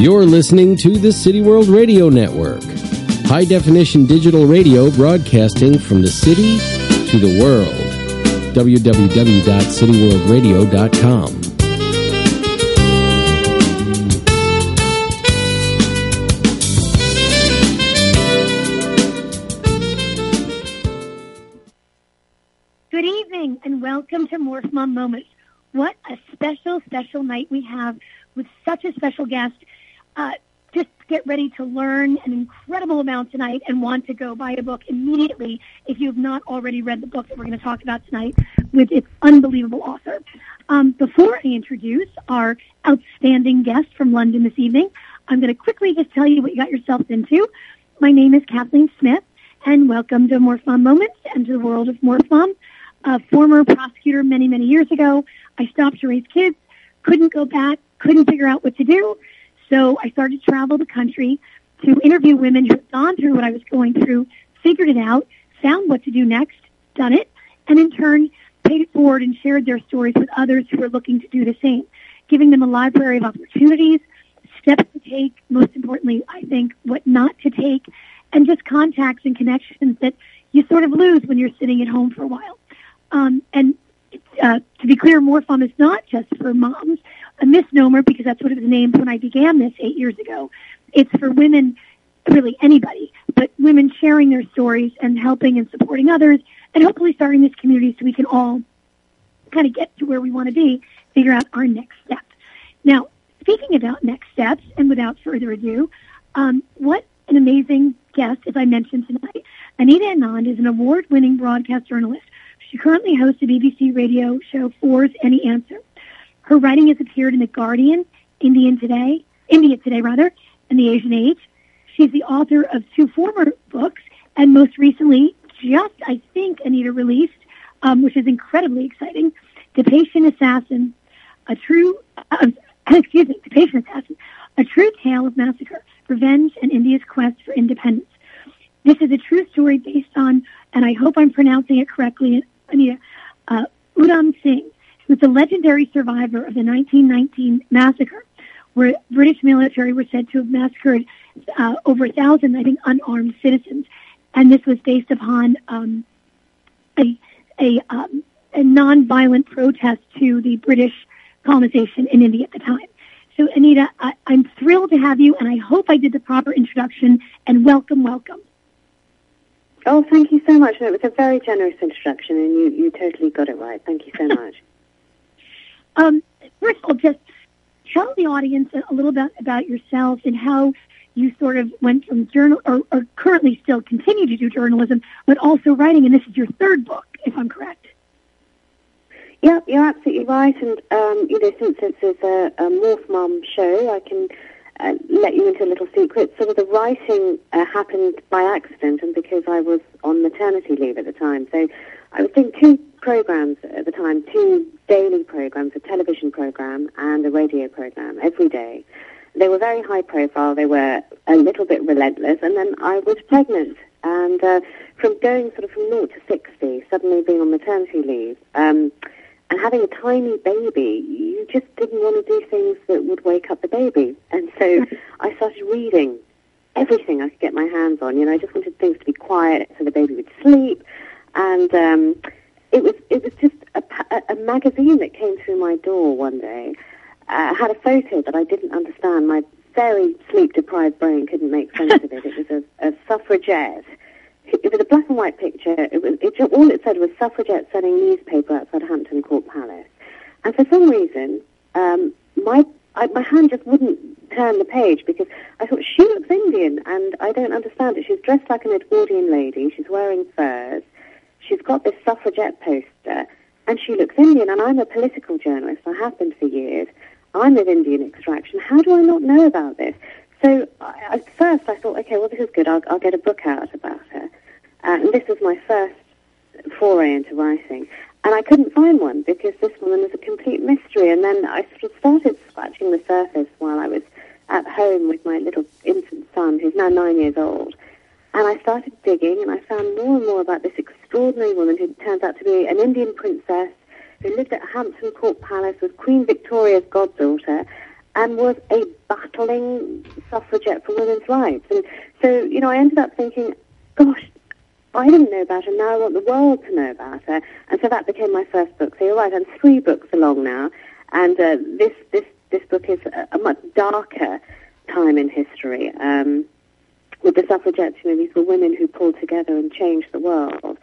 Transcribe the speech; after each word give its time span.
You're 0.00 0.24
listening 0.24 0.76
to 0.76 0.96
the 0.96 1.12
City 1.12 1.42
World 1.42 1.68
Radio 1.68 2.08
Network, 2.08 2.62
high 3.26 3.44
definition 3.44 4.06
digital 4.06 4.46
radio 4.46 4.90
broadcasting 4.90 5.78
from 5.78 6.00
the 6.00 6.08
city 6.08 6.56
to 7.10 7.18
the 7.18 7.38
world. 7.38 7.68
www.cityworldradio.com. 8.54 11.40
Good 22.90 23.04
evening 23.04 23.60
and 23.64 23.82
welcome 23.82 24.26
to 24.28 24.38
Morph 24.38 24.72
Mom 24.72 24.94
Moments. 24.94 25.28
What 25.72 25.94
a 26.10 26.16
special, 26.32 26.80
special 26.86 27.22
night 27.22 27.48
we 27.50 27.60
have 27.60 27.98
with 28.34 28.46
such 28.64 28.86
a 28.86 28.94
special 28.94 29.26
guest. 29.26 29.56
Uh, 30.16 30.32
just 30.72 30.88
get 31.08 31.26
ready 31.26 31.50
to 31.50 31.64
learn 31.64 32.16
an 32.24 32.32
incredible 32.32 33.00
amount 33.00 33.32
tonight 33.32 33.62
and 33.66 33.82
want 33.82 34.06
to 34.06 34.14
go 34.14 34.34
buy 34.34 34.52
a 34.52 34.62
book 34.62 34.82
immediately 34.88 35.60
if 35.86 35.98
you 35.98 36.06
have 36.06 36.16
not 36.16 36.42
already 36.46 36.82
read 36.82 37.00
the 37.00 37.06
book 37.06 37.28
that 37.28 37.36
we're 37.36 37.44
going 37.44 37.58
to 37.58 37.64
talk 37.64 37.82
about 37.82 38.04
tonight 38.06 38.34
with 38.72 38.90
its 38.92 39.06
unbelievable 39.22 39.82
author. 39.82 40.22
Um, 40.68 40.92
before 40.92 41.38
I 41.44 41.48
introduce 41.48 42.08
our 42.28 42.56
outstanding 42.86 43.62
guest 43.64 43.88
from 43.96 44.12
London 44.12 44.44
this 44.44 44.56
evening, 44.56 44.90
I'm 45.28 45.40
going 45.40 45.52
to 45.52 45.60
quickly 45.60 45.94
just 45.94 46.12
tell 46.12 46.26
you 46.26 46.42
what 46.42 46.52
you 46.52 46.56
got 46.56 46.70
yourself 46.70 47.02
into. 47.08 47.48
My 47.98 48.12
name 48.12 48.34
is 48.34 48.44
Kathleen 48.46 48.90
Smith, 49.00 49.24
and 49.66 49.88
welcome 49.88 50.28
to 50.28 50.38
Morph 50.38 50.64
Mom 50.66 50.82
Moments 50.82 51.18
and 51.34 51.44
to 51.46 51.52
the 51.52 51.58
world 51.58 51.88
of 51.88 51.96
Morph 51.96 52.30
Mom. 52.30 52.54
A 53.04 53.18
former 53.30 53.64
prosecutor 53.64 54.22
many, 54.22 54.46
many 54.46 54.66
years 54.66 54.90
ago, 54.90 55.24
I 55.58 55.66
stopped 55.66 56.00
to 56.00 56.08
raise 56.08 56.24
kids, 56.32 56.56
couldn't 57.02 57.32
go 57.32 57.44
back, 57.44 57.78
couldn't 57.98 58.26
figure 58.26 58.46
out 58.46 58.62
what 58.62 58.76
to 58.76 58.84
do. 58.84 59.16
So 59.70 59.98
I 60.02 60.10
started 60.10 60.42
to 60.42 60.50
travel 60.50 60.76
the 60.76 60.86
country 60.86 61.40
to 61.84 61.98
interview 62.02 62.36
women 62.36 62.66
who 62.66 62.74
had 62.74 62.90
gone 62.90 63.16
through 63.16 63.34
what 63.34 63.44
I 63.44 63.50
was 63.50 63.62
going 63.70 63.94
through, 63.94 64.26
figured 64.62 64.88
it 64.88 64.98
out, 64.98 65.26
found 65.62 65.88
what 65.88 66.04
to 66.04 66.10
do 66.10 66.24
next, 66.24 66.58
done 66.94 67.14
it, 67.14 67.30
and 67.66 67.78
in 67.78 67.90
turn 67.90 68.30
paid 68.64 68.82
it 68.82 68.92
forward 68.92 69.22
and 69.22 69.34
shared 69.42 69.64
their 69.64 69.78
stories 69.80 70.14
with 70.16 70.28
others 70.36 70.66
who 70.70 70.78
were 70.78 70.88
looking 70.88 71.20
to 71.20 71.28
do 71.28 71.44
the 71.44 71.56
same, 71.62 71.84
giving 72.28 72.50
them 72.50 72.62
a 72.62 72.66
library 72.66 73.16
of 73.16 73.24
opportunities, 73.24 74.00
steps 74.60 74.84
to 74.92 75.10
take, 75.10 75.34
most 75.48 75.70
importantly, 75.74 76.22
I 76.28 76.42
think, 76.42 76.74
what 76.82 77.06
not 77.06 77.38
to 77.38 77.50
take, 77.50 77.86
and 78.32 78.46
just 78.46 78.64
contacts 78.64 79.22
and 79.24 79.36
connections 79.36 79.96
that 80.00 80.14
you 80.52 80.66
sort 80.66 80.84
of 80.84 80.90
lose 80.90 81.22
when 81.22 81.38
you're 81.38 81.54
sitting 81.58 81.80
at 81.80 81.88
home 81.88 82.10
for 82.10 82.22
a 82.22 82.26
while. 82.26 82.58
Um, 83.12 83.42
and 83.52 83.74
uh, 84.42 84.60
to 84.80 84.86
be 84.86 84.96
clear, 84.96 85.20
Morph 85.20 85.62
is 85.62 85.72
not 85.78 86.06
just 86.06 86.28
for 86.36 86.52
moms, 86.52 86.98
a 87.40 87.46
misnomer 87.46 88.02
because 88.02 88.24
that's 88.24 88.42
what 88.42 88.52
it 88.52 88.58
was 88.58 88.68
named 88.68 88.96
when 88.96 89.08
I 89.08 89.18
began 89.18 89.58
this 89.58 89.72
eight 89.78 89.96
years 89.96 90.18
ago. 90.18 90.50
It's 90.92 91.10
for 91.18 91.30
women, 91.30 91.76
really 92.28 92.56
anybody, 92.60 93.12
but 93.34 93.50
women 93.58 93.90
sharing 94.00 94.30
their 94.30 94.44
stories 94.52 94.92
and 95.00 95.18
helping 95.18 95.58
and 95.58 95.68
supporting 95.70 96.10
others 96.10 96.40
and 96.74 96.84
hopefully 96.84 97.12
starting 97.14 97.42
this 97.42 97.54
community 97.54 97.96
so 97.98 98.04
we 98.04 98.12
can 98.12 98.26
all 98.26 98.60
kind 99.50 99.66
of 99.66 99.74
get 99.74 99.96
to 99.98 100.06
where 100.06 100.20
we 100.20 100.30
want 100.30 100.48
to 100.48 100.54
be, 100.54 100.82
figure 101.14 101.32
out 101.32 101.44
our 101.52 101.66
next 101.66 101.96
step. 102.04 102.24
Now, 102.84 103.08
speaking 103.40 103.74
about 103.74 104.04
next 104.04 104.30
steps, 104.32 104.62
and 104.76 104.88
without 104.88 105.16
further 105.24 105.50
ado, 105.50 105.90
um, 106.34 106.62
what 106.74 107.04
an 107.28 107.36
amazing 107.36 107.94
guest, 108.12 108.40
as 108.46 108.56
I 108.56 108.64
mentioned 108.64 109.06
tonight. 109.06 109.44
Anita 109.78 110.04
Anand 110.04 110.50
is 110.50 110.58
an 110.58 110.66
award-winning 110.66 111.36
broadcast 111.36 111.86
journalist 111.86 112.22
she 112.70 112.78
currently 112.78 113.16
hosts 113.16 113.42
a 113.42 113.46
BBC 113.46 113.94
radio 113.94 114.38
show, 114.52 114.72
Four's 114.80 115.10
Any 115.24 115.44
Answer. 115.44 115.80
Her 116.50 116.58
writing 116.58 116.88
has 116.88 116.96
appeared 117.00 117.32
in 117.32 117.38
The 117.38 117.46
Guardian, 117.46 118.04
Indian 118.40 118.76
Today, 118.76 119.24
India 119.48 119.76
Today 119.76 120.00
rather, 120.00 120.32
and 120.68 120.76
The 120.76 120.88
Asian 120.88 121.12
Age. 121.12 121.38
She's 121.94 122.10
the 122.10 122.24
author 122.24 122.62
of 122.62 122.82
two 122.96 123.06
former 123.06 123.52
books, 123.68 124.02
and 124.36 124.52
most 124.52 124.76
recently, 124.76 125.36
just 125.62 125.94
I 126.08 126.20
think 126.34 126.58
Anita 126.64 126.90
released, 126.90 127.38
um, 127.84 128.02
which 128.02 128.16
is 128.16 128.26
incredibly 128.26 128.84
exciting, 128.84 129.30
The 129.76 129.84
Patient 129.84 130.34
Assassin, 130.34 130.92
a 131.46 131.54
true, 131.54 131.96
uh, 132.32 132.48
excuse 132.90 133.28
me, 133.28 133.40
The 133.44 133.50
Patient 133.50 133.86
Assassin, 133.88 134.16
a 134.58 134.64
true 134.64 134.90
tale 135.04 135.28
of 135.28 135.36
massacre, 135.36 135.84
revenge, 136.08 136.54
and 136.60 136.72
India's 136.72 137.02
quest 137.08 137.36
for 137.44 137.54
independence. 137.54 138.10
This 138.82 138.96
is 139.00 139.12
a 139.12 139.18
true 139.18 139.46
story 139.52 139.78
based 139.78 140.16
on, 140.16 140.44
and 140.72 140.84
I 140.84 140.94
hope 140.94 141.14
I'm 141.16 141.30
pronouncing 141.30 141.78
it 141.78 141.88
correctly, 141.88 142.42
Anita, 142.70 142.98
uh, 143.46 143.66
Udham 143.96 144.34
Singh, 144.42 144.68
who's 145.10 145.18
the 145.18 145.28
legendary 145.28 145.90
survivor 145.92 146.38
of 146.44 146.54
the 146.54 146.62
1919 146.62 147.64
massacre, 147.68 148.24
where 148.74 148.94
British 149.10 149.42
military 149.42 149.92
were 149.92 150.04
said 150.04 150.28
to 150.28 150.38
have 150.38 150.48
massacred 150.48 151.04
uh, 151.58 151.74
over 151.84 152.04
a 152.04 152.12
thousand, 152.12 152.56
I 152.56 152.62
think, 152.62 152.78
unarmed 152.84 153.34
citizens, 153.42 153.86
and 154.34 154.52
this 154.52 154.64
was 154.66 154.78
based 154.78 155.10
upon 155.10 155.56
um, 155.66 156.04
a 156.96 157.18
a, 157.60 157.80
um, 157.90 158.22
a 158.54 158.62
non-violent 158.62 159.46
protest 159.46 160.00
to 160.20 160.40
the 160.42 160.58
British 160.58 160.94
colonization 161.42 162.06
in 162.06 162.22
India 162.22 162.44
at 162.44 162.52
the 162.52 162.60
time. 162.60 162.86
So, 163.36 163.48
Anita, 163.56 163.88
I, 163.98 164.12
I'm 164.28 164.44
thrilled 164.60 164.90
to 164.90 164.98
have 164.98 165.18
you, 165.18 165.34
and 165.34 165.48
I 165.48 165.56
hope 165.56 165.86
I 165.90 165.96
did 165.96 166.12
the 166.12 166.20
proper 166.20 166.52
introduction. 166.52 167.18
And 167.48 167.64
welcome, 167.64 168.04
welcome. 168.04 168.40
Oh, 169.86 170.04
thank 170.08 170.30
you 170.30 170.40
so 170.46 170.56
much. 170.56 170.76
It 170.80 170.92
was 170.92 171.00
a 171.02 171.10
very 171.10 171.40
generous 171.40 171.74
introduction, 171.82 172.36
and 172.36 172.52
you, 172.52 172.70
you 172.70 172.90
totally 172.92 173.30
got 173.30 173.48
it 173.48 173.58
right. 173.58 173.82
Thank 173.84 174.06
you 174.06 174.12
so 174.16 174.26
much. 174.42 174.54
Um, 175.96 176.22
first 176.60 176.78
of 176.78 176.84
all, 176.84 176.94
just 176.94 177.18
tell 177.92 178.12
the 178.16 178.26
audience 178.26 178.72
a 178.72 178.94
little 178.94 179.12
bit 179.12 179.32
about 179.38 179.68
yourself 179.68 180.20
and 180.24 180.36
how 180.36 180.72
you 181.14 181.34
sort 181.38 181.56
of 181.56 181.72
went 181.80 182.04
from 182.04 182.28
journal 182.28 182.60
or, 182.64 182.82
or 182.92 183.06
currently 183.16 183.60
still 183.62 183.82
continue 183.82 184.26
to 184.26 184.36
do 184.36 184.48
journalism, 184.48 185.02
but 185.26 185.38
also 185.38 185.74
writing. 185.74 186.06
And 186.06 186.14
this 186.14 186.22
is 186.28 186.36
your 186.36 186.46
third 186.46 186.84
book, 186.84 187.06
if 187.24 187.36
I'm 187.36 187.48
correct. 187.48 187.86
Yeah, 189.42 189.60
you're 189.66 189.84
absolutely 189.84 190.24
right. 190.24 190.54
And 190.62 190.80
um, 190.90 191.26
you 191.28 191.38
know, 191.40 191.52
since 191.58 191.78
this 191.80 191.94
is 192.02 192.16
a, 192.22 192.52
a 192.58 192.70
Morph 192.70 193.08
Mom 193.08 193.40
show, 193.56 193.94
I 193.94 194.00
can 194.00 194.28
uh, 194.80 194.94
let 195.08 195.34
you 195.34 195.48
into 195.48 195.64
a 195.64 195.66
little 195.66 195.88
secret. 195.94 196.34
Sort 196.36 196.50
of 196.50 196.56
the 196.56 196.66
writing 196.66 197.38
uh, 197.52 197.64
happened 197.66 198.20
by 198.28 198.42
accident 198.42 199.02
and 199.02 199.14
because 199.14 199.44
I 199.48 199.60
was 199.60 199.80
on 200.04 200.22
maternity 200.22 200.76
leave 200.76 200.98
at 200.98 201.06
the 201.06 201.12
time. 201.12 201.48
So 201.50 201.68
I 202.12 202.22
was 202.22 202.30
doing 202.32 202.52
two 202.60 202.78
programs 203.00 203.56
at 203.76 203.84
the 203.84 203.92
time, 203.92 204.24
two 204.32 204.66
daily 204.88 205.24
programs, 205.24 205.72
a 205.74 205.80
television 205.80 206.30
program 206.30 206.88
and 206.98 207.24
a 207.24 207.30
radio 207.30 207.68
program 207.68 208.18
every 208.22 208.48
day. 208.48 208.84
They 209.34 209.48
were 209.48 209.58
very 209.58 209.82
high 209.82 210.02
profile. 210.02 210.54
They 210.54 210.66
were 210.66 211.02
a 211.26 211.36
little 211.36 211.64
bit 211.64 211.82
relentless. 211.84 212.38
And 212.42 212.56
then 212.56 212.74
I 212.82 212.98
was 213.00 213.16
pregnant. 213.28 213.76
And 214.02 214.42
uh, 214.42 214.60
from 214.96 215.18
going 215.20 215.50
sort 215.50 215.64
of 215.64 215.70
from 215.70 215.88
0 215.90 216.06
to 216.06 216.20
60, 216.26 216.84
suddenly 216.90 217.22
being 217.22 217.40
on 217.40 217.50
maternity 217.50 218.02
leave, 218.02 218.36
um, 218.54 218.90
and 219.50 219.60
having 219.60 219.82
a 219.82 219.86
tiny 219.88 220.36
baby, 220.38 221.04
you 221.08 221.46
just 221.50 221.66
didn't 221.76 222.00
want 222.00 222.24
to 222.24 222.40
do 222.40 222.46
things 222.46 222.76
that 222.88 223.04
would 223.04 223.24
wake 223.24 223.50
up 223.50 223.60
the 223.62 223.68
baby. 223.68 224.16
And 224.30 224.50
so 224.58 224.86
I 225.20 225.34
started 225.36 225.64
reading 225.64 226.18
everything 226.76 227.20
I 227.20 227.28
could 227.28 227.40
get 227.40 227.54
my 227.54 227.64
hands 227.64 228.00
on. 228.00 228.16
You 228.16 228.26
know, 228.26 228.32
I 228.32 228.38
just 228.38 228.54
wanted 228.54 228.78
things 228.78 228.98
to 228.98 229.04
be 229.04 229.12
quiet 229.12 229.70
so 229.76 229.84
the 229.84 229.90
baby 229.90 230.14
would 230.14 230.30
sleep. 230.40 230.84
And 231.34 231.72
um, 231.74 232.16
it 232.72 232.82
was 232.82 232.94
it 233.10 233.22
was 233.24 233.32
just 233.40 233.54
a, 233.74 233.82
a, 234.28 234.36
magazine 234.36 234.98
that 234.98 235.14
came 235.14 235.38
through 235.40 235.58
my 235.58 235.76
door 235.76 236.16
one 236.16 236.40
day. 236.40 236.74
Uh, 237.28 237.54
had 237.54 237.70
a 237.70 237.74
photo 237.74 238.22
that 238.22 238.34
I 238.34 238.44
didn't 238.44 238.72
understand. 238.72 239.28
My 239.28 239.42
very 239.74 240.16
sleep 240.30 240.52
deprived 240.52 240.98
brain 240.98 241.26
couldn't 241.26 241.50
make 241.50 241.76
sense 241.76 241.92
of 241.92 242.12
it. 242.12 242.24
It 242.24 242.48
was 242.50 242.62
a, 242.82 242.88
a 242.88 242.92
suffragette 243.06 243.84
it 244.52 244.72
was 244.72 244.80
a 244.80 244.84
black 244.84 245.08
and 245.08 245.16
white 245.16 245.38
picture. 245.38 245.88
It 245.92 246.02
was 246.02 246.18
it, 246.20 246.40
all 246.52 246.70
it 246.70 246.82
said 246.84 246.98
was 246.98 247.10
suffragette 247.18 247.68
selling 247.72 247.96
newspaper 247.96 248.56
outside 248.56 248.82
Hampton 248.82 249.22
Court 249.22 249.46
Palace, 249.48 249.86
and 250.44 250.54
for 250.54 250.64
some 250.70 250.90
reason, 250.90 251.40
um, 251.74 252.12
my 252.44 252.64
I, 252.96 253.06
my 253.08 253.22
hand 253.22 253.50
just 253.50 253.66
wouldn't 253.66 253.98
turn 254.32 254.58
the 254.58 254.64
page 254.64 255.04
because 255.06 255.26
I 255.60 255.66
thought 255.66 255.80
she 255.84 256.02
looks 256.02 256.30
Indian, 256.30 256.80
and 256.86 257.14
I 257.20 257.32
don't 257.32 257.52
understand 257.52 257.96
it. 257.96 258.06
She's 258.06 258.20
dressed 258.20 258.48
like 258.50 258.64
an 258.64 258.72
Edwardian 258.72 259.30
lady. 259.30 259.72
She's 259.76 259.88
wearing 259.88 260.24
furs. 260.36 260.82
She's 261.50 261.60
got 261.62 261.82
this 261.82 261.96
suffragette 262.04 262.60
poster, 262.60 263.26
and 263.66 263.80
she 263.80 263.96
looks 263.96 264.14
Indian. 264.16 264.48
And 264.48 264.62
I'm 264.62 264.78
a 264.78 264.86
political 264.86 265.36
journalist. 265.36 265.82
I 265.84 265.94
have 265.94 266.16
been 266.16 266.32
for 266.38 266.46
years. 266.46 266.86
I'm 267.34 267.56
of 267.56 267.66
Indian 267.66 268.06
extraction. 268.06 268.60
How 268.60 268.80
do 268.82 268.94
I 268.96 269.02
not 269.02 269.22
know 269.22 269.46
about 269.46 269.76
this? 269.76 269.96
So 270.44 270.68
I, 270.80 270.94
at 271.10 271.36
first 271.36 271.68
I 271.68 271.74
thought, 271.74 271.98
okay, 271.98 272.18
well 272.18 272.28
this 272.28 272.38
is 272.38 272.48
good. 272.54 272.68
I'll, 272.68 272.82
I'll 272.88 273.00
get 273.00 273.14
a 273.14 273.18
book 273.18 273.40
out 273.44 273.74
about 273.74 274.00
her. 274.12 274.30
Uh, 274.84 274.98
and 275.00 275.12
this 275.12 275.26
was 275.28 275.38
my 275.42 275.58
first 275.66 275.94
foray 276.78 277.12
into 277.14 277.34
writing. 277.34 277.88
And 278.22 278.32
I 278.32 278.42
couldn't 278.42 278.72
find 278.72 279.00
one 279.00 279.22
because 279.22 279.54
this 279.60 279.72
woman 279.80 280.02
was 280.02 280.12
a 280.14 280.18
complete 280.18 280.62
mystery. 280.62 281.10
And 281.10 281.24
then 281.24 281.46
I 281.46 281.66
sort 281.80 281.84
of 281.84 281.98
started 281.98 282.38
scratching 282.48 282.92
the 282.92 283.02
surface 283.08 283.48
while 283.58 283.80
I 283.80 283.88
was 283.88 284.02
at 284.50 284.68
home 284.68 285.08
with 285.08 285.24
my 285.24 285.38
little 285.38 285.64
infant 285.82 286.28
son, 286.32 286.60
who's 286.60 286.74
now 286.76 286.88
nine 286.88 287.20
years 287.20 287.36
old. 287.36 287.74
And 288.34 288.46
I 288.46 288.60
started 288.60 288.92
digging, 289.02 289.42
and 289.42 289.50
I 289.50 289.58
found 289.58 289.96
more 289.96 290.16
and 290.16 290.26
more 290.26 290.40
about 290.40 290.62
this 290.62 290.78
extraordinary 291.10 291.54
woman 291.54 291.76
who 291.76 291.92
turns 292.04 292.22
out 292.22 292.38
to 292.38 292.44
be 292.44 292.68
an 292.68 292.78
Indian 292.78 293.12
princess 293.12 293.70
who 294.22 294.36
lived 294.36 294.52
at 294.52 294.62
Hampton 294.72 295.10
Court 295.10 295.40
Palace, 295.40 295.74
was 295.82 295.90
Queen 295.96 296.24
Victoria's 296.24 296.84
goddaughter, 296.88 297.66
and 298.14 298.36
was 298.36 298.54
a 298.70 298.84
battling 299.08 300.06
suffragette 300.30 300.86
for 300.86 300.94
women's 300.94 301.28
rights. 301.28 301.64
And 301.68 301.82
so, 302.22 302.44
you 302.44 302.60
know, 302.60 302.70
I 302.70 302.76
ended 302.76 302.98
up 302.98 303.16
thinking, 303.16 303.54
gosh, 303.96 304.24
I 304.94 305.10
didn't 305.10 305.32
know 305.32 305.42
about 305.42 305.64
her, 305.64 305.76
now 305.76 305.94
I 305.94 305.98
want 305.98 306.14
the 306.14 306.20
world 306.20 306.62
to 306.66 306.76
know 306.76 306.90
about 306.92 307.24
her. 307.24 307.42
And 307.70 307.80
so 307.80 307.88
that 307.88 308.06
became 308.06 308.32
my 308.32 308.44
first 308.44 308.78
book. 308.78 308.94
So 308.96 309.06
you're 309.06 309.16
right, 309.16 309.34
I'm 309.34 309.46
three 309.58 309.80
books 309.80 310.06
along 310.12 310.44
now, 310.44 310.70
and 311.10 311.40
uh, 311.40 311.56
this, 311.76 311.92
this, 312.12 312.24
this 312.50 312.62
book 312.68 312.88
is 312.88 313.00
a, 313.06 313.26
a 313.32 313.38
much 313.38 313.58
darker 313.74 314.40
time 314.86 315.18
in 315.18 315.28
history. 315.28 315.90
Um, 315.98 316.44
with 317.22 317.34
the 317.34 317.44
suffragettes, 317.48 317.96
you 318.04 318.10
know, 318.10 318.16
these 318.16 318.34
were 318.34 318.42
women 318.42 318.76
who 318.76 318.86
pulled 318.88 319.18
together 319.20 319.56
and 319.56 319.72
changed 319.72 320.08
the 320.12 320.18
world. 320.18 320.78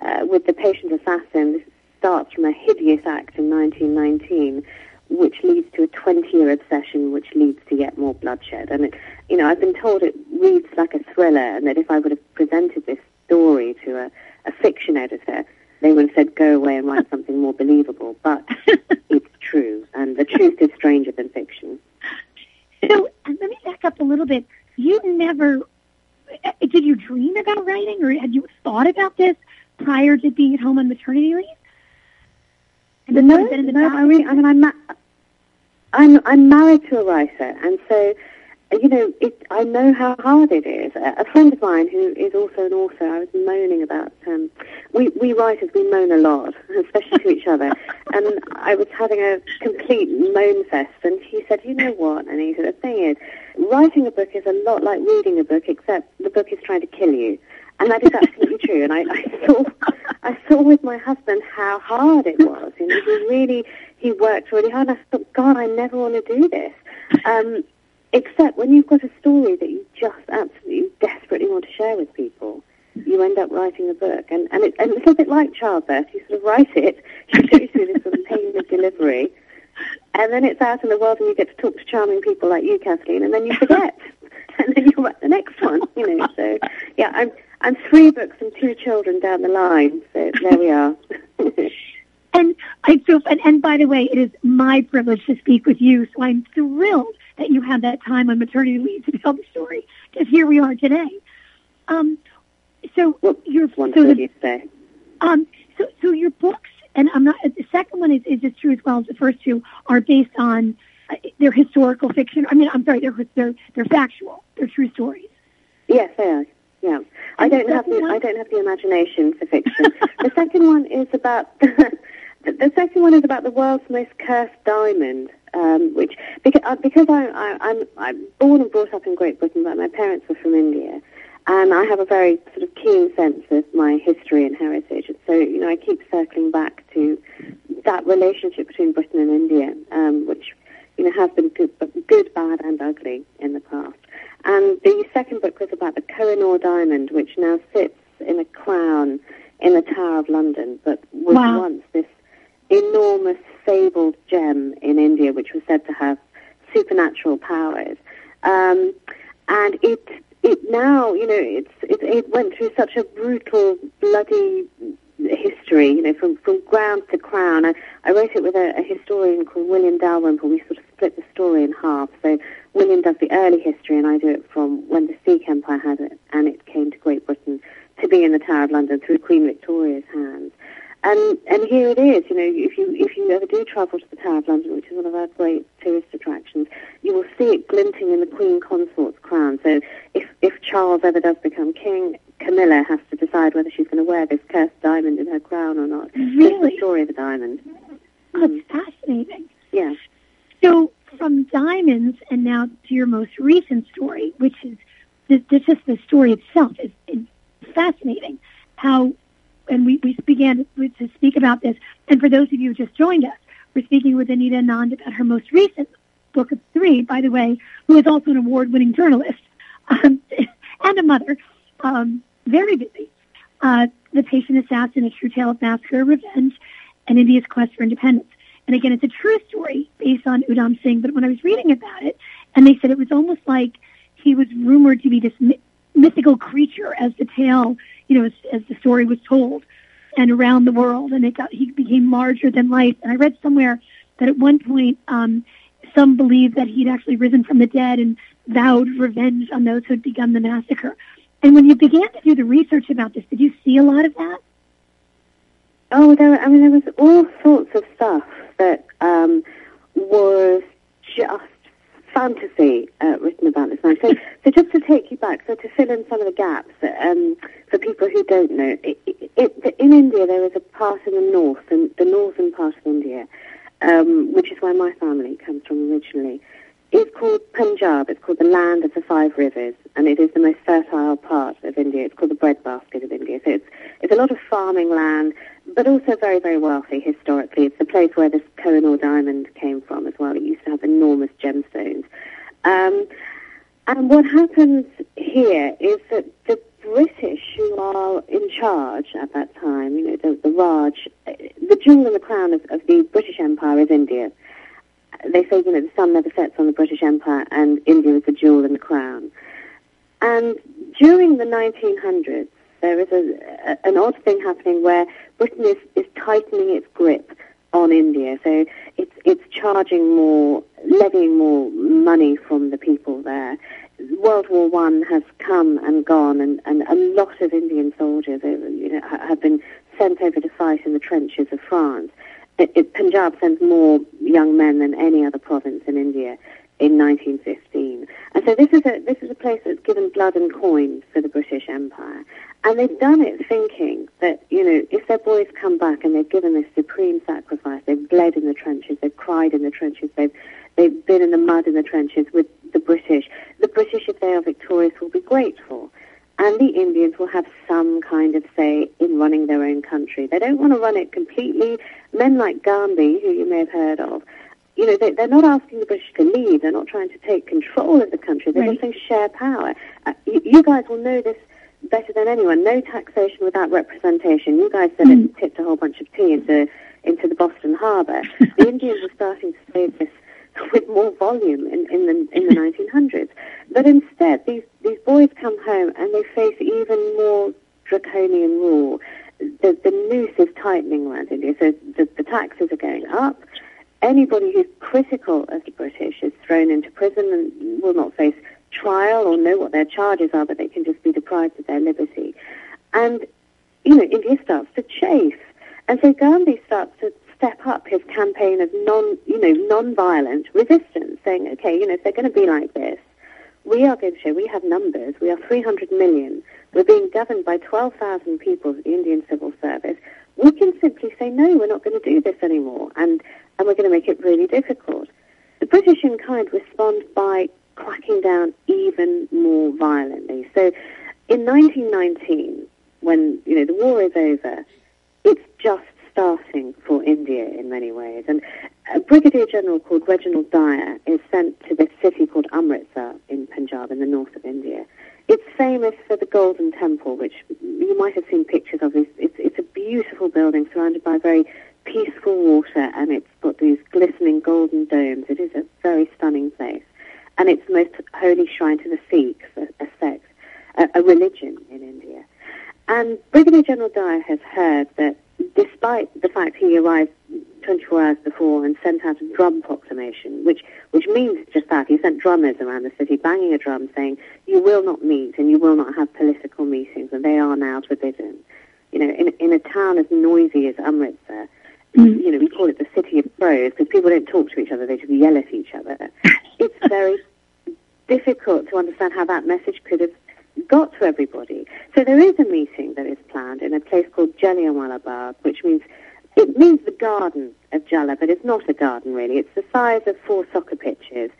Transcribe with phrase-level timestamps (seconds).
[0.00, 1.62] Uh, with the patient assassin, this
[1.98, 4.64] starts from a hideous act in 1919
[5.10, 8.70] which leads to a 20-year obsession, which leads to yet more bloodshed.
[8.70, 8.94] And, it,
[9.28, 12.12] you know, I've been told it reads like a thriller, and that if I would
[12.12, 14.10] have presented this story to a,
[14.46, 15.44] a fiction editor,
[15.80, 18.16] they would have said, go away and write something more believable.
[18.22, 18.44] But
[19.08, 21.80] it's true, and the truth is stranger than fiction.
[22.88, 24.46] So let me back up a little bit.
[24.76, 25.60] You never,
[26.44, 29.36] uh, did you dream about writing, or had you thought about this
[29.84, 31.44] prior to being at home on maternity leave?
[33.08, 34.72] no, no, I mean, I mean, I'm,
[35.92, 38.14] I'm, I'm married to a writer, and so
[38.72, 40.94] you know, it, I know how hard it is.
[40.94, 44.12] A, a, friend of mine who is also an author, I was moaning about.
[44.26, 44.48] Um,
[44.92, 47.72] we we writers we moan a lot, especially to each other.
[48.12, 52.40] And I was having a complete moan fest, and he said, "You know what?" And
[52.40, 53.16] he said, "The thing is,
[53.58, 56.80] writing a book is a lot like reading a book, except the book is trying
[56.82, 57.38] to kill you."
[57.80, 58.84] And that is absolutely true.
[58.84, 59.64] And I, I saw,
[60.22, 62.72] I saw with my husband how hard it was.
[62.78, 63.64] You know, he really,
[63.96, 64.88] he worked really hard.
[64.88, 66.72] And I thought, God, I never want to do this.
[67.24, 67.64] Um,
[68.12, 72.12] except when you've got a story that you just absolutely desperately want to share with
[72.12, 72.62] people,
[72.94, 74.26] you end up writing a book.
[74.30, 76.06] And, and, it, and it's a little bit like childbirth.
[76.12, 77.02] You sort of write it,
[77.32, 79.32] you go through this sort of painless delivery,
[80.14, 82.50] and then it's out in the world and you get to talk to charming people
[82.50, 83.98] like you, Kathleen, and then you forget.
[84.66, 86.28] and then you write the next one, you know.
[86.36, 86.58] So,
[86.96, 90.02] yeah, I'm I'm three books and two children down the line.
[90.12, 90.96] So there we are.
[92.32, 92.54] and
[92.84, 96.06] I feel, and, and by the way, it is my privilege to speak with you.
[96.06, 99.86] So I'm thrilled that you had that time on maternity leave to tell the story.
[100.10, 101.10] Because here we are today.
[101.88, 102.18] Um,
[102.94, 104.64] so well, your one so the, say.
[105.20, 105.46] Um,
[105.76, 107.36] so so your books, and I'm not.
[107.42, 110.30] The second one is is as true as well as the first two are based
[110.38, 110.76] on.
[111.38, 112.46] They're historical fiction.
[112.50, 114.44] I mean, I'm sorry, they're they're they're factual.
[114.56, 115.28] They're true stories.
[115.88, 116.46] Yes, they are.
[116.82, 117.00] Yeah,
[117.38, 118.10] I don't have the one?
[118.10, 119.86] I don't have the imagination for fiction.
[120.20, 121.98] the second one is about the,
[122.44, 127.06] the second one is about the world's most cursed diamond, um, which because, uh, because
[127.08, 130.36] I, I, I'm I'm born and brought up in Great Britain, but my parents were
[130.36, 131.02] from India,
[131.46, 135.06] and I have a very sort of keen sense of my history and heritage.
[135.08, 137.20] And so you know, I keep circling back to
[137.84, 140.54] that relationship between Britain and India, um, which
[141.00, 141.70] you know has been good,
[142.08, 143.96] good, bad, and ugly in the past.
[144.44, 149.18] And the second book was about the Kohinoor diamond, which now sits in a crown
[149.60, 151.60] in the Tower of London, but was wow.
[151.60, 152.04] once this
[152.68, 156.18] enormous fabled gem in India, which was said to have
[156.74, 157.96] supernatural powers.
[158.42, 158.92] Um,
[159.48, 160.06] and it
[160.42, 164.68] it now, you know, it's it, it went through such a brutal, bloody
[165.28, 167.64] history, you know, from, from ground to crown.
[167.64, 167.74] I,
[168.04, 170.48] I wrote it with a, a historian called William Dalrymple.
[170.48, 172.10] We sort of split the story in half.
[172.20, 172.38] So
[172.74, 175.98] William does the early history, and I do it from when the Sikh Empire had
[175.98, 177.58] it, and it came to Great Britain
[178.02, 180.52] to be in the Tower of London through Queen Victoria's hands.
[181.02, 182.24] And and here it is.
[182.28, 184.88] You know, if you if you ever do travel to the Tower of London, which
[184.88, 186.68] is one of our great tourist attractions,
[187.00, 189.58] you will see it glinting in the Queen Consort's crown.
[189.62, 189.80] So
[190.12, 194.04] if if Charles ever does become king, Camilla has to decide whether she's going to
[194.04, 196.14] wear this cursed diamond in her crown or not.
[196.14, 197.60] Really, the story of the diamond.
[198.34, 198.84] Oh, it's mm.
[198.84, 199.48] fascinating.
[199.72, 199.94] Yeah.
[200.62, 204.76] So from diamonds and now to your most recent story, which is
[205.28, 207.24] this, this just the story itself is, is
[207.74, 208.38] fascinating.
[208.76, 209.12] How
[209.68, 211.76] and we, we began to speak about this.
[212.08, 213.36] And for those of you who just joined us,
[213.74, 215.88] we're speaking with Anita Anand about her most recent
[216.32, 219.40] book of three, by the way, who is also an award-winning journalist
[219.88, 220.20] um,
[220.80, 221.36] and a mother,
[221.80, 223.08] um, very busy.
[223.60, 226.54] Uh, the Patient Assassin, A True Tale of Massacre, Revenge,
[227.06, 228.28] and India's Quest for Independence.
[228.66, 231.72] And again, it's a true story based on Udham Singh, but when I was reading
[231.72, 232.16] about it,
[232.54, 233.78] and they said it was almost like
[234.14, 235.32] he was rumored to be this
[235.94, 237.76] mythical creature as the tale
[238.10, 239.62] you know, as, as the story was told
[240.16, 242.96] and around the world, and it got he became larger than life.
[243.02, 243.80] And I read somewhere
[244.18, 245.44] that at one point, um,
[245.94, 248.16] some believed that he'd actually risen from the dead and
[248.48, 250.96] vowed revenge on those who had begun the massacre.
[251.42, 254.04] And when you began to do the research about this, did you see a lot
[254.04, 254.38] of that?
[255.92, 256.38] Oh, there.
[256.40, 258.22] I mean, there was all sorts of stuff
[258.58, 259.42] that um,
[259.94, 260.62] was
[261.16, 261.44] just
[262.14, 263.96] fantasy uh, written about this man.
[264.02, 266.70] So, so just to take you back, so to fill in some of the gaps
[267.00, 267.36] um,
[267.68, 271.14] for people who don't know, it, it, it, in India there is a part in
[271.14, 273.26] the north, and the northern part of India,
[273.82, 276.40] um, which is where my family comes from originally.
[276.92, 278.10] is called Punjab.
[278.10, 281.56] It's called the land of the five rivers, and it is the most fertile part
[281.62, 282.04] of India.
[282.04, 283.40] It's called the breadbasket of India.
[283.44, 283.66] So it's
[284.02, 285.34] it's a lot of farming land,
[285.74, 287.66] but also very very wealthy historically.
[287.66, 290.36] It's the place where this Kohinoor diamond came from as well.
[290.36, 292.04] It used to have enormous gemstones.
[292.64, 293.06] Um,
[293.86, 294.86] and what happens
[295.16, 300.40] here is that the British, who are in charge at that time, you know, the,
[300.42, 304.30] the Raj, the jewel in the crown of, of the British Empire is India
[305.28, 308.24] they say, you know, the sun never sets on the British Empire and India is
[308.24, 309.30] the jewel in the crown.
[310.22, 310.56] And
[310.98, 312.48] during the 1900s,
[312.80, 315.06] there is a, an odd thing happening where
[315.38, 317.36] Britain is, is tightening its grip
[317.72, 318.38] on India.
[318.42, 318.64] So
[318.96, 323.56] it's, it's charging more, levying more money from the people there.
[324.18, 328.48] World War One has come and gone, and, and a lot of Indian soldiers uh,
[328.48, 329.62] you know, have been
[329.98, 332.10] sent over to fight in the trenches of France
[332.60, 336.36] it, it, Punjab sends more young men than any other province in India
[336.80, 338.06] in 1915.
[338.34, 341.20] And so this is a this is a place that's given blood and coin for
[341.20, 342.24] the British Empire.
[342.64, 346.28] And they've done it thinking that, you know, if their boys come back and they've
[346.28, 350.32] given this supreme sacrifice, they've bled in the trenches, they've cried in the trenches, they've
[350.76, 353.28] they've been in the mud in the trenches with the British.
[353.60, 355.90] The British, if they are victorious, will be grateful
[356.40, 360.26] and the Indians will have some kind of say in running their own country.
[360.26, 361.78] They don't want to run it completely.
[362.14, 364.22] Men like Gandhi, who you may have heard of,
[364.76, 366.62] you know, they, are not asking the British to leave.
[366.62, 368.52] They're not trying to take control of the country.
[368.52, 368.80] They're right.
[368.80, 369.74] saying share power.
[370.06, 371.36] Uh, you, you, guys will know this
[371.90, 372.64] better than anyone.
[372.64, 374.58] No taxation without representation.
[374.58, 375.24] You guys said mm.
[375.26, 376.68] it tipped a whole bunch of tea into
[377.04, 378.22] into the Boston Harbor.
[378.58, 380.08] the Indians were starting to say this
[380.72, 383.28] with more volume in, in the in the 1900s.
[383.70, 387.52] But instead, these these boys come home and they face even more
[387.84, 389.00] draconian rule.
[389.38, 393.40] The the noose is tightening around India, so the, the taxes are going up.
[394.02, 398.34] Anybody who's critical of the British is thrown into prison and will not face
[398.70, 401.80] trial or know what their charges are, but they can just be deprived of their
[401.80, 402.34] liberty.
[402.92, 403.26] And
[403.84, 405.38] you know, India starts to chafe.
[405.88, 411.18] And so Gandhi starts to step up his campaign of non, you know, non-violent resistance,
[411.24, 412.98] saying, okay, you know, if they're going to be like this,
[413.64, 415.14] we are going to show we have numbers.
[415.20, 416.42] We are 300 million.
[416.72, 419.96] We're being governed by 12,000 people of the Indian Civil Service.
[420.42, 423.22] We can simply say, no, we're not going to do this anymore, and,
[423.58, 425.08] and we're going to make it really difficult.
[425.60, 430.48] The British in kind respond by cracking down even more violently.
[430.54, 430.72] So
[431.28, 432.66] in 1919,
[433.00, 434.64] when, you know, the war is over,
[435.24, 438.24] it's just starting for India in many ways.
[438.26, 438.42] And
[438.94, 443.90] a brigadier general called Reginald Dyer is sent to this city called Amritsar in Punjab
[443.90, 444.84] in the north of India.
[445.30, 448.96] It's famous for the Golden Temple, which you might have seen pictures of.
[448.96, 451.44] It's, it's, it's a beautiful building surrounded by very
[451.84, 455.26] peaceful water, and it's got these glistening golden domes.
[455.28, 456.82] It is a very stunning place.
[457.38, 460.26] And it's the most holy shrine to the Sikhs, a, a sect,
[460.74, 462.24] a, a religion in India.
[462.88, 465.14] And Brigadier General Dyer has heard that
[465.54, 467.12] despite the fact he arrived
[467.62, 471.86] 24 hours before and sent out a drum proclamation, which, which means just that.
[471.86, 475.50] He sent drummers around the city banging a drum saying, you will not meet and
[475.50, 478.36] you will not have political meetings, and they are now forbidden.
[478.92, 481.48] You know, in, in a town as noisy as Amritsar,
[481.96, 482.20] mm.
[482.22, 484.72] you know, we call it the city of crows because people don't talk to each
[484.72, 486.10] other, they just yell at each other.
[486.62, 487.16] It's very
[488.06, 490.10] difficult to understand how that message could have
[490.68, 491.66] got to everybody.
[491.94, 495.64] So there is a meeting that is planned in a place called Jallianwala Bagh, which
[495.64, 495.80] means
[496.36, 499.38] it means the garden of Jala, but it's not a garden really.
[499.38, 501.30] It's the size of four soccer pitches.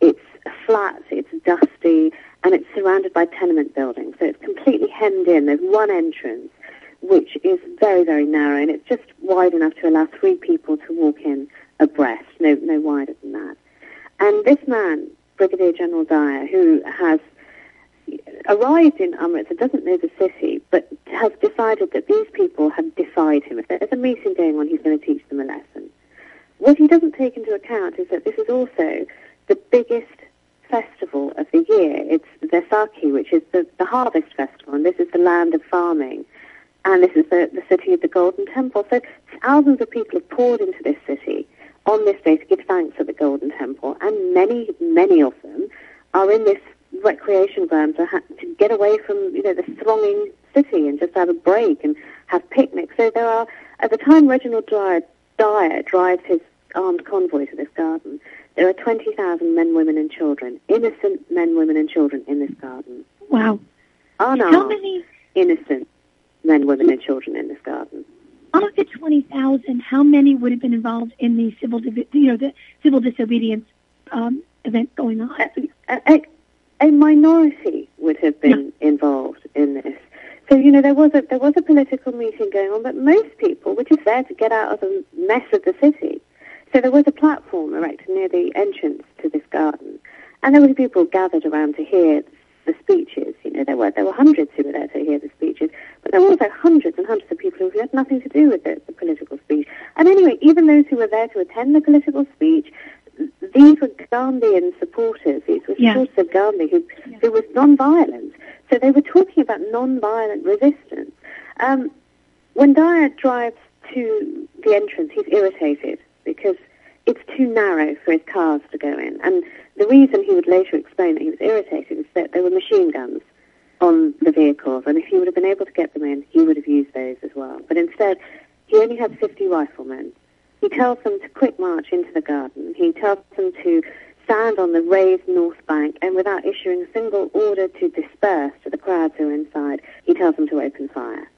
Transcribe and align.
It's 0.00 0.20
flat, 0.66 1.02
it's 1.10 1.28
dusty, 1.44 2.12
and 2.44 2.54
it's 2.54 2.66
surrounded 2.74 3.12
by 3.12 3.26
tenement 3.26 3.74
buildings. 3.74 4.14
So 4.18 4.26
it's 4.26 4.42
completely 4.42 4.88
hemmed 4.88 5.26
in. 5.28 5.46
There's 5.46 5.60
one 5.60 5.90
entrance, 5.90 6.50
which 7.00 7.36
is 7.42 7.58
very, 7.80 8.04
very 8.04 8.26
narrow, 8.26 8.60
and 8.60 8.70
it's 8.70 8.86
just 8.88 9.02
wide 9.20 9.54
enough 9.54 9.74
to 9.80 9.88
allow 9.88 10.06
three 10.06 10.34
people 10.34 10.76
to 10.76 10.92
walk 10.92 11.20
in 11.20 11.48
abreast, 11.80 12.24
no, 12.40 12.54
no 12.62 12.80
wider 12.80 13.14
than 13.22 13.32
that. 13.32 13.56
And 14.20 14.44
this 14.44 14.66
man, 14.66 15.10
Brigadier 15.36 15.72
General 15.72 16.04
Dyer, 16.04 16.46
who 16.46 16.82
has 16.84 17.20
arrived 18.48 19.00
in 19.00 19.14
Amritsar, 19.14 19.54
doesn't 19.54 19.84
know 19.84 19.96
the 19.96 20.10
city, 20.18 20.60
but 20.70 20.88
has 21.06 21.32
decided 21.40 21.92
that 21.92 22.06
these 22.06 22.26
people 22.32 22.70
have 22.70 22.94
defied 22.94 23.44
him. 23.44 23.58
If 23.58 23.68
there's 23.68 23.92
a 23.92 23.96
meeting 23.96 24.34
going 24.34 24.58
on, 24.58 24.68
he's 24.68 24.82
going 24.82 24.98
to 24.98 25.04
teach 25.04 25.26
them 25.28 25.40
a 25.40 25.44
lesson. 25.44 25.90
What 26.58 26.78
he 26.78 26.86
doesn't 26.86 27.12
take 27.12 27.36
into 27.36 27.52
account 27.52 27.98
is 27.98 28.08
that 28.08 28.24
this 28.24 28.36
is 28.36 28.48
also 28.48 29.06
the 29.46 29.56
biggest 29.70 30.06
festival 30.70 31.32
of 31.36 31.46
the 31.52 31.64
year. 31.68 32.04
It's 32.08 32.26
Vaisakhi, 32.42 33.12
which 33.12 33.32
is 33.32 33.42
the, 33.52 33.66
the 33.78 33.84
harvest 33.84 34.34
festival, 34.34 34.74
and 34.74 34.84
this 34.84 34.96
is 34.98 35.08
the 35.12 35.18
land 35.18 35.54
of 35.54 35.62
farming. 35.64 36.24
And 36.84 37.02
this 37.02 37.12
is 37.16 37.28
the, 37.30 37.50
the 37.52 37.62
city 37.68 37.92
of 37.92 38.00
the 38.00 38.08
Golden 38.08 38.46
Temple. 38.46 38.86
So 38.90 39.00
thousands 39.42 39.80
of 39.80 39.90
people 39.90 40.20
have 40.20 40.28
poured 40.30 40.60
into 40.60 40.82
this 40.82 40.96
city 41.06 41.46
on 41.84 42.04
this 42.04 42.20
day 42.24 42.36
to 42.36 42.44
give 42.46 42.60
thanks 42.66 42.96
at 42.98 43.06
the 43.06 43.12
Golden 43.12 43.50
Temple, 43.50 43.96
and 44.00 44.34
many, 44.34 44.68
many 44.80 45.20
of 45.20 45.34
them 45.42 45.68
are 46.14 46.30
in 46.30 46.44
this 46.44 46.60
recreation 47.02 47.66
grounds 47.66 47.96
to, 47.96 48.06
ha- 48.06 48.20
to 48.40 48.54
get 48.58 48.70
away 48.70 48.98
from 48.98 49.16
you 49.34 49.42
know 49.42 49.54
the 49.54 49.62
thronging 49.82 50.30
city 50.54 50.88
and 50.88 50.98
just 50.98 51.14
have 51.14 51.28
a 51.28 51.34
break 51.34 51.82
and 51.84 51.96
have 52.26 52.48
picnics. 52.50 52.94
So 52.96 53.10
there 53.14 53.28
are 53.28 53.46
at 53.80 53.90
the 53.90 53.98
time 53.98 54.26
Reginald 54.26 54.66
Dyer, 54.66 55.02
Dyer 55.38 55.82
drives 55.82 56.22
his 56.24 56.40
armed 56.74 57.04
convoy 57.04 57.46
to 57.46 57.56
this 57.56 57.68
garden. 57.76 58.20
There 58.56 58.68
are 58.68 58.72
twenty 58.72 59.12
thousand 59.14 59.54
men, 59.54 59.74
women, 59.74 59.98
and 59.98 60.10
children, 60.10 60.60
innocent 60.68 61.30
men, 61.30 61.56
women, 61.56 61.76
and 61.76 61.88
children 61.88 62.24
in 62.26 62.40
this 62.40 62.52
garden. 62.60 63.04
Wow! 63.28 63.60
Unarmed, 64.18 64.54
How 64.54 64.66
many 64.66 65.04
innocent 65.34 65.88
men, 66.44 66.66
women, 66.66 66.90
and 66.90 67.00
children 67.00 67.36
in 67.36 67.48
this 67.48 67.60
garden? 67.62 68.04
Out 68.54 68.62
of 68.62 68.74
the 68.74 68.84
twenty 68.84 69.20
thousand, 69.22 69.80
how 69.80 70.02
many 70.02 70.34
would 70.34 70.52
have 70.52 70.60
been 70.60 70.72
involved 70.72 71.12
in 71.18 71.36
the 71.36 71.54
civil, 71.60 71.82
you 71.84 72.06
know, 72.12 72.36
the 72.38 72.54
civil 72.82 73.00
disobedience 73.00 73.66
um, 74.12 74.42
event 74.64 74.94
going 74.96 75.20
on. 75.20 75.34
A, 75.88 76.00
a, 76.06 76.22
a 76.80 76.90
minority 76.90 77.88
would 77.98 78.16
have 78.18 78.40
been 78.40 78.72
yeah. 78.80 78.88
involved 78.88 79.46
in 79.54 79.74
this. 79.74 79.98
So 80.48 80.56
you 80.56 80.70
know 80.70 80.80
there 80.80 80.94
was 80.94 81.10
a 81.14 81.22
there 81.22 81.38
was 81.38 81.54
a 81.56 81.62
political 81.62 82.12
meeting 82.12 82.50
going 82.52 82.70
on, 82.70 82.82
but 82.82 82.94
most 82.94 83.36
people 83.38 83.74
were 83.74 83.84
just 83.84 84.04
there 84.04 84.22
to 84.22 84.34
get 84.34 84.52
out 84.52 84.72
of 84.72 84.80
the 84.80 85.04
mess 85.16 85.44
of 85.52 85.64
the 85.64 85.74
city. 85.80 86.20
So 86.72 86.80
there 86.80 86.90
was 86.90 87.04
a 87.06 87.12
platform 87.12 87.74
erected 87.74 88.08
near 88.08 88.28
the 88.28 88.52
entrance 88.54 89.02
to 89.22 89.28
this 89.28 89.42
garden, 89.50 89.98
and 90.42 90.54
there 90.54 90.62
were 90.62 90.72
people 90.74 91.04
gathered 91.04 91.44
around 91.44 91.74
to 91.76 91.84
hear 91.84 92.22
the 92.66 92.74
speeches. 92.80 93.34
You 93.42 93.52
know, 93.52 93.64
there 93.64 93.76
were 93.76 93.90
there 93.90 94.04
were 94.04 94.12
hundreds 94.12 94.50
who 94.56 94.64
were 94.64 94.72
there 94.72 94.88
to 94.88 94.98
hear 94.98 95.18
the 95.18 95.30
speeches, 95.36 95.70
but 96.02 96.12
there 96.12 96.20
were 96.20 96.28
also 96.28 96.48
hundreds 96.50 96.98
and 96.98 97.06
hundreds 97.06 97.30
of 97.32 97.38
people 97.38 97.70
who 97.70 97.80
had 97.80 97.92
nothing 97.94 98.20
to 98.20 98.28
do 98.28 98.50
with 98.50 98.62
the, 98.64 98.80
the 98.86 98.92
political 98.92 99.38
speech. 99.38 99.66
And 99.96 100.06
anyway, 100.06 100.36
even 100.42 100.66
those 100.66 100.84
who 100.90 100.96
were 100.96 101.06
there 101.06 101.28
to 101.28 101.40
attend 101.40 101.74
the 101.74 101.80
political 101.80 102.26
speech, 102.36 102.72
these 103.54 103.80
were 103.80 103.88
Gandhian 104.12 104.78
supporters. 104.78 105.42
These 105.46 105.62
were 105.66 105.74
yeah. 105.78 105.92
supporters 105.92 106.18
of 106.18 106.32
Gandhi 106.32 106.68
who 106.68 106.84
yeah. 107.06 107.18
who 107.20 107.32
was 107.32 107.44
non-violent. 107.54 108.32
So 108.70 108.78
they 108.78 108.90
were 108.90 109.00
talking 109.02 109.42
about 109.42 109.60
non-violent 109.70 110.44
resistance. 110.44 111.12
Um, 111.60 111.90
when 112.54 112.72
Dyer 112.72 113.08
drives 113.10 113.56
to 113.94 114.48
the 114.64 114.74
entrance, 114.74 115.12
he's 115.14 115.26
irritated 115.28 115.98
because 116.24 116.56
it's 117.06 117.20
too 117.36 117.46
narrow 117.46 117.94
for 118.04 118.12
his 118.12 118.22
cars 118.26 118.60
to 118.72 118.78
go 118.78 118.98
in. 118.98 119.20
And 119.22 119.44
the 119.76 119.86
reason 119.86 120.24
he 120.24 120.34
would 120.34 120.48
later 120.48 120.76
explain 120.76 121.14
that 121.14 121.22
he 121.22 121.30
was 121.30 121.40
irritated 121.40 121.98
is 121.98 122.06
that 122.14 122.32
there 122.32 122.42
were 122.42 122.50
machine 122.50 122.90
guns 122.90 123.20
on 123.80 124.14
the 124.22 124.32
vehicles, 124.32 124.84
and 124.86 124.96
if 124.96 125.04
he 125.04 125.18
would 125.18 125.26
have 125.26 125.34
been 125.34 125.44
able 125.44 125.66
to 125.66 125.72
get 125.72 125.92
them 125.92 126.02
in, 126.02 126.24
he 126.30 126.40
would 126.42 126.56
have 126.56 126.66
used 126.66 126.92
those 126.94 127.16
as 127.22 127.30
well. 127.34 127.60
But 127.68 127.76
instead, 127.76 128.16
he 128.66 128.78
only 128.78 128.96
had 128.96 129.18
50 129.18 129.46
riflemen. 129.46 130.12
He 130.66 130.76
tells 130.76 130.98
them 131.04 131.20
to 131.20 131.28
quick 131.28 131.60
march 131.60 131.92
into 131.92 132.12
the 132.12 132.20
garden. 132.20 132.74
He 132.76 132.90
tells 132.90 133.20
them 133.36 133.52
to 133.62 133.82
stand 134.24 134.58
on 134.58 134.72
the 134.72 134.82
raised 134.82 135.22
north 135.28 135.64
bank, 135.68 135.96
and 136.02 136.16
without 136.16 136.44
issuing 136.44 136.82
a 136.82 136.92
single 136.92 137.30
order 137.34 137.68
to 137.68 137.88
disperse 137.88 138.50
to 138.64 138.70
the 138.70 138.76
crowds 138.76 139.14
who 139.16 139.28
are 139.28 139.32
inside, 139.32 139.80
he 140.02 140.12
tells 140.12 140.34
them 140.34 140.48
to 140.48 140.60
open 140.60 140.88
fire, 140.88 141.30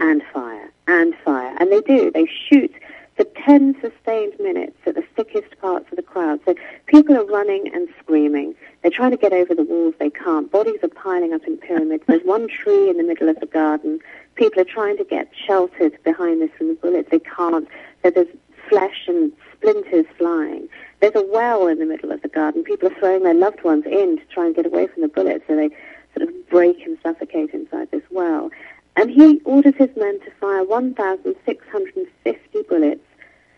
and 0.00 0.22
fire, 0.34 0.70
and 0.86 1.14
fire. 1.24 1.56
And 1.58 1.72
they 1.72 1.80
do. 1.80 2.10
They 2.10 2.26
shoot 2.26 2.74
for 3.16 3.24
10 3.24 3.80
sustained 3.80 4.34
minutes 4.38 4.76
at 4.84 4.96
the 4.96 5.04
thickest 5.16 5.58
parts 5.62 5.86
of 5.90 5.96
the 5.96 6.02
crowd. 6.02 6.40
So 6.44 6.54
people 6.84 7.16
are 7.16 7.24
running 7.24 7.70
and 7.72 7.88
screaming. 8.00 8.54
They're 8.82 8.90
trying 8.90 9.12
to 9.12 9.16
get 9.16 9.32
over 9.32 9.54
the 9.54 9.62
walls. 9.62 9.94
They 9.98 10.10
can't. 10.10 10.52
Bodies 10.52 10.80
are 10.82 10.88
piling 10.88 11.32
up 11.32 11.44
in 11.46 11.56
pyramids. 11.56 12.02
There's 12.06 12.24
one 12.24 12.48
tree 12.48 12.90
in 12.90 12.98
the 12.98 13.02
middle 13.02 13.30
of 13.30 13.40
the 13.40 13.46
garden. 13.46 14.00
People 14.34 14.60
are 14.60 14.66
trying 14.66 14.98
to 14.98 15.04
get 15.04 15.30
sheltered 15.46 15.96
behind 16.04 16.42
this 16.42 16.50
from 16.58 16.68
the 16.68 16.74
bullets. 16.74 17.08
They 17.10 17.20
can't. 17.20 17.66
So 18.02 18.10
there's 18.10 18.28
flesh 18.68 19.04
and 19.08 19.32
splinters 19.52 20.06
flying. 20.18 20.68
There's 21.00 21.14
a 21.14 21.26
well 21.32 21.66
in 21.66 21.78
the 21.78 21.86
middle 21.86 22.12
of 22.12 22.22
the 22.22 22.28
garden. 22.28 22.64
People 22.64 22.88
are 22.88 22.98
throwing 22.98 23.22
their 23.22 23.34
loved 23.34 23.62
ones 23.64 23.84
in 23.86 24.18
to 24.18 24.24
try 24.26 24.46
and 24.46 24.54
get 24.54 24.66
away 24.66 24.86
from 24.86 25.02
the 25.02 25.08
bullets, 25.08 25.44
so 25.46 25.56
they 25.56 25.70
sort 26.16 26.28
of 26.28 26.48
break 26.48 26.84
and 26.86 26.96
suffocate 27.02 27.50
inside 27.50 27.90
this 27.90 28.02
well. 28.10 28.50
And 28.96 29.10
he 29.10 29.40
orders 29.44 29.74
his 29.76 29.90
men 29.96 30.20
to 30.20 30.30
fire 30.40 30.64
1,650 30.64 32.62
bullets, 32.68 33.00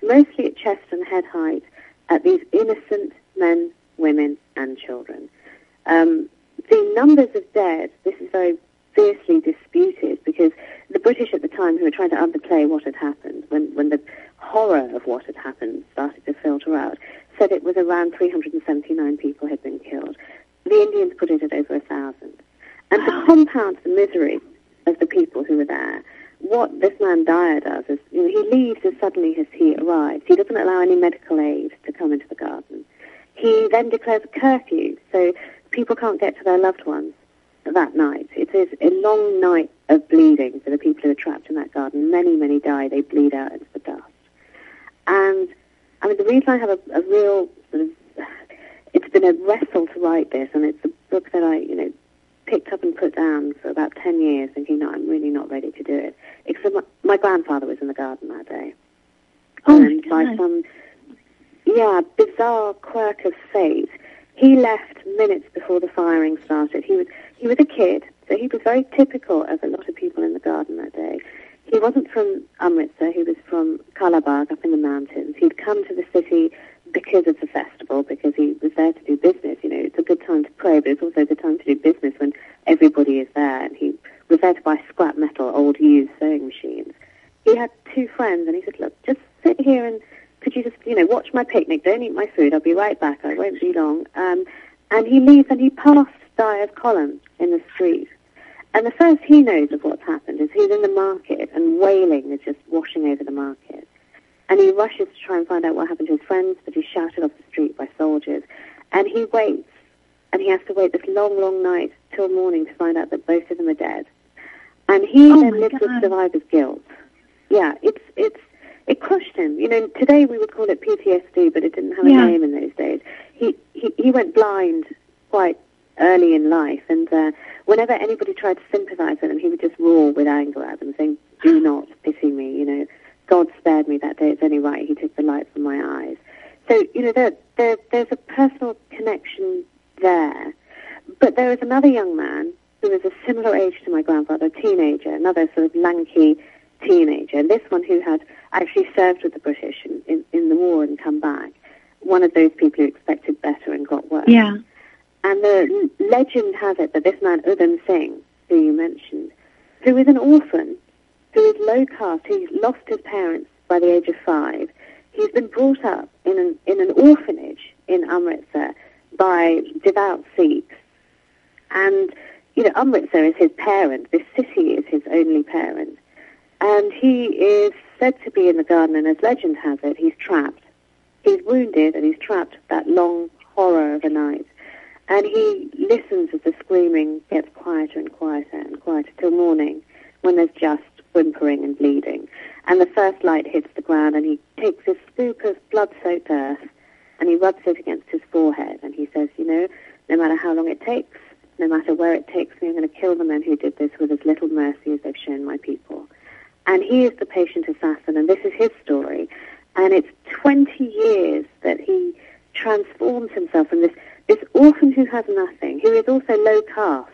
mostly 0.03 0.47
at 0.47 0.57
chest 0.57 0.83
and 0.91 1.07
head 1.07 1.25
height, 1.27 1.63
at 2.09 2.25
these 2.25 2.41
innocent 2.53 3.13
men, 3.37 3.71
women, 3.99 4.39
and 4.57 4.79
children. 4.79 5.29
Um, 5.85 6.29
the 6.71 6.93
numbers 6.97 7.35
of 7.35 7.53
dead, 7.53 7.91
this 8.05 8.15
is 8.21 8.31
very 8.33 8.57
fiercely 8.95 9.41
disputed 9.41 10.25
because 10.25 10.53
the 10.91 10.99
British 10.99 11.35
at 11.35 11.43
the 11.43 11.49
time, 11.49 11.77
who 11.79 11.85
were 11.85 11.91
trying 11.91 12.11
to 12.11 12.17
underplay 12.17 12.67
what 12.69 12.85
had 12.85 12.97
happened, 12.97 13.45
when, 13.51 13.75
when 13.75 13.91
the 13.91 14.01
horror 14.47 14.89
of 14.95 15.07
what 15.07 15.25
had 15.27 15.37
happened 15.37 15.85
started 15.93 16.25
to 16.27 16.35
filter 16.35 16.77
out, 16.77 16.99
said 17.39 17.53
it 17.53 17.63
was 17.63 17.77
around 17.77 18.15
379 18.17 19.17
people 19.19 19.49
had 19.49 19.63
been 19.63 19.79
killed. 19.81 20.17
The 20.65 20.83
Indians 20.83 21.13
put 21.19 21.31
it 21.31 21.43
at 21.43 21.53
over 21.53 21.77
a 21.77 21.81
thousand. 21.81 22.33
And 22.91 23.05
to 23.05 23.25
compound 23.27 23.79
the 23.83 23.91
misery 23.91 24.41
of 24.87 24.99
the 24.99 25.07
people 25.07 25.45
who 25.45 25.57
were 25.57 25.65
there, 25.65 26.03
what 26.39 26.81
this 26.81 26.93
man 27.01 27.25
Dyer 27.25 27.61
does 27.61 27.85
is 27.89 27.99
you 28.13 28.23
know, 28.23 28.29
he 28.29 28.57
leaves 28.57 28.81
as 28.85 28.95
suddenly 29.01 29.37
as 29.39 29.47
he 29.53 29.75
arrives. 29.77 30.23
He 30.27 30.37
doesn't 30.37 30.57
allow 30.57 30.81
any 30.81 30.97
medical 30.97 31.41
aid 31.41 31.73
to 31.85 31.93
come 31.93 32.13
into 32.13 32.29
the 32.29 32.35
garden. 32.35 32.85
He 33.35 33.69
then 33.71 33.91
declares 33.91 34.23
a 34.25 34.39
curfew, 34.39 34.97
so 35.13 35.33
people 35.71 35.97
can't 35.97 36.21
get 36.21 36.39
to 36.39 36.45
their 36.45 36.59
loved 36.59 36.87
ones 36.87 37.13
that 37.65 37.95
night. 37.97 38.29
It 38.37 38.55
is 38.55 38.69
a 38.81 38.91
long 39.01 39.41
night 39.41 39.71
of 39.89 40.09
bleeding 40.09 40.61
for 40.61 40.71
the 40.71 40.79
people 40.79 41.03
who 41.03 41.11
are 41.11 41.15
trapped 41.15 41.49
in 41.49 41.57
that 41.57 41.73
garden. 41.73 42.11
Many, 42.11 42.37
many 42.37 42.61
die. 42.61 42.89
They 42.89 43.01
bleed 43.01 43.35
out 43.35 43.53
into 43.53 43.67
the 43.73 43.81
dust. 43.81 44.03
And 45.07 45.49
I 46.03 46.09
mean, 46.09 46.17
the 46.17 46.25
reason 46.25 46.49
I 46.49 46.57
have 46.59 46.71
a, 46.71 46.79
a 46.95 47.03
real 47.03 47.49
sort 47.71 47.83
of, 47.83 47.89
it's 48.93 49.09
been 49.09 49.25
a 49.25 49.33
wrestle 49.45 49.87
to 49.87 50.01
write 50.01 50.31
this, 50.31 50.49
and 50.53 50.65
it's 50.65 50.85
a 50.85 50.89
book 51.11 51.31
that 51.33 51.43
I, 51.43 51.59
you 51.59 51.75
know, 51.75 51.93
picked 52.47 52.73
up 52.73 52.83
and 52.83 52.97
put 52.97 53.17
down 53.17 53.55
for 53.61 53.69
about 53.69 53.95
10 53.97 54.21
years, 54.21 54.51
thinking, 54.55 54.79
no, 54.79 54.91
I'm 54.91 55.09
really 55.09 55.31
not 55.31 55.51
ready 55.51 55.73
to 55.73 55.83
do 55.83 55.97
it. 55.97 56.17
Except 56.47 56.75
my, 56.75 56.83
my 57.03 57.17
grandfather 57.17 57.67
was 57.67 57.79
in 57.81 57.89
the 57.89 57.95
garden 57.95 58.29
that 58.29 58.49
day. 58.49 58.75
Oh, 59.67 59.83
and 59.83 60.05
by 60.09 60.25
some, 60.37 60.63
yeah, 61.65 62.01
bizarre 62.17 62.73
quirk 62.75 63.25
of 63.25 63.33
fate, 63.53 63.91
he 64.37 64.57
left 64.57 65.05
minutes 65.17 65.47
before 65.55 65.81
the 65.81 65.89
firing 65.89 66.39
started. 66.45 66.85
He 66.85 66.95
was, 66.95 67.07
he 67.37 67.49
was 67.49 67.57
a 67.59 67.65
kid, 67.65 68.05
so 68.29 68.37
he 68.37 68.47
was 68.47 68.61
very 68.63 68.85
typical 68.97 69.43
of 69.43 69.63
a 69.63 69.67
lot 69.67 69.89
of 69.89 69.97
people 69.97 70.23
in 70.23 70.35
the 70.35 70.41
garden 70.41 70.77
that 70.77 70.93
day. 70.93 71.19
He 71.71 71.79
wasn't 71.79 72.11
from 72.11 72.43
Amritsar, 72.61 73.13
he 73.13 73.23
was 73.23 73.37
from 73.49 73.81
Kalabagh 73.95 74.51
up 74.53 74.65
in 74.65 74.71
the 74.71 74.77
mountains. 74.77 75.35
He'd 75.37 75.57
come 75.59 75.87
to 75.87 75.95
the 75.95 76.05
city 76.13 76.51
because 76.93 77.27
of 77.27 77.39
the 77.41 77.47
festival, 77.47 78.03
because 78.03 78.35
he 78.35 78.57
was 78.63 78.73
there 78.77 78.93
to 78.93 79.05
do 79.05 79.17
business. 79.17 79.59
You 79.63 79.71
know, 79.71 79.81
it's 79.81 79.99
a 79.99 80.03
good 80.03 80.25
time 80.25 80.45
to 80.45 80.51
pray, 80.53 80.81
but 80.81 80.93
it's 80.93 81.03
also 81.03 81.23
a 81.23 81.27
good 81.27 81.41
time 81.41 81.59
to 81.59 81.65
do 81.65 81.77
business 81.77 82.15
when 82.19 82.33
everybody 82.67 83.19
is 83.19 83.29
there. 83.35 83.65
And 83.65 83.77
he 83.77 83.95
was 84.29 84.41
there 84.41 84.55
to 84.55 84.61
buy 84.63 84.81
scrap 84.89 85.19
metal, 85.19 85.51
old 85.55 85.79
used 85.81 86.13
sewing 86.21 86.47
machines. 86.47 86.93
He 87.45 87.57
had 87.57 87.71
two 87.95 88.09
friends, 88.09 88.47
and 88.47 88.57
he 88.57 88.63
said, 88.63 88.79
look, 88.79 88.95
just 89.05 89.21
sit 89.43 89.61
here 89.61 89.87
and 89.87 90.01
could 90.41 90.55
you 90.55 90.63
just, 90.63 90.77
you 90.87 90.95
know, 90.95 91.07
watch 91.07 91.35
my 91.35 91.43
picnic, 91.43 91.83
don't 91.83 92.03
eat 92.03 92.15
my 92.15 92.27
food, 92.37 92.55
I'll 92.55 92.61
be 92.61 92.75
right 92.75 92.99
back, 92.99 93.25
I 93.25 93.35
won't 93.35 93.61
be 93.61 93.73
long. 93.73 94.07
Um, 94.15 94.45
and 94.93 95.07
he 95.07 95.19
leaves 95.19 95.49
and 95.51 95.61
he 95.61 95.71
passed 95.71 96.11
Dyer's 96.37 96.71
column 96.77 97.21
in 97.41 97.51
the 97.51 97.61
street. 97.75 98.09
And 98.77 98.85
the 98.85 98.91
first 98.91 99.23
he 99.25 99.41
knows 99.41 99.73
of 99.73 99.85
what's 99.85 100.03
happened 100.03 100.39
is 100.39 100.51
he's 100.53 100.71
in 100.71 100.83
the 100.83 100.91
market 100.91 101.49
and 101.55 101.81
wailing 101.81 102.31
is 102.31 102.41
just 102.45 102.59
washing 102.69 103.11
over 103.11 103.25
the 103.25 103.31
market. 103.31 103.89
And 104.51 104.61
he 104.61 104.71
rushes 104.71 105.09
to 105.09 105.27
try 105.27 105.39
and 105.39 105.49
find 105.49 105.65
out 105.65 105.75
what 105.75 105.89
happened 105.89 106.09
to 106.09 106.19
his 106.19 106.27
friends, 106.27 106.59
but 106.63 106.75
he's 106.75 106.85
shouted 106.85 107.25
off 107.25 107.31
the 107.39 107.43
street 107.51 107.75
by 107.79 107.89
soldiers. 107.97 108.43
And 108.93 109.09
he 109.09 109.25
waits, 109.25 109.71
and 110.31 110.43
he 110.43 110.51
has 110.51 110.61
to 110.67 110.75
wait 110.75 110.93
this 110.93 111.01
long, 111.09 111.41
long 111.41 111.63
night 111.63 111.91
till 112.15 112.29
morning 112.29 112.67
to 112.67 112.75
find 112.75 112.99
out 112.99 113.09
that 113.13 113.27
both 113.27 113.51
of 113.51 113.57
them 113.57 113.67
are 113.67 113.73
dead. 113.73 114.05
And 114.91 115.05
he 115.07 115.33
oh 115.33 115.41
then 115.41 115.59
lives 115.59 115.73
God. 115.73 115.81
with 115.81 116.03
survivor's 116.03 116.43
guilt. 116.51 116.83
Yeah, 117.49 117.77
it's 117.81 118.03
it's 118.15 118.41
it 118.87 119.01
crushed 119.01 119.37
him. 119.37 119.59
You 119.59 119.71
know, 119.71 119.87
today 119.99 120.27
we 120.27 120.37
would 120.37 120.53
call 120.53 120.69
it 120.69 120.83
PTSD, 120.83 121.55
but 121.55 121.65
it 121.65 121.75
didn't 121.75 121.97
have 121.97 122.07
yeah. 122.07 122.25
a 122.25 122.27
name 122.27 122.45
in 122.45 122.53
those 122.53 122.75
days. 122.77 123.01
He 123.33 123.57
he 123.73 123.91
he 123.97 124.11
went 124.11 124.35
blind 124.35 124.85
quite 125.31 125.59
early 125.99 126.35
in 126.35 126.51
life, 126.51 126.83
and 126.89 127.13
uh, 127.13 127.33
whenever 127.65 127.93
anybody 127.93 128.35
tried 128.35 128.59
to 128.59 128.63
sympathise 128.71 129.19
with 129.21 129.31
him, 129.31 129.39
he 129.39 129.49
would 129.49 129.61
just 129.61 129.79
roar 129.79 130.13
with 130.13 130.27
anger 130.27 130.65
at 130.65 130.81
them, 130.81 130.95
saying, 130.97 131.17
"Do 131.43 131.61
not 131.69 131.89
pity 132.03 132.29
me." 132.29 132.59
You 132.59 132.65
know, 132.65 132.87
God 133.27 133.49
spared 133.59 133.89
me 133.89 133.99
that 133.99 134.19
day. 134.19 134.31
It's 134.31 134.43
only 134.43 134.59
right. 134.59 134.87
He 134.87 134.95
took 134.95 135.15
the 135.17 135.23
light 135.23 135.51
from 135.53 135.63
my 135.63 135.81
eyes. 135.83 136.17
So 136.69 136.85
you 136.95 137.03
know, 137.03 137.13
there, 137.13 137.33
there 137.57 137.77
there's 137.93 138.09
a 138.11 138.17
personal 138.17 138.77
connection 138.91 139.65
there. 140.01 140.55
But 141.21 141.37
there 141.37 141.53
is 141.53 141.59
another 141.63 141.89
young 141.89 142.17
man 142.17 142.53
who 142.83 142.91
is 142.91 143.05
a 143.05 143.13
similar 143.27 143.55
age 143.57 143.75
to 143.85 143.91
my 143.91 144.03
grandfather, 144.03 144.47
a 144.47 144.51
teenager, 144.51 145.15
another 145.15 145.49
sort 145.55 145.67
of 145.67 145.75
lanky 145.75 146.37
teenager, 146.83 147.39
and 147.39 147.49
this 147.49 147.63
one 147.69 147.83
who 147.85 148.01
had 148.01 148.21
actually 148.53 148.89
served 148.95 149.23
with 149.23 149.33
the 149.33 149.39
British 149.39 149.77
in, 149.85 150.03
in, 150.07 150.25
in 150.33 150.49
the 150.49 150.57
war 150.57 150.83
and 150.83 150.99
come 150.99 151.21
back. 151.21 151.53
One 152.01 152.23
of 152.23 152.35
those 152.35 152.51
people 152.57 152.85
who 152.85 152.89
expected 152.89 153.41
better 153.41 153.73
and 153.73 153.87
got 153.87 154.11
worse. 154.11 154.25
Yeah. 154.29 154.57
And 155.27 155.43
the 155.43 155.91
legend 155.99 156.55
has 156.55 156.79
it 156.79 156.93
that 156.93 157.03
this 157.03 157.21
man, 157.21 157.43
Udham 157.43 157.85
Singh, 157.85 158.17
who 158.49 158.63
you 158.63 158.73
mentioned, 158.73 159.33
who 159.83 159.97
is 159.97 160.07
an 160.07 160.19
orphan, 160.19 160.77
who 161.33 161.51
is 161.51 161.57
low 161.59 161.85
caste, 161.85 162.25
he's 162.29 162.49
lost 162.63 162.79
his 162.87 163.01
parents 163.01 163.51
by 163.67 163.81
the 163.81 163.93
age 163.93 164.07
of 164.07 164.15
five, 164.25 164.71
he's 165.11 165.31
been 165.31 165.49
brought 165.49 165.85
up 165.85 166.09
in 166.25 166.39
an, 166.39 166.57
in 166.67 166.81
an 166.81 166.93
orphanage 166.93 167.75
in 167.89 168.09
Amritsar 168.09 168.73
by 169.19 169.63
devout 169.83 170.25
Sikhs. 170.37 170.77
And, 171.73 172.15
you 172.55 172.63
know, 172.63 172.73
Amritsar 172.77 173.25
is 173.25 173.35
his 173.37 173.51
parent, 173.59 174.09
this 174.13 174.23
city 174.37 174.75
is 174.75 174.85
his 174.87 175.03
only 175.11 175.43
parent. 175.43 175.99
And 176.61 176.93
he 176.93 177.25
is 177.25 177.73
said 177.99 178.15
to 178.23 178.31
be 178.31 178.49
in 178.49 178.59
the 178.59 178.65
garden, 178.65 178.95
and 178.95 179.09
as 179.09 179.17
legend 179.25 179.57
has 179.57 179.81
it, 179.83 179.97
he's 179.97 180.15
trapped. 180.21 180.63
He's 181.25 181.43
wounded 181.45 181.97
and 181.97 182.05
he's 182.05 182.19
trapped 182.21 182.59
that 182.69 182.87
long 182.87 183.29
horror 183.57 183.97
of 183.97 184.05
a 184.05 184.09
night. 184.09 184.47
And 185.09 185.25
he 185.27 185.71
listens 185.79 186.31
as 186.35 186.41
the 186.43 186.55
screaming 186.61 187.21
gets 187.31 187.49
quieter 187.55 187.99
and 187.99 188.13
quieter 188.13 188.59
and 188.59 188.81
quieter 188.81 189.11
till 189.19 189.31
morning 189.31 189.83
when 190.23 190.37
there's 190.37 190.51
just 190.59 190.83
whimpering 191.13 191.63
and 191.63 191.79
bleeding. 191.79 192.29
And 192.67 192.81
the 192.81 192.87
first 192.87 193.23
light 193.23 193.47
hits 193.47 193.69
the 193.77 193.83
ground 193.83 194.17
and 194.17 194.25
he 194.25 194.41
takes 194.57 194.87
a 194.89 194.97
scoop 195.13 195.45
of 195.45 195.57
blood-soaked 195.71 196.31
earth 196.31 196.69
and 197.21 197.29
he 197.29 197.37
rubs 197.37 197.61
it 197.67 197.79
against 197.79 198.09
his 198.09 198.21
forehead, 198.31 198.79
and 198.83 198.95
he 198.95 199.09
says, 199.15 199.29
you 199.39 199.47
know, 199.47 199.69
no 200.09 200.17
matter 200.17 200.37
how 200.37 200.53
long 200.53 200.69
it 200.69 200.81
takes, 200.83 201.19
no 201.59 201.67
matter 201.67 201.95
where 201.95 202.15
it 202.15 202.29
takes 202.29 202.61
me, 202.61 202.69
I'm 202.69 202.77
going 202.77 202.89
to 202.89 202.95
kill 202.95 203.17
the 203.17 203.25
men 203.25 203.43
who 203.43 203.57
did 203.57 203.79
this 203.79 203.91
with 203.99 204.13
as 204.13 204.19
little 204.25 204.49
mercy 204.49 204.93
as 204.93 205.01
they've 205.03 205.17
shown 205.17 205.45
my 205.45 205.57
people. 205.57 206.07
And 206.67 206.83
he 206.83 207.05
is 207.05 207.13
the 207.19 207.25
patient 207.25 207.67
assassin, 207.69 208.17
and 208.17 208.29
this 208.29 208.41
is 208.45 208.53
his 208.53 208.71
story. 208.85 209.29
And 209.77 209.95
it's 209.95 210.09
20 210.43 210.85
years 210.85 211.47
that 211.63 211.81
he 211.81 212.13
transforms 212.53 213.31
himself 213.33 213.69
from 213.69 213.81
this, 213.83 213.93
this 214.27 214.39
orphan 214.55 214.93
who 214.93 215.05
has 215.07 215.25
nothing, 215.29 215.81
who 215.81 215.93
is 215.93 216.07
also 216.09 216.37
low 216.37 216.63
caste. 216.63 217.11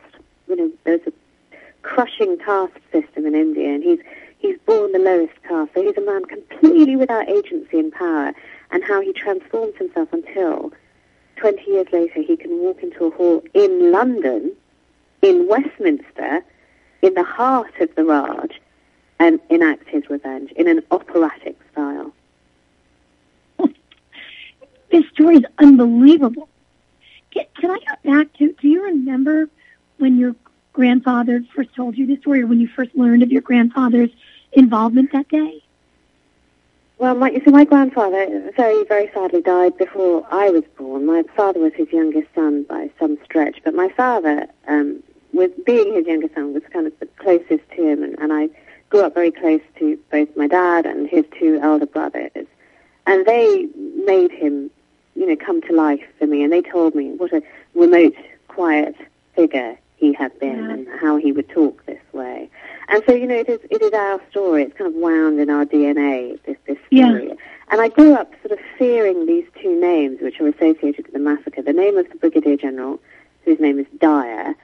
You 0.48 0.57
know, 0.57 0.70
there's 0.85 1.01
a 1.07 1.12
crushing 1.83 2.38
caste 2.38 2.79
system 2.90 3.27
in 3.27 3.35
India, 3.35 3.68
and 3.68 3.83
he's, 3.83 3.98
he's 4.38 4.57
born 4.66 4.92
the 4.92 4.98
lowest 4.98 5.35
caste. 5.42 5.70
So 5.75 5.83
he's 5.83 5.96
a 5.96 6.01
man 6.01 6.25
completely 6.25 6.96
without 6.96 7.29
agency 7.29 7.79
and 7.79 7.92
power, 7.92 8.33
and 8.70 8.85
how 8.85 9.01
he 9.01 9.12
transforms 9.12 9.77
himself 9.77 10.12
until 10.12 10.72
20 11.37 11.70
years 11.70 11.87
later 11.92 12.22
he 12.22 12.37
can 12.37 12.59
walk 12.59 12.83
into 12.83 13.07
a 13.07 13.11
hall 13.11 13.42
in 13.55 13.90
London, 13.90 14.53
in 15.20 15.48
Westminster, 15.48 16.42
in 17.03 17.14
the 17.14 17.25
heart 17.25 17.72
of 17.81 17.94
the 17.94 18.05
Raj, 18.05 18.61
and 19.18 19.40
enact 19.51 19.88
his 19.88 20.09
revenge 20.09 20.51
in 20.53 20.68
an 20.68 20.83
operatic 20.90 21.57
style. 21.72 22.12
This 24.90 25.09
story 25.14 25.37
is 25.37 25.44
unbelievable. 25.59 26.48
Can, 27.33 27.71
I 27.71 27.79
go 27.79 28.18
back 28.18 28.33
to, 28.35 28.53
do 28.61 28.68
you 28.68 28.85
remember 28.85 29.49
when 29.99 30.18
your 30.18 30.35
grandfather 30.73 31.45
first 31.55 31.75
told 31.75 31.97
you 31.97 32.07
this 32.07 32.21
story 32.21 32.42
or 32.42 32.47
when 32.47 32.61
you 32.61 32.68
first 32.68 32.95
learned 32.95 33.23
of 33.23 33.31
your 33.31 33.42
grandfather's 33.42 34.11
involvement 34.53 35.12
that 35.12 35.29
day? 35.29 35.62
Well, 36.99 37.14
my, 37.16 37.40
so 37.45 37.51
my 37.51 37.64
grandfather 37.64 38.53
very, 38.57 38.85
very 38.85 39.11
sadly 39.12 39.42
died 39.42 39.77
before 39.77 40.27
I 40.31 40.51
was 40.51 40.62
born. 40.77 41.07
My 41.07 41.25
father 41.37 41.61
was 41.61 41.73
his 41.75 41.90
youngest 41.90 42.29
son 42.35 42.64
by 42.64 42.90
some 42.99 43.18
stretch, 43.25 43.61
but 43.64 43.75
my 43.75 43.88
father, 43.88 44.47
um, 44.68 45.03
with 45.33 45.64
being 45.64 45.95
his 45.95 46.07
youngest 46.07 46.35
son, 46.35 46.55
was 46.55 46.62
kind 46.73 46.87
of 46.87 46.99
the 47.01 47.07
closest 47.07 47.68
to 47.77 47.88
him, 47.88 48.03
and, 48.05 48.16
and 48.18 48.33
I 48.33 48.51
grew 48.90 49.01
up 49.01 49.14
very 49.14 49.33
close 49.33 49.62
to 49.79 49.99
both 50.11 50.29
my 50.37 50.47
dad 50.47 50.87
and 50.87 51.09
his 51.09 51.25
two 51.38 51.59
elder 51.61 51.87
brothers, 51.87 52.47
and 53.07 53.27
they 53.27 53.66
made 54.05 54.31
him 54.31 54.71
you 55.14 55.27
know, 55.27 55.37
come 55.37 55.61
to 55.62 55.73
life 55.73 56.05
me. 56.33 56.42
And 56.42 56.53
they 56.53 56.62
told 56.62 56.95
me 56.95 57.11
what 57.12 57.33
a 57.33 57.42
remote, 57.75 58.16
quiet 58.49 58.97
figure 59.35 59.79
he 59.97 60.12
had 60.12 60.37
been 60.40 60.64
yeah. 60.64 60.71
and 60.71 60.88
how 61.01 61.16
he 61.16 61.31
would 61.31 61.49
talk 61.49 61.87
this 61.87 62.01
way. 62.12 62.51
And 62.88 63.03
so, 63.07 63.14
you 63.14 63.27
know, 63.27 63.37
it 63.37 63.49
is 63.49 63.61
it 63.71 63.81
is 63.81 63.92
our 63.92 64.21
story. 64.31 64.64
It's 64.64 64.77
kind 64.77 64.88
of 64.88 64.95
wound 64.95 65.38
in 65.38 65.49
our 65.49 65.64
DNA, 65.64 66.42
this 66.45 66.57
this 66.66 66.79
story. 66.92 67.29
Yeah. 67.29 67.35
And 67.71 67.81
I 67.81 67.88
grew 67.88 68.12
up 68.14 68.33
sort 68.42 68.59
of 68.59 68.64
fearing 68.77 69.27
these 69.27 69.47
two 69.62 69.81
names, 69.81 70.21
which 70.21 70.40
are 70.40 70.49
associated 70.49 71.07
with 71.07 71.12
the 71.12 71.18
massacre. 71.18 71.62
The 71.62 71.73
name 71.73 71.97
of 71.97 72.09
the 72.11 72.16
Brigadier 72.16 72.57
General, 72.57 73.01
whose 73.45 73.61
name 73.61 73.79
is 73.79 73.87
Dyer, 73.99 74.55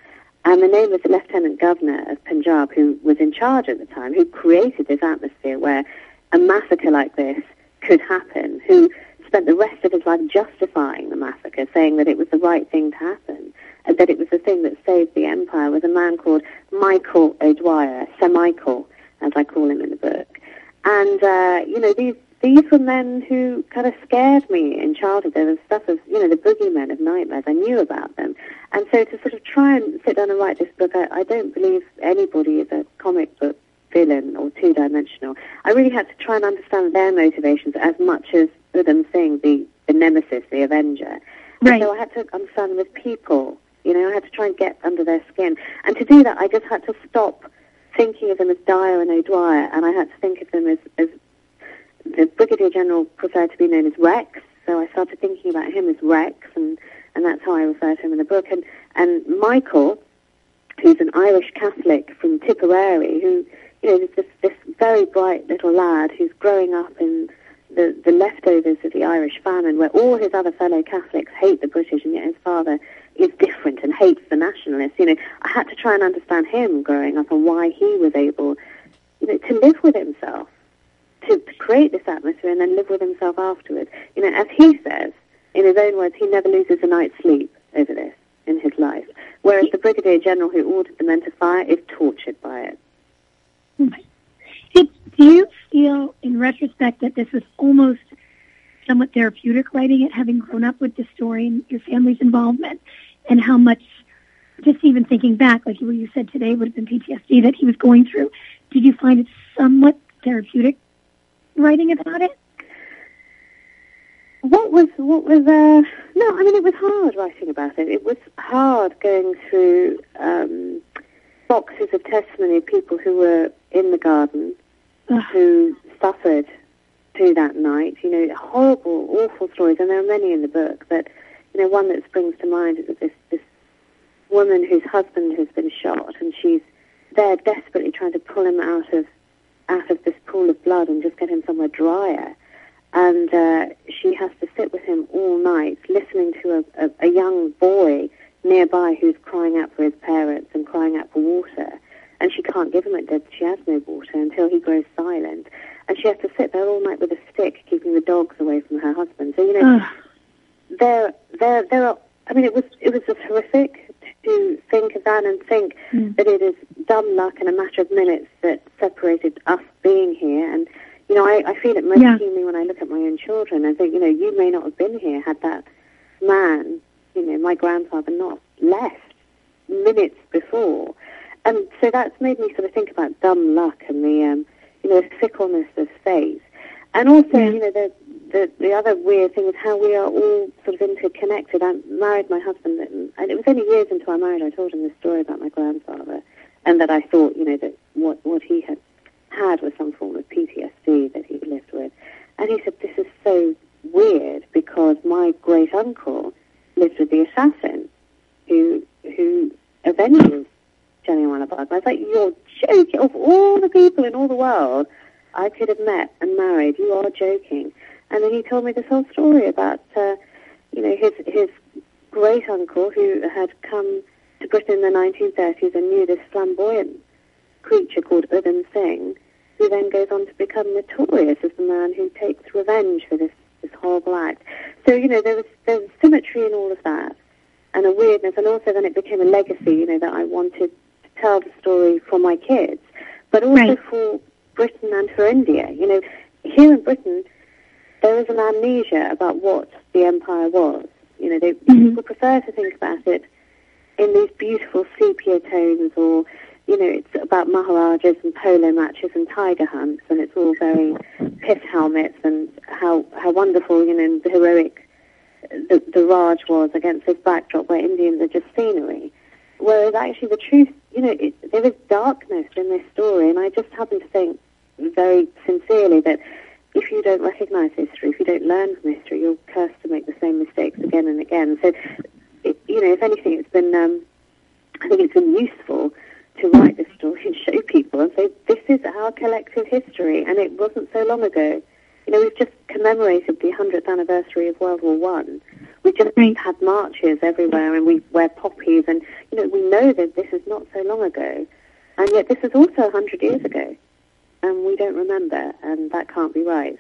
and 0.45 0.63
the 0.63 0.69
name 0.69 0.93
of 0.93 1.03
the 1.03 1.09
Lieutenant 1.09 1.61
Governor 1.61 2.05
of 2.11 2.23
Punjab, 2.25 2.73
who 2.75 2.99
was 3.03 3.17
in 3.19 3.33
charge 3.33 3.69
at 3.69 3.79
the 3.79 3.87
time, 3.87 4.13
who 4.13 4.25
created 4.25 4.89
this 4.89 5.03
atmosphere 5.03 5.59
where 5.59 5.85
a 6.33 6.39
massacre 6.39 6.91
like 6.91 7.17
this 7.17 7.43
could 7.81 8.01
happen, 8.01 8.61
who 8.67 8.91
spent 9.29 9.47
the 9.47 9.55
rest 9.55 9.85
of 9.85 9.93
his 9.93 10.05
life 10.05 10.21
justifying 10.29 11.11
the 11.11 11.17
massacre, 11.17 11.67
saying 11.73 11.97
that 11.99 12.09
it 12.09 12.19
was 12.19 12.29
the 12.31 12.39
right 12.39 12.69
thing 12.71 12.91
to 12.91 12.97
happen, 12.97 13.53
and 13.85 13.97
that 13.99 14.11
it 14.11 14.19
was 14.19 14.29
the 14.31 14.39
thing 14.39 14.63
that 14.65 14.77
saved 14.85 15.15
the 15.15 15.27
empire, 15.27 15.71
was 15.71 15.85
a 15.85 15.89
man 15.89 16.17
called 16.17 16.43
Michael 16.73 17.37
O'Dwyer, 17.41 18.07
Sir 18.19 18.29
Michael, 18.29 18.89
as 19.21 19.33
I 19.37 19.45
call 19.45 19.71
him 19.71 19.81
in 19.81 19.91
the 19.91 19.97
book. 19.97 20.41
And, 20.85 21.23
uh, 21.23 21.65
you 21.67 21.79
know, 21.79 21.93
these, 21.93 22.15
these 22.41 22.63
were 22.71 22.79
men 22.79 23.21
who 23.29 23.65
kind 23.71 23.87
of 23.87 23.95
scared 24.05 24.49
me 24.49 24.81
in 24.81 24.95
childhood. 24.95 25.35
There 25.35 25.47
was 25.47 25.59
stuff 25.67 25.87
of, 25.89 25.99
you 26.07 26.19
know, 26.21 26.29
the 26.29 26.37
boogeymen 26.37 26.91
of 26.93 27.01
nightmares. 27.01 27.45
I 27.47 27.53
knew 27.53 27.79
about 27.79 28.17
them. 28.17 28.35
And 28.73 28.87
so 28.93 29.05
to 29.05 29.21
sort 29.21 29.35
of 29.35 29.45
try 29.45 29.77
and 29.77 30.01
sit 30.05 30.17
down 30.17 30.31
and 30.31 30.39
write 30.39 30.59
this 30.59 30.73
book, 30.79 30.93
I, 30.95 31.09
I 31.11 31.23
don't 31.25 31.53
believe 31.53 31.83
anybody 32.03 32.61
is 32.61 32.71
a 32.71 32.87
comic 32.99 33.39
book 33.39 33.57
villain 33.93 34.37
or 34.37 34.51
two-dimensional. 34.51 35.35
I 35.65 35.71
really 35.71 35.91
had 35.91 36.09
to 36.09 36.15
try 36.25 36.37
and 36.37 36.45
understand 36.45 36.95
their 36.95 37.13
motivations 37.13 37.75
as 37.81 37.95
much 37.99 38.35
as 38.35 38.49
them 38.83 39.05
seeing 39.13 39.39
the, 39.41 39.67
the 39.87 39.93
nemesis, 39.93 40.43
the 40.51 40.63
avenger. 40.63 41.19
Right. 41.61 41.83
so 41.83 41.93
I 41.93 41.99
had 41.99 42.13
to 42.15 42.27
understand 42.33 42.73
them 42.73 42.79
as 42.79 42.87
people. 42.95 43.59
You 43.85 43.95
know, 43.95 44.11
I 44.11 44.15
had 44.15 44.25
to 44.25 44.31
try 44.31 44.47
and 44.47 44.57
get 44.57 44.79
under 44.85 45.05
their 45.05 45.23
skin. 45.33 45.57
And 45.85 45.97
to 45.97 46.05
do 46.05 46.23
that, 46.23 46.39
I 46.39 46.49
just 46.49 46.67
had 46.67 46.85
to 46.87 46.95
stop 47.09 47.51
thinking 47.97 48.31
of 48.31 48.39
them 48.39 48.51
as 48.51 48.57
Dyer 48.67 49.01
and 49.01 49.11
O'Dwyer, 49.11 49.69
and 49.73 49.85
I 49.85 49.91
had 49.91 50.09
to 50.11 50.17
think 50.21 50.41
of 50.41 50.51
them 50.51 50.69
as, 50.69 50.79
as 50.99 51.09
the 52.05 52.27
Brigadier 52.27 52.71
General 52.71 53.05
preferred 53.05 53.51
to 53.51 53.59
be 53.59 53.67
known 53.67 53.87
as 53.87 53.93
Rex, 53.99 54.41
so 54.67 54.81
I 54.81 54.87
started 54.89 55.21
thinking 55.21 55.51
about 55.51 55.73
him 55.73 55.89
as 55.89 55.97
Rex, 56.03 56.37
and, 56.55 56.79
and 57.15 57.25
that's 57.25 57.43
how 57.45 57.57
I 57.57 57.63
refer 57.63 57.97
to 57.97 58.03
him 58.03 58.13
in 58.13 58.19
the 58.19 58.25
book. 58.25 58.47
And, 58.51 58.63
and 58.95 59.27
Michael, 59.41 60.01
who's 60.81 61.01
an 61.01 61.11
Irish 61.15 61.51
Catholic 61.55 62.15
from 62.21 62.39
Tipperary, 62.41 63.21
who, 63.21 63.45
you 63.83 63.99
know, 63.99 64.09
this, 64.15 64.27
this 64.43 64.53
very 64.79 65.05
bright 65.05 65.47
little 65.49 65.73
lad 65.73 66.11
who's 66.17 66.33
growing 66.39 66.75
up 66.75 66.93
in 67.01 67.29
the, 67.71 67.95
the 68.05 68.13
leftovers 68.13 68.79
of 68.85 68.93
the 68.93 69.05
Irish 69.05 69.41
famine, 69.43 69.79
where 69.79 69.91
all 69.91 70.17
his 70.17 70.33
other 70.35 70.53
fellow 70.53 70.83
Catholics 70.83 71.33
hate 71.41 71.61
the 71.61 71.69
British, 71.69 72.05
and 72.05 72.15
yet 72.15 72.25
his 72.25 72.37
father 72.43 72.79
is 73.17 73.31
different 73.39 73.81
and 73.83 73.93
hates 73.95 74.23
the 74.31 74.37
nationalists. 74.37 74.99
You 74.99 75.07
know, 75.07 75.17
I 75.43 75.49
had 75.49 75.69
to 75.69 75.75
try 75.75 75.95
and 75.95 76.03
understand 76.03 76.47
him 76.47 76.83
growing 76.83 77.19
up 77.19 77.31
and 77.31 77.45
why 77.45 77.71
he 77.71 77.97
was 77.97 78.15
able, 78.15 78.57
you 79.21 79.27
know, 79.27 79.39
to 79.39 79.61
live 79.61 79.83
with 79.83 79.95
himself, 79.95 80.49
to, 81.29 81.43
create 81.59 81.93
this 81.93 82.07
atmosphere 82.07 82.51
and 82.51 82.61
then 82.61 82.75
live 82.77 82.89
with 82.89 83.01
himself 83.01 83.39
afterwards. 83.39 83.91
You 84.17 84.23
know, 84.23 84.41
as 84.41 84.47
he 84.57 84.81
says, 84.83 85.13
in 85.53 85.67
his 85.67 85.77
own 85.77 85.99
words, 85.99 86.15
he 86.19 86.27
never 86.27 86.49
loses 86.49 86.79
a 86.83 86.87
night's 86.87 87.15
sleep 87.21 87.55
over 87.75 87.93
this 87.93 88.15
in 88.47 88.59
his 88.61 88.73
life, 88.79 89.05
whereas 89.43 89.67
the 89.71 89.77
brigadier 89.77 90.19
general 90.19 90.49
who 90.49 90.65
ordered 90.65 90.97
the 90.97 91.05
men 91.05 91.21
to 91.23 91.31
fire 91.33 91.63
is 91.63 91.79
tortured 91.89 92.41
by 92.41 92.61
it. 92.63 92.79
Hmm. 93.77 93.89
Did, 94.73 94.89
do 95.17 95.25
you 95.25 95.49
feel, 95.79 96.15
in 96.23 96.39
retrospect, 96.39 97.01
that 97.01 97.15
this 97.15 97.31
was 97.33 97.43
almost 97.57 98.01
somewhat 98.87 99.13
therapeutic 99.13 99.73
writing 99.73 100.03
it, 100.03 100.13
having 100.13 100.39
grown 100.39 100.65
up 100.65 100.81
with 100.81 100.97
the 100.97 101.07
story 101.15 101.47
and 101.47 101.65
your 101.69 101.81
family's 101.81 102.19
involvement, 102.21 102.81
and 103.29 103.41
how 103.41 103.57
much, 103.57 103.83
just 104.65 104.83
even 104.83 105.05
thinking 105.05 105.37
back, 105.37 105.65
like 105.67 105.81
what 105.81 105.95
you 105.95 106.09
said 106.15 106.31
today 106.33 106.55
would 106.55 106.69
have 106.69 106.75
been 106.75 106.87
PTSD 106.87 107.43
that 107.43 107.55
he 107.55 107.65
was 107.65 107.77
going 107.77 108.07
through. 108.07 108.31
Did 108.71 108.85
you 108.85 108.93
find 108.95 109.21
it 109.21 109.27
somewhat 109.57 109.97
therapeutic 110.25 110.77
writing 111.57 111.93
about 111.93 112.23
it? 112.23 112.37
What 114.41 114.73
was 114.73 114.87
what 114.97 115.25
was 115.25 115.41
uh 115.41 115.83
no, 116.15 116.39
I 116.39 116.43
mean 116.43 116.55
it 116.55 116.63
was 116.63 116.75
hard 116.77 117.17
writing 117.17 117.51
about 117.51 117.79
it. 117.79 117.89
It 117.89 118.05
was 118.05 118.17
hard 118.39 118.99
going 119.01 119.35
through 119.49 119.99
um, 120.19 120.81
boxes 121.49 121.89
of 121.93 122.05
testimony 122.05 122.57
of 122.57 122.67
people 122.67 122.99
who 122.99 123.17
were 123.17 123.53
in 123.73 123.91
the 123.91 123.99
garden 123.99 124.55
who 125.33 125.77
suffered 126.01 126.47
through 127.15 127.35
that 127.35 127.57
night. 127.57 127.97
You 128.03 128.11
know, 128.11 128.35
horrible, 128.35 129.09
awful 129.11 129.49
stories, 129.53 129.79
and 129.81 129.91
there 129.91 129.99
are 129.99 130.07
many 130.07 130.33
in 130.33 130.43
the 130.43 130.49
book. 130.49 130.87
But 130.89 131.09
you 131.55 131.61
know, 131.61 131.69
one 131.69 131.89
that 131.89 132.05
springs 132.05 132.35
to 132.41 132.47
mind 132.47 132.79
is 132.79 132.97
this 132.99 133.11
this 133.31 133.41
woman 134.31 134.67
whose 134.69 134.85
husband 134.85 135.39
has 135.39 135.49
been 135.49 135.71
shot, 135.71 136.15
and 136.21 136.33
she's 136.41 136.61
there 137.17 137.37
desperately 137.37 137.91
trying 137.91 138.13
to 138.13 138.19
pull 138.19 138.47
him 138.47 138.61
out 138.61 138.93
of 138.93 139.07
out 139.69 139.91
of 139.91 140.03
this 140.05 140.15
pool 140.27 140.49
of 140.49 140.63
blood 140.65 140.89
and 140.89 141.03
just 141.03 141.17
get 141.19 141.29
him 141.29 141.43
somewhere 141.47 141.69
drier. 141.69 142.35
And 142.95 143.33
uh, 143.35 143.67
she 144.01 144.15
has 144.15 144.31
to 144.41 144.49
sit 144.57 144.73
with 144.73 144.83
him 144.83 145.07
all 145.13 145.37
night, 145.37 145.79
listening 145.91 146.33
to 146.43 146.65
a, 146.79 146.87
a, 146.87 146.91
a 147.01 147.13
young 147.13 147.51
boy 147.51 148.09
nearby 148.45 148.97
who's 148.99 149.15
crying 149.23 149.59
out 149.59 149.71
for 149.75 149.85
his 149.85 149.93
parents 150.01 150.51
and 150.55 150.67
crying 150.67 150.97
out 150.97 151.13
for 151.13 151.21
water 151.21 151.79
and 152.21 152.33
she 152.33 152.43
can't 152.43 152.73
give 152.73 152.85
him 152.85 152.95
it 152.95 153.07
because 153.07 153.23
she 153.37 153.45
has 153.45 153.59
no 153.67 153.83
water 153.87 154.11
until 154.15 154.49
he 154.49 154.61
grows 154.61 154.85
silent. 154.97 155.47
And 155.89 155.97
she 155.99 156.09
has 156.09 156.19
to 156.19 156.31
sit 156.37 156.53
there 156.53 156.69
all 156.69 156.83
night 156.83 157.01
with 157.01 157.13
a 157.13 157.19
stick, 157.33 157.65
keeping 157.69 157.95
the 157.95 158.01
dogs 158.01 158.37
away 158.39 158.61
from 158.61 158.81
her 158.81 158.93
husband. 158.93 159.35
So 159.37 159.43
you 159.43 159.61
know, 159.61 159.87
there, 160.79 161.15
there, 161.39 161.65
there 161.71 161.89
are. 161.89 161.99
I 162.27 162.35
mean, 162.35 162.45
it 162.45 162.55
was 162.55 162.65
it 162.81 162.93
was 162.93 163.03
just 163.07 163.21
horrific 163.27 163.95
to 164.25 164.63
think 164.71 164.95
of 164.95 165.05
that 165.05 165.25
and 165.25 165.43
think 165.45 165.75
mm. 165.93 166.15
that 166.17 166.27
it 166.27 166.43
is 166.43 166.55
dumb 166.87 167.17
luck 167.17 167.35
and 167.41 167.49
a 167.49 167.53
matter 167.53 167.83
of 167.83 167.91
minutes 167.91 168.27
that 168.43 168.63
separated 168.79 169.41
us 169.47 169.61
being 169.83 170.15
here. 170.15 170.53
And 170.53 170.69
you 171.09 171.15
know, 171.15 171.27
I, 171.27 171.43
I 171.47 171.59
feel 171.61 171.77
it 171.77 171.85
most 171.85 172.01
yeah. 172.01 172.19
keenly 172.19 172.45
when 172.45 172.57
I 172.57 172.65
look 172.65 172.83
at 172.83 172.89
my 172.89 172.97
own 172.97 173.17
children 173.17 173.65
I 173.65 173.73
think, 173.73 173.95
you 173.95 174.01
know, 174.01 174.07
you 174.07 174.37
may 174.37 174.51
not 174.51 174.65
have 174.65 174.77
been 174.77 174.99
here 174.99 175.23
had 175.23 175.41
that 175.43 175.65
man, 176.21 176.81
you 177.15 177.25
know, 177.25 177.39
my 177.39 177.55
grandfather, 177.55 178.11
not 178.11 178.39
left 178.61 179.15
minutes 179.69 180.17
before. 180.31 180.95
And 181.45 181.69
so 181.81 181.91
that's 181.91 182.19
made 182.21 182.39
me 182.39 182.53
sort 182.55 182.65
of 182.65 182.73
think 182.73 182.91
about 182.91 183.19
dumb 183.21 183.55
luck 183.55 183.83
and 183.89 184.05
the, 184.05 184.25
um, 184.25 184.47
you 184.83 184.91
know, 184.91 185.03
fickleness 185.21 185.69
of 185.77 185.89
fate. 186.05 186.43
And 186.95 187.09
also, 187.09 187.39
yeah. 187.39 187.49
you 187.51 187.61
know, 187.61 187.71
the, 187.71 187.93
the, 188.33 188.51
the 188.59 188.73
other 188.73 188.97
weird 188.97 189.35
thing 189.35 189.47
is 189.47 189.55
how 189.63 189.77
we 189.77 189.95
are 189.95 190.07
all 190.07 190.51
sort 190.65 190.81
of 190.81 190.83
interconnected. 190.83 191.63
I 191.63 191.75
married 191.87 192.31
my 192.31 192.41
husband, 192.41 192.81
and 192.81 193.31
it 193.31 193.35
was 193.35 193.45
only 193.47 193.63
years 193.63 193.89
into 193.91 194.11
our 194.11 194.19
marriage 194.19 194.43
I 194.43 194.51
told 194.51 194.73
him 194.73 194.83
this 194.83 194.97
story 195.01 195.21
about 195.21 195.41
my 195.41 195.49
grandfather, 195.49 196.23
and 196.65 196.81
that 196.81 196.91
I 196.91 197.01
thought, 197.03 197.37
you 197.37 197.45
know, 197.45 197.57
that 197.59 197.77
what, 197.95 198.19
what 198.25 198.43
he 198.43 198.61
had 198.63 198.79
had 199.31 199.61
was 199.61 199.73
some 199.79 199.93
form 199.93 200.17
of 200.17 200.29
PTSD 200.29 201.13
that 201.13 201.25
he 201.27 201.39
lived 201.47 201.71
with. 201.73 201.93
And 202.39 202.49
he 202.49 202.61
said, 202.65 202.75
this 202.81 202.97
is 202.99 203.07
so 203.25 203.55
weird 203.93 204.45
because 204.53 204.69
because 204.69 204.97
my 205.05 205.33
great 205.43 205.75
uncle 205.75 206.33
lived 206.77 206.99
with 206.99 207.11
the 207.11 207.23
assassin 207.23 207.89
who 208.47 208.83
who 209.17 209.51
avenged 209.85 210.47
Jallianwala 211.09 211.49
Bagh. 211.49 211.69
I 211.71 211.75
was 211.75 211.83
like, 211.87 211.99
you're 211.99 212.33
joking. 212.61 213.01
Of 213.01 213.15
all 213.15 213.61
the 213.61 213.69
people 213.69 214.05
in 214.05 214.15
all 214.15 214.29
the 214.29 214.35
world 214.35 214.87
I 215.35 215.49
could 215.49 215.69
have 215.69 215.81
met 215.81 216.15
and 216.21 216.37
married, 216.37 216.79
you 216.79 216.93
are 216.93 217.11
joking. 217.11 217.73
And 218.11 218.23
then 218.23 218.33
he 218.33 218.43
told 218.43 218.65
me 218.65 218.73
this 218.73 218.87
whole 218.87 219.05
story 219.13 219.47
about, 219.47 219.81
uh, 219.97 220.17
you 220.73 220.83
know, 220.83 220.97
his 220.97 221.13
his 221.27 221.49
great 222.11 222.49
uncle 222.49 222.91
who 222.91 223.29
had 223.29 223.51
come 223.63 224.03
to 224.41 224.49
Britain 224.49 224.77
in 224.77 224.93
the 224.93 224.99
1930s 224.99 225.75
and 225.75 225.91
knew 225.91 226.07
this 226.07 226.19
flamboyant 226.33 226.97
creature 227.63 228.01
called 228.01 228.27
Udham 228.31 228.65
Singh, 228.73 229.15
who 229.59 229.69
then 229.69 229.91
goes 229.91 230.09
on 230.11 230.27
to 230.27 230.35
become 230.35 230.73
notorious 230.75 231.39
as 231.43 231.51
the 231.57 231.63
man 231.63 231.93
who 231.95 232.09
takes 232.11 232.55
revenge 232.55 233.05
for 233.09 233.17
this, 233.17 233.33
this 233.63 233.71
horrible 233.81 234.15
act. 234.15 234.43
So, 234.87 234.95
you 234.95 235.09
know, 235.09 235.21
there 235.21 235.37
was, 235.37 235.45
there 235.67 235.81
was 235.81 235.91
symmetry 236.01 236.47
in 236.47 236.55
all 236.55 236.73
of 236.73 236.83
that 236.85 237.17
and 237.75 237.85
a 237.85 237.93
weirdness, 237.93 238.35
and 238.37 238.47
also 238.47 238.73
then 238.73 238.85
it 238.85 238.95
became 238.95 239.21
a 239.21 239.25
legacy, 239.25 239.75
you 239.75 239.87
know, 239.87 239.99
that 239.99 240.13
I 240.13 240.25
wanted 240.25 240.71
tell 241.21 241.41
the 241.41 241.51
story 241.61 241.99
for 242.01 242.19
my 242.19 242.37
kids, 242.37 242.81
but 243.31 243.43
also 243.43 243.55
Right. 243.57 243.79
for 243.91 244.21
Britain 244.55 244.91
and 244.93 245.11
for 245.11 245.27
India. 245.27 245.71
You 245.71 245.87
know, 245.87 246.01
here 246.45 246.75
in 246.75 246.81
Britain, 246.83 247.25
there 248.03 248.19
is 248.19 248.29
an 248.29 248.39
amnesia 248.39 249.09
about 249.11 249.37
what 249.43 249.69
the 249.93 250.05
empire 250.05 250.49
was. 250.49 250.87
You 251.19 251.31
know, 251.31 251.39
they, 251.39 251.53
Mhm. 251.53 251.89
people 251.89 252.03
prefer 252.03 252.41
to 252.41 252.53
think 252.53 252.75
about 252.75 253.07
it 253.07 253.25
in 253.99 254.13
these 254.15 254.31
beautiful 254.39 254.87
sepia 254.99 255.41
tones 255.41 255.93
or, 255.97 256.25
you 256.67 256.79
know, 256.79 256.87
it's 256.87 257.15
about 257.21 257.49
Maharajas 257.49 258.17
and 258.23 258.35
polo 258.35 258.71
matches 258.73 259.11
and 259.15 259.29
tiger 259.29 259.65
hunts 259.67 260.03
and 260.09 260.21
it's 260.21 260.37
all 260.37 260.55
very 260.55 260.97
pith 261.41 261.63
helmets 261.63 262.19
and 262.23 262.49
how, 262.69 263.05
how 263.17 263.31
wonderful, 263.33 263.85
you 263.85 263.95
know, 263.95 264.19
the 264.21 264.31
heroic 264.31 264.85
the, 265.51 265.83
the 265.95 266.05
Raj 266.05 266.41
was 266.49 266.71
against 266.75 267.07
this 267.07 267.17
backdrop 267.25 267.69
where 267.69 267.79
Indians 267.79 268.21
are 268.21 268.29
just 268.29 268.47
scenery. 268.57 269.13
Whereas 269.59 269.95
actually 269.95 270.29
the 270.29 270.37
truth, 270.37 270.69
you 270.93 271.03
know, 271.03 271.17
it, 271.19 271.53
there 271.53 271.65
is 271.65 271.75
darkness 271.89 272.47
in 272.57 272.69
this 272.69 272.83
story 272.93 273.31
and 273.31 273.39
I 273.39 273.51
just 273.51 273.71
happen 273.71 274.01
to 274.01 274.09
think 274.09 274.41
very 274.79 275.29
sincerely 275.47 276.01
that 276.01 276.21
if 276.75 276.91
you 276.91 277.03
don't 277.03 277.23
recognize 277.23 277.71
history, 277.77 278.11
if 278.11 278.19
you 278.21 278.27
don't 278.27 278.45
learn 278.45 278.77
from 278.77 278.95
history, 278.95 279.21
you're 279.21 279.37
cursed 279.49 279.81
to 279.83 279.89
make 279.89 280.07
the 280.07 280.15
same 280.21 280.39
mistakes 280.39 280.79
again 280.79 281.09
and 281.09 281.21
again. 281.21 281.59
So, 281.63 281.73
it, 282.45 282.61
you 282.69 282.81
know, 282.81 282.93
if 282.93 283.03
anything, 283.03 283.35
it's 283.35 283.51
been, 283.51 283.75
um, 283.75 284.03
I 284.81 284.89
think 284.89 285.01
it's 285.01 285.15
been 285.15 285.37
useful 285.37 285.93
to 286.41 286.51
write 286.51 286.77
this 286.77 286.87
story 286.97 287.27
and 287.27 287.35
show 287.35 287.61
people 287.63 288.01
and 288.01 288.13
say, 288.15 288.29
this 288.47 288.59
is 288.69 288.81
our 288.85 289.11
collective 289.13 289.67
history, 289.67 290.25
and 290.25 290.39
it 290.39 290.53
wasn't 290.53 290.89
so 290.93 291.05
long 291.05 291.23
ago. 291.23 291.61
You 292.07 292.13
know, 292.13 292.21
we've 292.21 292.37
just 292.39 292.53
commemorated 292.69 293.41
the 293.41 293.53
100th 293.53 293.89
anniversary 293.89 294.49
of 294.49 294.59
World 294.61 294.83
War 294.83 294.97
One. 294.97 295.41
We 295.89 295.95
just 295.95 296.39
had 296.39 296.61
marches 296.61 297.19
everywhere, 297.23 297.75
and 297.75 297.87
we 297.87 298.03
wear 298.13 298.29
poppies, 298.29 298.85
and 298.89 299.01
you 299.33 299.39
know, 299.39 299.49
we 299.49 299.63
know 299.71 299.91
that 299.95 300.17
this 300.17 300.27
is 300.35 300.47
not 300.47 300.67
so 300.75 300.83
long 300.83 301.03
ago, 301.03 301.47
and 301.97 302.11
yet 302.13 302.29
this 302.29 302.37
is 302.43 302.51
also 302.55 302.83
100 302.83 303.23
years 303.23 303.43
ago, 303.43 303.75
and 304.43 304.67
we 304.67 304.77
don't 304.77 304.95
remember, 304.95 305.55
and 305.63 305.91
that 305.93 306.11
can't 306.11 306.35
be 306.35 306.43
right. 306.43 306.79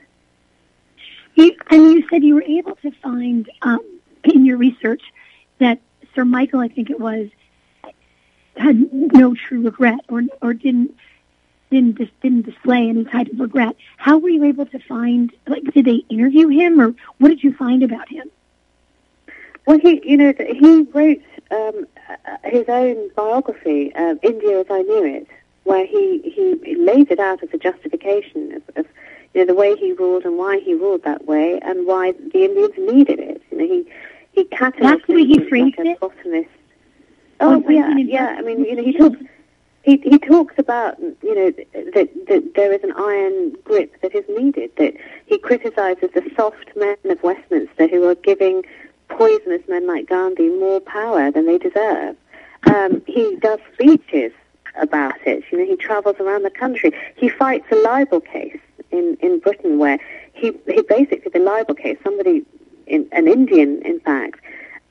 You, 1.37 1.57
and 1.71 1.90
you 1.90 2.07
said 2.11 2.23
you 2.23 2.35
were 2.35 2.42
able 2.42 2.77
to 2.83 2.90
find 3.03 3.51
um, 3.62 3.81
in 4.25 4.44
your 4.44 4.59
research 4.59 5.01
that 5.59 5.81
Sir 6.14 6.27
Michael, 6.27 6.61
I 6.61 6.68
think 6.68 6.90
it 6.90 7.01
was, 7.01 7.31
had 8.59 8.92
no 8.92 9.35
true 9.35 9.62
regret 9.62 10.01
or 10.11 10.25
or 10.42 10.53
didn't 10.53 10.94
didn't 11.71 11.97
dis, 11.97 12.11
didn't 12.21 12.44
display 12.44 12.90
any 12.90 13.05
type 13.05 13.29
of 13.29 13.40
regret. 13.40 13.75
How 13.97 14.18
were 14.18 14.29
you 14.29 14.44
able 14.44 14.66
to 14.66 14.79
find? 14.81 15.33
Like, 15.47 15.64
did 15.73 15.87
they 15.87 16.05
interview 16.11 16.49
him, 16.49 16.79
or 16.79 16.94
what 17.16 17.31
did 17.31 17.42
you 17.42 17.55
find 17.55 17.83
about 17.83 18.11
him? 18.11 18.31
Well, 19.68 19.78
he, 19.81 20.00
you 20.02 20.16
know, 20.16 20.33
he 20.38 20.81
wrote 20.94 21.20
um, 21.50 21.87
uh, 22.09 22.37
his 22.44 22.64
own 22.68 23.11
biography, 23.14 23.94
uh, 23.94 24.14
India 24.22 24.61
as 24.61 24.66
I 24.70 24.81
Knew 24.81 25.04
It, 25.04 25.26
where 25.64 25.85
he, 25.85 26.22
he 26.24 26.74
laid 26.74 27.11
it 27.11 27.18
out 27.18 27.42
as 27.42 27.50
a 27.52 27.59
justification 27.59 28.54
of, 28.54 28.62
of 28.76 28.87
you 29.35 29.42
know, 29.42 29.46
the 29.46 29.54
way 29.54 29.76
he 29.76 29.92
ruled 29.92 30.24
and 30.24 30.38
why 30.38 30.59
he 30.61 30.72
ruled 30.72 31.04
that 31.04 31.26
way 31.26 31.61
and 31.61 31.87
why 31.87 32.12
the 32.12 32.44
Indians 32.44 32.72
needed 32.78 33.18
it. 33.18 33.42
You 33.50 33.59
know, 33.59 33.64
he 33.66 33.92
he 34.33 34.44
cataloged 34.44 35.07
way 35.07 35.24
he 35.26 35.38
phrased 35.50 35.76
like 35.76 35.87
a 35.87 35.90
it? 35.90 36.00
botanist. 36.00 36.48
Oh, 37.40 37.62
Oh, 37.62 37.70
yeah, 37.70 37.85
I 37.85 37.94
mean, 37.94 38.09
yeah. 38.09 38.37
I 38.38 38.40
mean, 38.40 38.64
you 38.64 38.74
know, 38.74 38.83
he 38.83 38.94
talks 38.94 39.18
he, 39.83 39.98
he 39.98 40.18
talks 40.18 40.54
about 40.57 40.98
you 40.98 41.35
know 41.35 41.50
that, 41.74 42.09
that 42.28 42.52
there 42.57 42.72
is 42.72 42.83
an 42.85 42.92
iron 42.96 43.54
grip 43.64 44.00
that 44.00 44.14
is 44.14 44.24
needed. 44.31 44.70
That 44.78 44.94
he 45.26 45.37
criticises 45.37 46.09
the 46.14 46.22
soft 46.35 46.74
men 46.74 46.96
of 47.04 47.22
Westminster 47.22 47.87
who 47.87 48.09
are 48.09 48.14
giving 48.14 48.64
poisonous 49.09 49.62
men 49.68 49.87
like 49.87 50.09
Gandhi 50.09 50.49
more 50.49 50.81
power 50.81 51.31
than 51.31 51.47
they 51.47 51.59
deserve. 51.59 52.16
Um, 52.66 53.03
he 53.07 53.37
does 53.37 53.61
speeches 53.75 54.33
about 54.81 55.14
it. 55.27 55.44
You 55.51 55.59
know, 55.59 55.66
he 55.66 55.77
travels 55.77 56.16
around 56.21 56.44
the 56.44 56.51
country. 56.51 56.92
He 57.16 57.29
fights 57.29 57.66
a 57.71 57.77
libel 57.77 58.21
case 58.21 58.59
in, 58.90 59.16
in 59.21 59.38
Britain 59.40 59.79
where 59.79 59.99
he, 60.33 60.53
he 60.66 60.83
basically 60.83 61.31
the 61.33 61.38
libel 61.38 61.75
case. 61.75 61.99
Somebody, 62.03 62.44
in, 62.87 63.09
an 63.12 63.29
Indian, 63.29 63.83
in 63.83 64.01
fact, 64.01 64.40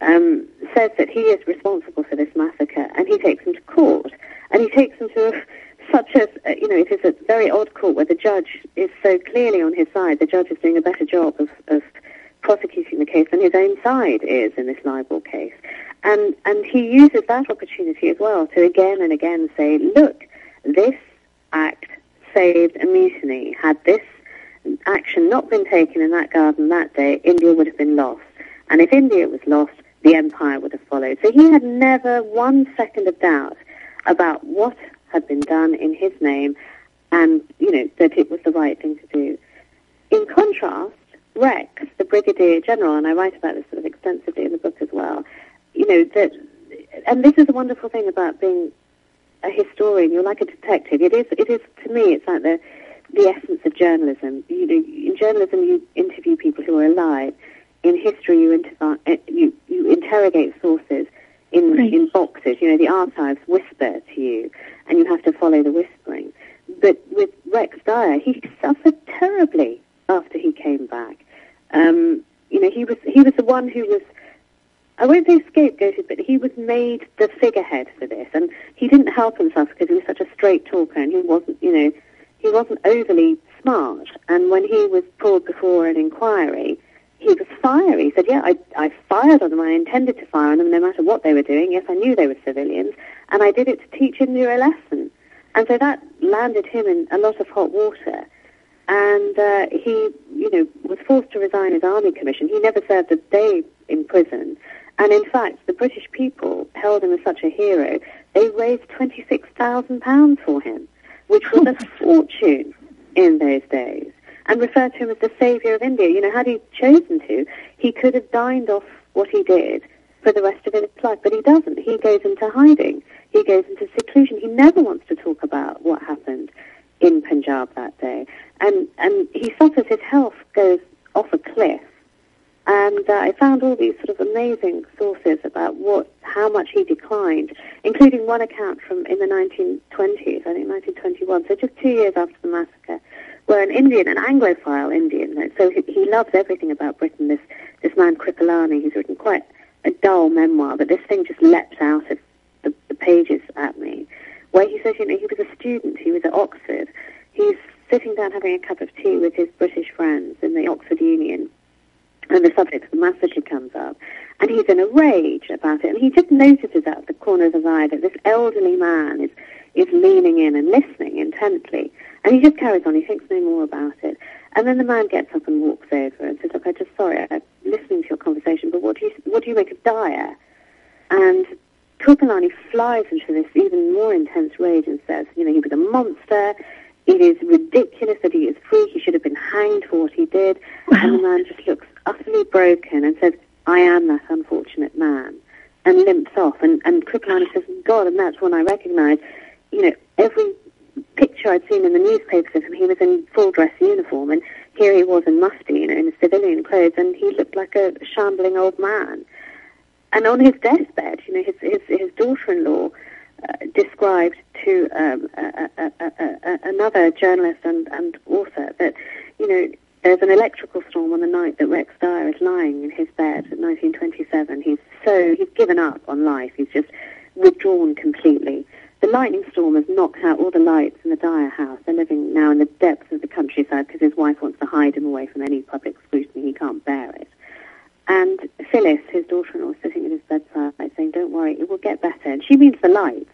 um, 0.01 0.47
says 0.75 0.91
that 0.97 1.09
he 1.09 1.21
is 1.21 1.45
responsible 1.47 2.03
for 2.03 2.15
this 2.15 2.29
massacre, 2.35 2.87
and 2.95 3.07
he 3.07 3.17
takes 3.17 3.43
him 3.43 3.53
to 3.53 3.61
court. 3.61 4.11
And 4.51 4.61
he 4.61 4.69
takes 4.69 4.97
him 4.97 5.09
to 5.09 5.43
such 5.91 6.15
as 6.15 6.27
uh, 6.45 6.49
you 6.49 6.67
know, 6.67 6.75
it 6.75 6.91
is 6.91 6.99
a 7.03 7.13
very 7.25 7.49
odd 7.49 7.73
court 7.73 7.95
where 7.95 8.05
the 8.05 8.15
judge 8.15 8.59
is 8.75 8.89
so 9.01 9.17
clearly 9.19 9.61
on 9.61 9.73
his 9.73 9.87
side. 9.93 10.19
The 10.19 10.25
judge 10.25 10.47
is 10.47 10.57
doing 10.61 10.77
a 10.77 10.81
better 10.81 11.05
job 11.05 11.35
of, 11.39 11.49
of 11.67 11.81
prosecuting 12.47 12.99
the 12.99 13.05
case 13.05 13.27
than 13.29 13.41
his 13.41 13.51
own 13.53 13.75
side 13.83 14.23
is 14.23 14.53
in 14.55 14.67
this 14.67 14.77
libel 14.85 15.19
case. 15.19 15.53
And 16.03 16.33
and 16.45 16.65
he 16.65 16.89
uses 16.89 17.23
that 17.27 17.49
opportunity 17.49 18.07
as 18.07 18.15
well 18.19 18.47
to 18.47 18.63
again 18.63 19.01
and 19.01 19.11
again 19.11 19.49
say, 19.57 19.77
look, 19.77 20.23
this 20.63 20.95
act 21.51 21.87
saved 22.33 22.77
a 22.77 22.85
mutiny. 22.85 23.53
Had 23.61 23.83
this 23.83 24.05
action 24.85 25.29
not 25.29 25.49
been 25.49 25.65
taken 25.65 26.01
in 26.01 26.11
that 26.11 26.31
garden 26.31 26.69
that 26.69 26.93
day, 26.93 27.19
India 27.25 27.51
would 27.51 27.67
have 27.67 27.77
been 27.77 27.97
lost. 27.97 28.21
And 28.69 28.79
if 28.79 28.93
India 28.93 29.27
was 29.27 29.41
lost, 29.45 29.73
the 30.03 30.15
empire 30.15 30.61
would 30.61 30.71
have 30.71 30.87
followed. 30.89 31.17
So 31.21 31.33
he 31.33 31.51
had 31.51 31.63
never 31.63 32.23
one 32.23 32.65
second 32.77 33.09
of 33.09 33.19
doubt 33.19 33.57
about 34.05 34.45
what 34.45 34.77
had 35.09 35.27
been 35.27 35.41
done 35.41 35.75
in 35.75 35.93
his 35.93 36.13
name 36.21 36.55
and, 37.11 37.41
you 37.59 37.71
know, 37.71 37.89
that 37.97 38.17
it 38.17 38.31
was 38.31 38.39
the 38.45 38.51
right 38.51 38.81
thing 38.81 38.97
to 38.99 39.07
do. 39.07 39.37
In 40.11 40.25
contrast, 40.33 40.93
Rex, 41.37 41.85
the 41.97 42.05
Brigadier 42.05 42.59
General, 42.61 42.95
and 42.95 43.07
I 43.07 43.13
write 43.13 43.35
about 43.35 43.55
this 43.55 43.65
sort 43.71 43.79
of 43.79 43.85
extensively 43.85 44.45
in 44.45 44.51
the 44.51 44.57
book 44.57 44.75
as 44.81 44.89
well, 44.91 45.23
you 45.73 45.87
know, 45.87 46.03
that, 46.15 46.31
and 47.05 47.23
this 47.23 47.33
is 47.37 47.47
a 47.47 47.53
wonderful 47.53 47.89
thing 47.89 48.07
about 48.07 48.41
being 48.41 48.71
a 49.43 49.49
historian, 49.51 50.11
you're 50.11 50.23
like 50.23 50.41
a 50.41 50.45
detective. 50.45 51.01
It 51.01 51.13
is, 51.13 51.25
it 51.31 51.49
is, 51.49 51.61
to 51.83 51.93
me, 51.93 52.13
it's 52.13 52.27
like 52.27 52.41
the, 52.41 52.59
the 53.13 53.27
essence 53.29 53.61
of 53.65 53.75
journalism. 53.75 54.43
You 54.49 54.65
know, 54.67 54.73
in 55.11 55.15
journalism, 55.17 55.63
you 55.63 55.81
interview 55.95 56.35
people 56.35 56.63
who 56.63 56.79
are 56.79 56.85
alive. 56.85 57.33
In 57.83 57.95
history, 58.01 58.39
you, 58.41 58.57
intervi- 58.57 58.99
uh, 59.05 59.17
you, 59.27 59.53
you 59.67 59.91
interrogate 59.91 60.53
sources 60.61 61.05
in, 61.51 61.77
Right. 61.77 61.93
in 61.93 62.09
boxes. 62.09 62.57
You 62.59 62.71
know, 62.71 62.77
the 62.77 62.87
archives 62.87 63.39
whisper 63.47 64.01
to 64.01 64.21
you, 64.21 64.49
and 64.87 64.97
you 64.97 65.05
have 65.05 65.23
to 65.23 65.31
follow 65.31 65.61
the 65.61 65.71
whispering. 65.71 66.33
But 66.81 66.99
with 67.11 67.29
Rex 67.53 67.77
Dyer, 67.85 68.19
he 68.19 68.41
suffered 68.61 68.95
terribly 69.19 69.79
after 70.09 70.37
he 70.39 70.51
came 70.51 70.87
back. 70.87 71.23
Um, 71.71 72.23
you 72.49 72.59
know, 72.59 72.69
he 72.69 72.85
was 72.85 72.97
he 73.05 73.21
was 73.21 73.33
the 73.35 73.43
one 73.43 73.67
who 73.67 73.85
was 73.85 74.01
I 74.99 75.05
won't 75.05 75.27
say 75.27 75.39
scapegoated, 75.39 76.07
but 76.07 76.19
he 76.19 76.37
was 76.37 76.51
made 76.57 77.05
the 77.17 77.27
figurehead 77.27 77.87
for 77.99 78.07
this, 78.07 78.27
and 78.33 78.49
he 78.75 78.87
didn't 78.87 79.07
help 79.07 79.37
himself 79.37 79.69
because 79.69 79.89
he 79.89 79.95
was 79.95 80.05
such 80.07 80.19
a 80.19 80.33
straight 80.33 80.65
talker, 80.65 80.99
and 80.99 81.11
he 81.11 81.21
wasn't, 81.21 81.57
you 81.61 81.71
know, 81.71 81.91
he 82.39 82.49
wasn't 82.49 82.79
overly 82.83 83.37
smart. 83.61 84.07
And 84.27 84.49
when 84.49 84.63
he 84.63 84.87
was 84.87 85.03
pulled 85.19 85.45
before 85.45 85.85
an 85.85 85.97
inquiry, 85.97 86.79
he 87.19 87.27
was 87.27 87.47
fiery. 87.61 88.05
He 88.05 88.11
said, 88.15 88.25
"Yeah, 88.27 88.41
I, 88.43 88.57
I 88.75 88.91
fired 89.07 89.43
on 89.43 89.51
them. 89.51 89.61
I 89.61 89.69
intended 89.69 90.17
to 90.17 90.25
fire 90.25 90.51
on 90.51 90.57
them, 90.57 90.71
no 90.71 90.79
matter 90.79 91.03
what 91.03 91.21
they 91.21 91.33
were 91.33 91.43
doing. 91.43 91.71
Yes, 91.71 91.85
I 91.87 91.93
knew 91.93 92.15
they 92.15 92.27
were 92.27 92.37
civilians, 92.43 92.93
and 93.29 93.43
I 93.43 93.51
did 93.51 93.67
it 93.67 93.79
to 93.79 93.97
teach 93.97 94.19
India 94.19 94.55
a 94.55 94.57
lesson." 94.57 95.11
And 95.53 95.67
so 95.67 95.77
that 95.77 96.01
landed 96.21 96.65
him 96.65 96.85
in 96.87 97.07
a 97.11 97.17
lot 97.17 97.39
of 97.39 97.47
hot 97.49 97.71
water 97.71 98.25
and 98.87 99.37
uh, 99.37 99.67
he, 99.71 100.09
you 100.35 100.49
know, 100.51 100.67
was 100.83 100.97
forced 101.05 101.31
to 101.31 101.39
resign 101.39 101.73
his 101.73 101.83
army 101.83 102.11
commission. 102.11 102.47
He 102.47 102.59
never 102.59 102.81
served 102.87 103.11
a 103.11 103.17
day 103.17 103.63
in 103.89 104.05
prison, 104.05 104.57
and 104.97 105.11
in 105.11 105.25
fact, 105.29 105.65
the 105.67 105.73
British 105.73 106.07
people 106.11 106.67
held 106.75 107.03
him 107.03 107.13
as 107.13 107.19
such 107.23 107.43
a 107.43 107.49
hero. 107.49 107.99
They 108.33 108.49
raised 108.49 108.87
twenty-six 108.89 109.47
thousand 109.57 110.01
pounds 110.01 110.39
for 110.45 110.61
him, 110.61 110.87
which 111.27 111.51
was 111.51 111.67
a 111.67 111.85
fortune 111.99 112.73
in 113.15 113.39
those 113.39 113.63
days, 113.69 114.11
and 114.45 114.61
referred 114.61 114.93
to 114.93 114.99
him 114.99 115.09
as 115.09 115.17
the 115.17 115.31
saviour 115.39 115.75
of 115.75 115.81
India. 115.81 116.07
You 116.07 116.21
know, 116.21 116.31
had 116.31 116.47
he 116.47 116.59
chosen 116.73 117.19
to, 117.27 117.45
he 117.77 117.91
could 117.91 118.13
have 118.13 118.31
dined 118.31 118.69
off 118.69 118.85
what 119.13 119.29
he 119.29 119.43
did 119.43 119.83
for 120.21 120.31
the 120.31 120.41
rest 120.41 120.65
of 120.65 120.73
his 120.73 120.89
life, 121.03 121.19
but 121.23 121.33
he 121.33 121.41
doesn't. 121.41 121.79
He 121.79 121.97
goes 121.97 122.21
into 122.23 122.49
hiding. 122.49 123.03
He 123.31 123.43
goes 123.43 123.65
into 123.69 123.89
seclusion. 123.95 124.39
He 124.39 124.47
never 124.47 124.81
wants 124.81 125.07
to 125.09 125.15
talk 125.15 125.43
about 125.43 125.83
what 125.83 126.01
happened 126.01 126.51
in 126.99 127.21
Punjab 127.21 127.73
that 127.75 127.97
day. 127.99 128.25
And, 128.59 128.87
and 128.97 129.27
he 129.33 129.53
suffers, 129.57 129.85
his 129.87 129.99
health 130.01 130.35
goes 130.53 130.79
off 131.15 131.31
a 131.33 131.37
cliff. 131.37 131.81
And 132.67 133.09
uh, 133.09 133.13
I 133.13 133.31
found 133.31 133.63
all 133.63 133.77
these 133.77 133.95
sort 134.05 134.09
of 134.09 134.27
amazing 134.27 134.83
sources 134.97 135.39
about 135.45 135.75
what, 135.75 136.11
how 136.21 136.49
much 136.49 136.69
he 136.73 136.83
declined, 136.83 137.55
including 137.85 138.27
one 138.27 138.41
account 138.41 138.81
from 138.81 139.05
in 139.05 139.19
the 139.19 139.25
1920s, 139.25 140.41
I 140.45 140.53
think 140.53 140.67
1921, 140.67 141.47
so 141.47 141.55
just 141.55 141.77
two 141.77 141.89
years 141.89 142.13
after 142.17 142.35
the 142.41 142.49
massacre, 142.49 142.99
where 143.45 143.63
an 143.63 143.71
Indian, 143.71 144.09
an 144.09 144.17
Anglophile 144.17 144.93
Indian, 144.93 145.49
so 145.57 145.69
he, 145.69 145.81
he 145.87 146.09
loves 146.09 146.31
everything 146.33 146.69
about 146.69 146.97
Britain. 146.97 147.29
This 147.29 147.39
this 147.81 147.95
man 147.95 148.17
Kripalani, 148.17 148.81
he's 148.81 148.95
written 148.95 149.15
quite 149.15 149.43
a 149.85 149.91
dull 149.91 150.29
memoir, 150.29 150.75
but 150.75 150.89
this 150.89 150.99
thing 151.07 151.25
just 151.25 151.41
leapt 151.41 151.81
out 151.81 152.09
of 152.11 152.17
the, 152.63 152.73
the 152.89 152.95
pages 152.95 153.41
at 153.55 153.77
me, 153.79 154.07
where 154.51 154.67
he 154.67 154.81
says, 154.81 154.95
you 154.99 155.05
know, 155.05 155.17
he 155.17 155.25
was 155.25 155.39
a 155.39 155.55
student, 155.55 155.97
he 155.97 156.11
was 156.11 156.23
at 156.25 156.33
Oxford, 156.33 156.87
he's 157.33 157.57
sitting 157.89 158.15
down 158.15 158.31
having 158.31 158.55
a 158.55 158.67
cup 158.67 158.81
of 158.81 158.93
tea 158.95 159.17
with 159.17 159.33
his 159.33 159.47
British 159.57 159.91
friends 159.91 160.35
in 160.41 160.53
the 160.55 160.67
Oxford 160.67 160.99
Union, 160.99 161.49
and 162.29 162.43
the 162.43 162.53
subject 162.55 162.85
of 162.85 162.91
the 162.91 162.97
massacre 162.97 163.41
comes 163.41 163.73
up, 163.75 163.97
and 164.39 164.49
he's 164.49 164.65
in 164.65 164.79
a 164.79 164.87
rage 164.87 165.49
about 165.49 165.83
it, 165.83 165.89
and 165.89 165.97
he 165.97 166.09
just 166.09 166.29
notices 166.31 166.85
out 166.85 166.97
of 166.97 167.05
the 167.07 167.13
corner 167.13 167.45
of 167.45 167.53
his 167.53 167.65
eye 167.65 167.87
that 167.87 168.01
this 168.01 168.15
elderly 168.25 168.75
man 168.75 169.21
is 169.21 169.29
is 169.75 169.87
leaning 169.93 170.39
in 170.39 170.55
and 170.55 170.69
listening 170.69 171.19
intently, 171.19 171.91
and 172.23 172.33
he 172.33 172.41
just 172.41 172.57
carries 172.57 172.83
on. 172.87 172.95
He 172.95 173.05
thinks 173.05 173.25
no 173.29 173.39
more 173.41 173.63
about 173.63 173.93
it, 174.01 174.17
and 174.53 174.65
then 174.65 174.79
the 174.79 174.83
man 174.83 175.07
gets 175.07 175.33
up 175.35 175.47
and 175.47 175.61
walks 175.61 175.87
over 175.91 176.25
and 176.25 176.39
says, 176.41 176.51
"Look, 176.53 176.65
I'm 176.65 176.75
just 176.75 176.89
sorry, 176.97 177.27
I'm 177.29 177.41
listening 177.63 178.01
to 178.03 178.09
your 178.09 178.17
conversation, 178.17 178.71
but 178.71 178.81
what 178.81 178.99
do 178.99 179.05
you 179.05 179.11
what 179.25 179.43
do 179.43 179.49
you 179.49 179.55
make 179.55 179.71
of 179.71 179.81
Dyer?" 179.83 180.35
And 181.11 181.45
Kripalani 181.99 182.51
flies 182.71 183.05
into 183.11 183.33
this 183.33 183.47
even 183.55 183.93
more 183.93 184.13
intense 184.13 184.59
rage 184.59 184.87
and 184.87 184.99
says, 185.07 185.25
"You 185.35 185.45
know, 185.45 185.53
he 185.53 185.59
was 185.59 185.71
a 185.71 185.77
monster." 185.77 186.55
It 187.07 187.21
is 187.21 187.41
ridiculous 187.41 188.17
that 188.21 188.33
he 188.33 188.49
is 188.49 188.57
free. 188.69 188.89
He 188.93 188.99
should 188.99 189.13
have 189.13 189.23
been 189.23 189.35
hanged 189.35 189.85
for 189.85 190.01
what 190.03 190.11
he 190.11 190.25
did. 190.25 190.59
Wow. 190.91 190.99
And 191.01 191.13
the 191.13 191.21
man 191.21 191.45
just 191.45 191.65
looks 191.65 191.87
utterly 192.05 192.43
broken 192.43 193.05
and 193.05 193.15
says, 193.21 193.31
I 193.65 193.79
am 193.79 194.07
that 194.07 194.21
unfortunate 194.29 194.97
man, 194.97 195.35
and 195.85 195.99
limps 195.99 196.31
off. 196.37 196.61
And, 196.61 196.81
and 196.83 197.05
Kripalani 197.05 197.45
says, 197.53 197.63
God, 197.85 198.07
and 198.07 198.19
that's 198.19 198.41
when 198.41 198.53
I 198.53 198.61
recognise, 198.61 199.19
you 199.71 199.83
know, 199.83 199.93
every 200.17 200.51
picture 201.15 201.49
I'd 201.49 201.67
seen 201.69 201.85
in 201.85 201.93
the 201.93 201.99
newspapers 201.99 202.55
of 202.55 202.63
him, 202.63 202.73
he 202.73 202.85
was 202.85 202.97
in 202.99 203.25
full 203.33 203.51
dress 203.51 203.71
uniform, 203.79 204.31
and 204.31 204.41
here 204.75 204.93
he 204.93 205.03
was 205.03 205.23
in 205.27 205.39
mufti, 205.39 205.73
you 205.73 205.87
know, 205.87 205.95
in 205.95 206.13
civilian 206.19 206.63
clothes, 206.63 206.93
and 206.97 207.15
he 207.15 207.31
looked 207.31 207.55
like 207.55 207.75
a 207.75 207.93
shambling 208.05 208.57
old 208.57 208.77
man. 208.79 209.23
And 210.13 210.25
on 210.25 210.39
his 210.39 210.53
deathbed, 210.61 211.21
you 211.27 211.33
know, 211.33 211.43
his, 211.43 211.55
his, 211.61 211.81
his 211.87 212.11
daughter-in-law 212.17 212.89
uh, 213.47 213.53
described 213.75 214.37
to 214.65 214.89
um, 214.95 215.27
a, 215.37 215.69
a, 215.77 215.91
a, 216.19 216.59
another 216.63 217.11
journalist 217.11 217.59
and, 217.63 217.87
and 217.91 218.17
author 218.25 218.73
that, 218.79 218.93
you 219.39 219.47
know, 219.47 219.71
there's 220.03 220.21
an 220.21 220.31
electrical 220.31 220.81
storm 220.89 221.13
on 221.13 221.19
the 221.19 221.27
night 221.27 221.57
that 221.57 221.67
Rex 221.67 221.93
Dyer 221.99 222.29
is 222.29 222.39
lying 222.39 222.83
in 222.83 222.91
his 222.91 223.07
bed 223.17 223.45
in 223.51 223.61
1927. 223.61 224.61
He's 224.61 224.77
so, 225.03 225.35
he's 225.35 225.49
given 225.55 225.79
up 225.79 226.01
on 226.07 226.23
life. 226.23 226.53
He's 226.55 226.69
just 226.73 226.89
withdrawn 227.35 227.95
completely. 227.95 228.65
The 229.01 229.07
lightning 229.07 229.43
storm 229.51 229.75
has 229.75 229.85
knocked 229.87 230.23
out 230.23 230.39
all 230.39 230.49
the 230.49 230.59
lights 230.59 230.97
in 231.03 231.11
the 231.11 231.17
Dyer 231.17 231.49
house. 231.49 231.79
They're 231.85 231.93
living 231.93 232.33
now 232.33 232.51
in 232.51 232.57
the 232.57 232.65
depths 232.65 233.11
of 233.11 233.21
the 233.21 233.27
countryside 233.27 233.87
because 233.87 234.01
his 234.01 234.15
wife 234.15 234.41
wants 234.41 234.59
to 234.59 234.65
hide 234.65 234.95
him 234.95 235.05
away 235.05 235.27
from 235.27 235.43
any 235.43 235.61
public 235.61 235.95
scrutiny. 236.07 236.45
He 236.45 236.53
can't 236.53 236.83
bear 236.83 237.11
it. 237.11 237.27
And 238.07 238.47
Phyllis, 238.71 239.01
his 239.09 239.25
daughter-in-law, 239.25 239.71
is 239.71 239.77
sitting 239.81 240.05
at 240.05 240.11
his 240.11 240.21
bedside 240.29 240.91
saying, 240.95 241.11
don't 241.11 241.31
worry, 241.31 241.53
it 241.59 241.69
will 241.69 241.77
get 241.77 242.01
better. 242.01 242.31
And 242.31 242.43
she 242.43 242.55
means 242.55 242.75
the 242.81 242.87
lights. 242.87 243.29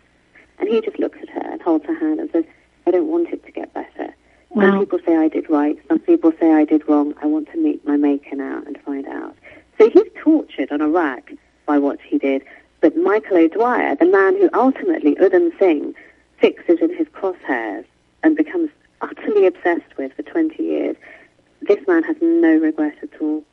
And 0.60 0.70
he 0.70 0.82
just 0.82 1.00
looks 1.00 1.20
at 1.22 1.30
her 1.30 1.52
and 1.52 1.62
holds 1.62 1.86
her 1.86 1.98
hand 1.98 2.20
and 2.20 2.30
says, 2.32 2.46
I 2.88 2.92
don't 2.92 3.08
want 3.08 3.30
it 3.30 3.46
to 3.46 3.52
get 3.52 3.74
better. 3.74 4.14
Wow. 4.50 4.72
Some 4.72 4.80
people 4.80 5.00
say 5.06 5.16
I 5.16 5.28
did 5.28 5.50
right. 5.50 5.78
Some 5.88 6.00
people 6.00 6.32
say 6.40 6.52
I 6.52 6.66
did 6.66 6.88
wrong. 6.88 7.14
I 7.22 7.26
want 7.26 7.52
to 7.52 7.58
meet 7.58 7.86
my 7.86 7.98
maker 7.98 8.36
now 8.36 8.62
and 8.66 8.78
find 8.86 9.08
out. 9.08 9.36
So 9.78 9.90
he's 9.90 10.10
tortured 10.16 10.72
on 10.72 10.82
a 10.82 10.88
rack 10.88 11.34
by 11.66 11.80
what 11.80 12.00
he 12.02 12.18
did. 12.18 12.44
But 12.82 12.96
Michael 12.98 13.38
O'Dwyer, 13.38 13.96
the 13.96 14.06
man 14.06 14.38
who 14.38 14.50
ultimately 14.54 15.16
Udham 15.16 15.58
Singh 15.58 15.96
fixes 16.40 16.80
in 16.82 16.96
his 16.96 17.08
crosshairs 17.08 17.86
and 18.24 18.36
becomes 18.36 18.70
utterly 19.02 19.48
obsessed 19.48 19.98
with 19.98 20.14
for 20.14 20.24
20 20.24 20.62
years, 20.62 20.96
this 21.62 21.80
man 21.88 22.04
has 22.04 22.18
no 22.22 22.58
regret 22.58 22.96
at 23.02 23.22
all. 23.22 23.44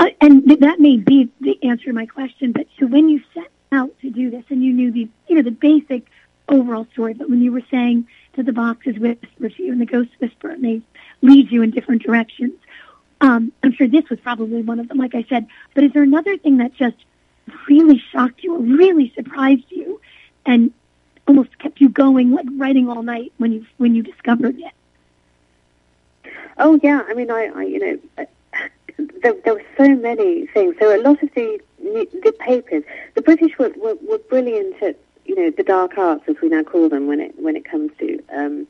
Uh, 0.00 0.06
and 0.22 0.48
that 0.48 0.80
may 0.80 0.96
be 0.96 1.30
the 1.42 1.62
answer 1.62 1.84
to 1.84 1.92
my 1.92 2.06
question. 2.06 2.52
But 2.52 2.66
so 2.78 2.86
when 2.86 3.10
you 3.10 3.20
set 3.34 3.50
out 3.70 3.90
to 4.00 4.10
do 4.10 4.30
this, 4.30 4.44
and 4.48 4.64
you 4.64 4.72
knew 4.72 4.90
the 4.90 5.08
you 5.28 5.36
know 5.36 5.42
the 5.42 5.50
basic 5.50 6.06
overall 6.48 6.86
story, 6.92 7.12
but 7.12 7.28
when 7.28 7.42
you 7.42 7.52
were 7.52 7.62
saying 7.70 8.08
that 8.32 8.46
the 8.46 8.52
boxes 8.52 8.98
whisper 8.98 9.50
to 9.50 9.62
you 9.62 9.72
and 9.72 9.80
the 9.80 9.86
ghosts 9.86 10.14
whisper 10.18 10.48
and 10.48 10.64
they 10.64 10.80
lead 11.20 11.52
you 11.52 11.62
in 11.62 11.70
different 11.70 12.02
directions, 12.02 12.54
um, 13.20 13.52
I'm 13.62 13.72
sure 13.72 13.86
this 13.86 14.08
was 14.08 14.18
probably 14.20 14.62
one 14.62 14.80
of 14.80 14.88
them. 14.88 14.96
Like 14.96 15.14
I 15.14 15.26
said, 15.28 15.46
but 15.74 15.84
is 15.84 15.92
there 15.92 16.02
another 16.02 16.38
thing 16.38 16.56
that 16.56 16.72
just 16.74 16.96
really 17.68 18.02
shocked 18.10 18.42
you 18.42 18.54
or 18.54 18.58
really 18.58 19.12
surprised 19.14 19.66
you, 19.68 20.00
and 20.46 20.72
almost 21.28 21.58
kept 21.58 21.78
you 21.78 21.90
going, 21.90 22.30
like 22.30 22.46
writing 22.56 22.88
all 22.88 23.02
night 23.02 23.34
when 23.36 23.52
you 23.52 23.66
when 23.76 23.94
you 23.94 24.02
discovered 24.02 24.58
it? 24.58 26.32
Oh 26.56 26.80
yeah, 26.82 27.02
I 27.06 27.12
mean, 27.12 27.30
I, 27.30 27.50
I 27.54 27.62
you 27.64 27.78
know, 27.78 28.26
there, 29.22 29.34
there 29.44 29.54
were 29.54 29.64
so 29.76 29.88
many 29.88 30.46
things. 30.46 30.76
There 30.78 30.88
were 30.88 30.94
a 30.94 31.02
lot 31.02 31.22
of 31.22 31.30
the 31.34 31.60
the 31.78 32.34
papers. 32.38 32.84
The 33.14 33.22
British 33.22 33.58
were, 33.58 33.72
were, 33.76 33.96
were 34.02 34.18
brilliant 34.18 34.82
at 34.82 34.98
you 35.24 35.34
know 35.34 35.50
the 35.50 35.62
dark 35.62 35.96
arts, 35.98 36.24
as 36.28 36.36
we 36.42 36.48
now 36.48 36.62
call 36.62 36.88
them, 36.88 37.06
when 37.06 37.20
it 37.20 37.34
when 37.38 37.56
it 37.56 37.64
comes 37.64 37.90
to 37.98 38.22
um, 38.32 38.66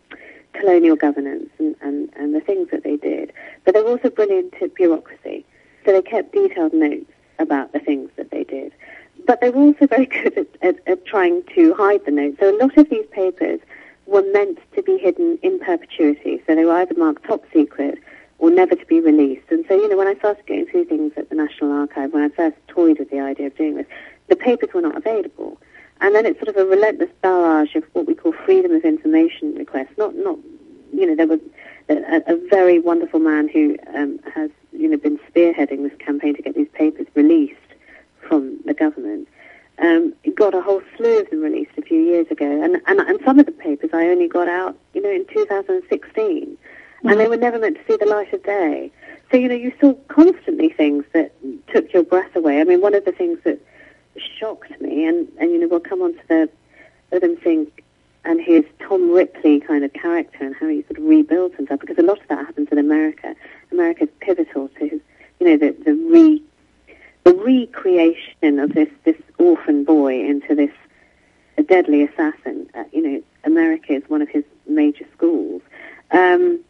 colonial 0.53 0.97
governance 0.97 1.49
and, 1.59 1.77
and, 1.81 2.11
and 2.17 2.35
the 2.35 2.41
things 2.41 2.69
that 2.71 2.85
they 2.85 2.97
did. 2.97 3.33
But 3.65 3.75
they 3.75 3.83
were 3.83 3.91
also 3.91 4.11
brilliant 4.11 4.55
at 4.61 4.75
bureaucracy. 4.75 5.45
So 5.85 5.93
they 5.93 6.03
kept 6.03 6.33
detailed 6.33 6.75
notes 6.75 7.11
about 7.39 7.73
the 7.73 7.79
things 7.79 8.11
that 8.17 8.31
they 8.31 8.45
did. 8.45 8.73
But 9.27 9.41
they 9.41 9.51
were 9.51 9.63
also 9.63 9.87
very 9.87 10.07
good 10.23 10.37
at, 10.37 10.47
at, 10.63 10.77
at 10.87 11.07
trying 11.07 11.43
to 11.55 11.75
hide 11.75 12.05
the 12.05 12.11
notes. 12.11 12.39
So 12.41 12.55
a 12.55 12.59
lot 12.59 12.77
of 12.77 12.91
these 12.91 13.07
papers 13.11 13.61
were 14.07 14.25
meant 14.33 14.59
to 14.75 14.83
be 14.83 14.99
hidden 14.99 15.39
in 15.43 15.59
perpetuity. 15.61 16.43
So 16.47 16.55
they 16.55 16.65
were 16.65 16.75
either 16.75 16.95
marked 16.97 17.25
top 17.25 17.45
secret 17.53 17.99
or 18.41 18.51
never 18.51 18.75
to 18.75 18.87
be 18.87 19.01
released. 19.01 19.45
And 19.51 19.65
so, 19.69 19.75
you 19.75 19.89
know, 19.89 19.97
when 19.97 20.09
I 20.09 20.15
started 20.15 20.47
going 20.47 20.67
through 20.67 20.87
things 20.87 21.13
at 21.17 21.29
the 21.29 21.37
National 21.37 21.73
Archive, 21.73 22.13
when 22.13 22.23
I 22.23 22.29
first 22.31 22.57
toyed 22.69 22.99
with 22.99 23.11
the 23.11 23.21
idea 23.21 23.47
of 23.47 23.57
doing 23.57 23.77
this, 23.77 23.87
the 24.29 24.37
papers 24.37 24.71
were 24.75 24.81
not 24.81 24.97
available. 24.97 25.61
And 26.01 26.15
then 26.15 26.25
it's 26.25 26.39
sort 26.39 26.49
of 26.49 26.57
a 26.57 26.65
relentless 26.65 27.11
barrage 27.21 27.75
of 27.75 27.85
what 27.93 28.07
we 28.07 28.15
call 28.15 28.33
freedom 28.33 28.73
of 28.73 28.85
information 28.85 29.55
requests. 29.55 29.93
Not, 29.99 30.17
not, 30.17 30.39
you 30.93 31.07
know, 31.07 31.15
there 31.15 31.27
was 31.27 31.41
a, 31.91 32.23
a 32.27 32.37
very 32.49 32.79
wonderful 32.79 33.21
man 33.21 33.49
who 33.49 33.77
um, 33.95 34.19
has, 34.35 34.51
you 34.73 34.89
know, 34.89 34.97
been 34.97 35.19
spearheading 35.31 35.83
this 35.83 35.97
campaign 35.99 36.35
to 36.37 36.43
get 36.43 36.55
these 36.55 36.69
papers 36.73 37.07
released 37.15 37.57
from 38.27 38.59
the 38.65 38.73
government. 38.73 39.29
Um, 39.79 40.15
got 40.35 40.55
a 40.55 40.63
whole 40.63 40.83
slew 40.97 41.21
of 41.21 41.29
them 41.29 41.43
released 41.43 41.73
a 41.77 41.83
few 41.83 42.01
years 42.01 42.27
ago, 42.31 42.63
and, 42.63 42.81
and 42.87 43.01
and 43.01 43.19
some 43.25 43.39
of 43.39 43.47
the 43.47 43.53
papers 43.53 43.91
I 43.93 44.07
only 44.07 44.29
got 44.29 44.49
out, 44.49 44.77
you 44.95 45.03
know, 45.03 45.11
in 45.11 45.27
2016, 45.27 46.59
and 47.05 47.21
they 47.21 47.29
were 47.29 47.37
never 47.37 47.59
meant 47.59 47.77
to 47.77 47.80
see 47.80 47.80
the 47.80 47.80
light 48.11 48.33
of 48.33 48.43
day. 48.43 48.93
So 49.31 49.37
you 49.37 49.49
know, 49.49 49.55
you 49.55 49.73
saw 49.81 49.95
constantly 50.09 50.69
things 50.69 51.05
that 51.15 51.33
took 51.73 51.93
your 51.93 52.03
breath 52.03 52.35
away. 52.35 52.61
I 52.61 52.65
mean, 52.65 52.81
one 52.81 52.95
of 52.95 53.05
the 53.05 53.13
things 53.13 53.39
that 53.45 53.59
shocked 54.39 54.73
me, 54.81 55.07
and 55.07 55.29
and 55.39 55.51
you 55.53 55.59
know, 55.61 55.69
we'll 55.69 55.81
come 55.81 56.03
on 56.03 56.13
to 56.15 56.25
the 56.29 56.51
Udham 57.13 57.43
Singh 57.43 57.71
and 58.25 58.41
his 58.41 58.65
Tom 58.81 59.11
Ripley 59.11 59.61
kind 59.61 59.83
of 59.85 59.93
character 59.95 60.45
and 60.45 60.55
how 60.55 60.69
he 60.69 60.83
sort 60.83 60.99
of 60.99 61.05
rebuilds 61.05 61.55
himself, 61.57 61.81
because 61.81 61.99
a 61.99 62.03
lot 62.03 62.21
of 62.21 62.29
that 62.29 62.45
happens 62.47 62.69
in 62.71 62.79
America. 62.79 63.35
America's 63.73 64.11
pivotal 64.21 64.69
to 64.77 64.89
his, 64.89 65.01
you 65.39 65.47
know, 65.47 65.57
the 65.57 65.71
the 65.85 65.95
re 65.95 66.43
the 67.25 67.35
recreation 67.35 68.59
of 68.59 68.75
this 68.75 68.91
this 69.05 69.17
orphan 69.39 69.85
boy 69.85 70.13
into 70.33 70.55
this 70.55 70.75
a 71.57 71.63
deadly 71.63 72.03
assassin. 72.03 72.69
Uh, 72.75 72.85
you 72.93 73.03
know, 73.03 73.23
America 73.45 73.93
is 73.93 74.03
one 74.09 74.23
of 74.23 74.29
his 74.29 74.45
major 74.67 75.07
schools. 75.17 75.63
Um, 76.11 76.61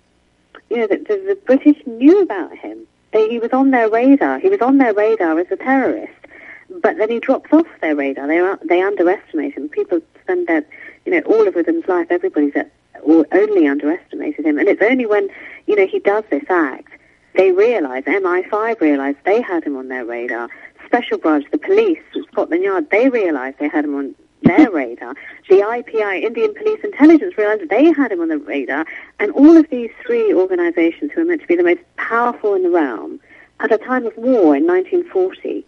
you 0.69 0.77
know, 0.79 0.87
the, 0.87 0.99
the, 0.99 1.17
the 1.29 1.39
British 1.47 1.79
knew 1.87 2.23
about 2.23 2.57
him. 2.57 2.87
They, 3.13 3.29
he 3.29 3.39
was 3.39 3.53
on 3.53 3.71
their 3.71 3.89
radar. 3.89 4.39
He 4.39 4.49
was 4.49 4.61
on 4.61 4.79
their 4.79 4.95
radar 4.95 5.39
as 5.39 5.51
a 5.51 5.57
terrorist, 5.57 6.13
he 7.11 7.21
drops 7.21 7.53
off 7.53 7.67
their 7.81 7.97
radar. 7.97 8.27
They 8.27 8.67
they 8.67 8.83
underestimate 8.83 9.55
him. 9.55 9.69
People 9.69 10.01
spend 10.23 10.47
their, 10.47 10.65
you 11.05 11.13
know, 11.13 11.21
all 11.21 11.47
of 11.47 11.57
Udham's 11.57 11.87
life. 11.89 12.09
Everybody's 12.11 12.55
at, 12.57 12.71
or 13.03 13.27
only 13.33 13.67
underestimated 13.67 14.45
him, 14.45 14.59
and 14.59 14.69
it's 14.69 14.83
only 14.83 15.07
when 15.07 15.29
you 15.67 15.77
know 15.77 15.87
he 15.87 15.99
does 15.99 16.25
this 16.31 16.45
act 16.49 16.93
they 17.35 17.53
realise, 17.53 18.05
MI5 18.05 18.81
realised 18.81 19.19
they 19.25 19.41
had 19.41 19.65
him 19.65 19.77
on 19.77 19.89
their 19.89 20.05
radar. 20.05 20.49
Special 20.87 21.19
branch, 21.19 21.47
the 21.53 21.59
police 21.59 22.01
Scotland 22.33 22.63
Yard, 22.63 22.91
they 22.91 23.09
realised 23.09 23.59
they 23.59 23.69
had 23.69 23.85
him 23.85 23.95
on 23.95 24.15
their 24.43 24.71
radar. 24.73 25.15
The 25.49 25.57
IPI, 25.57 26.23
Indian 26.23 26.55
Police 26.55 26.81
Intelligence, 26.83 27.39
realised 27.39 27.69
they 27.71 27.93
had 27.93 28.11
him 28.11 28.21
on 28.21 28.29
the 28.29 28.39
radar. 28.39 28.85
And 29.21 29.31
all 29.33 29.57
of 29.57 29.69
these 29.71 29.91
three 30.05 30.35
organisations 30.35 31.13
who 31.13 31.23
are 31.23 31.25
meant 31.25 31.43
to 31.43 31.47
be 31.47 31.57
the 31.57 31.63
most 31.63 31.81
powerful 31.97 32.55
in 32.55 32.63
the 32.63 32.71
realm, 32.71 33.21
at 33.61 33.73
a 33.73 33.79
time 33.79 34.07
of 34.07 34.17
war 34.17 34.57
in 34.57 34.67
1940, 34.67 35.65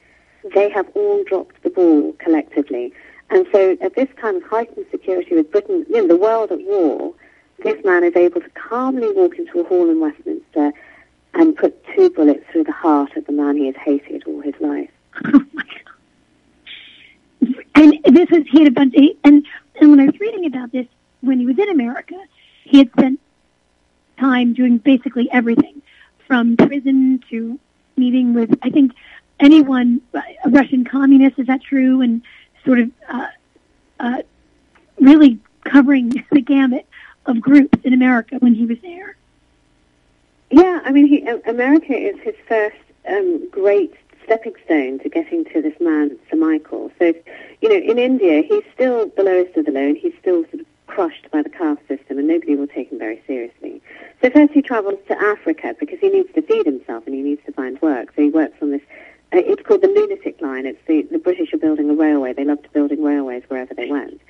they 0.54 0.70
have 0.70 0.86
all 0.94 1.24
dropped 1.24 1.62
the 1.62 1.70
ball 1.70 2.12
collectively. 2.18 2.92
And 3.30 3.46
so 3.52 3.76
at 3.80 3.94
this 3.94 4.08
time 4.20 4.36
of 4.36 4.42
heightened 4.44 4.86
security 4.90 5.34
with 5.34 5.50
Britain, 5.50 5.86
you 5.88 6.02
know, 6.02 6.08
the 6.08 6.16
world 6.16 6.52
at 6.52 6.60
war, 6.60 7.14
this 7.62 7.82
man 7.84 8.04
is 8.04 8.14
able 8.16 8.40
to 8.40 8.50
calmly 8.50 9.10
walk 9.12 9.38
into 9.38 9.60
a 9.60 9.64
hall 9.64 9.88
in 9.88 10.00
Westminster 10.00 10.72
and 11.34 11.56
put 11.56 11.82
two 11.94 12.10
bullets 12.10 12.44
through 12.50 12.64
the 12.64 12.72
heart 12.72 13.16
of 13.16 13.24
the 13.26 13.32
man 13.32 13.56
he 13.56 13.66
has 13.66 13.76
hated 13.76 14.22
all 14.26 14.40
his 14.40 14.54
life. 14.60 14.90
And 17.74 17.98
this 18.04 18.30
was, 18.30 18.44
he 18.48 18.60
had 18.60 18.68
a 18.68 18.70
bunch, 18.70 18.94
of, 18.94 19.02
and, 19.24 19.44
and 19.80 19.90
when 19.90 19.98
I 19.98 20.04
was 20.04 20.20
reading 20.20 20.46
about 20.46 20.70
this, 20.70 20.86
when 21.20 21.40
he 21.40 21.46
was 21.46 21.58
in 21.58 21.68
America, 21.68 22.14
he 22.64 22.78
had 22.78 22.90
spent 22.92 23.18
time 24.18 24.52
doing 24.52 24.78
basically 24.78 25.28
everything 25.32 25.82
from 26.26 26.56
prison 26.56 27.22
to 27.30 27.58
meeting 27.96 28.34
with, 28.34 28.56
I 28.62 28.70
think, 28.70 28.92
anyone, 29.42 30.00
a 30.14 30.50
Russian 30.50 30.84
communist, 30.84 31.38
is 31.38 31.46
that 31.48 31.62
true? 31.62 32.00
And 32.00 32.22
sort 32.64 32.78
of 32.78 32.90
uh, 33.08 33.26
uh, 34.00 34.22
really 35.00 35.38
covering 35.64 36.24
the 36.30 36.40
gamut 36.40 36.86
of 37.26 37.40
groups 37.40 37.78
in 37.84 37.92
America 37.92 38.36
when 38.38 38.54
he 38.54 38.66
was 38.66 38.78
there. 38.82 39.16
Yeah, 40.50 40.80
I 40.84 40.92
mean, 40.92 41.06
he, 41.06 41.26
America 41.46 41.94
is 41.94 42.18
his 42.20 42.34
first 42.46 42.76
um, 43.08 43.48
great 43.50 43.94
stepping 44.24 44.54
stone 44.64 44.98
to 45.00 45.08
getting 45.08 45.44
to 45.46 45.62
this 45.62 45.74
man, 45.80 46.18
Sir 46.30 46.36
Michael. 46.36 46.90
So, 46.98 47.14
you 47.60 47.68
know, 47.68 47.74
in 47.74 47.98
India, 47.98 48.42
he's 48.42 48.64
still 48.74 49.10
the 49.16 49.22
lowest 49.22 49.56
of 49.56 49.66
the 49.66 49.72
low, 49.72 49.80
and 49.80 49.96
he's 49.96 50.14
still 50.20 50.44
sort 50.44 50.60
of 50.60 50.66
crushed 50.86 51.30
by 51.30 51.42
the 51.42 51.48
caste 51.48 51.80
system, 51.88 52.18
and 52.18 52.28
nobody 52.28 52.54
will 52.54 52.66
take 52.66 52.92
him 52.92 52.98
very 52.98 53.22
seriously. 53.26 53.80
So 54.20 54.30
first 54.30 54.52
he 54.52 54.62
travels 54.62 55.00
to 55.08 55.20
Africa 55.20 55.74
because 55.80 55.98
he 56.00 56.10
needs 56.10 56.32
to 56.34 56.42
feed 56.42 56.66
himself 56.66 57.06
and 57.06 57.14
he 57.14 57.22
needs 57.22 57.40
to 57.46 57.52
find 57.52 57.80
work. 57.82 58.12
So 58.14 58.22
he 58.22 58.30
works 58.30 58.56
on 58.60 58.70
this 58.70 58.82
uh, 58.82 59.11
it's 59.32 59.62
called 59.62 59.80
the 59.80 59.88
Lunatic 59.88 60.40
Line. 60.40 60.66
It's 60.66 60.78
the, 60.86 61.02
the 61.10 61.18
British 61.18 61.52
are 61.54 61.58
building 61.58 61.88
a 61.88 61.94
railway. 61.94 62.34
They 62.34 62.44
loved 62.44 62.70
building 62.72 63.02
railways 63.02 63.42
wherever 63.48 63.72
they 63.72 63.90
went. 63.90 64.20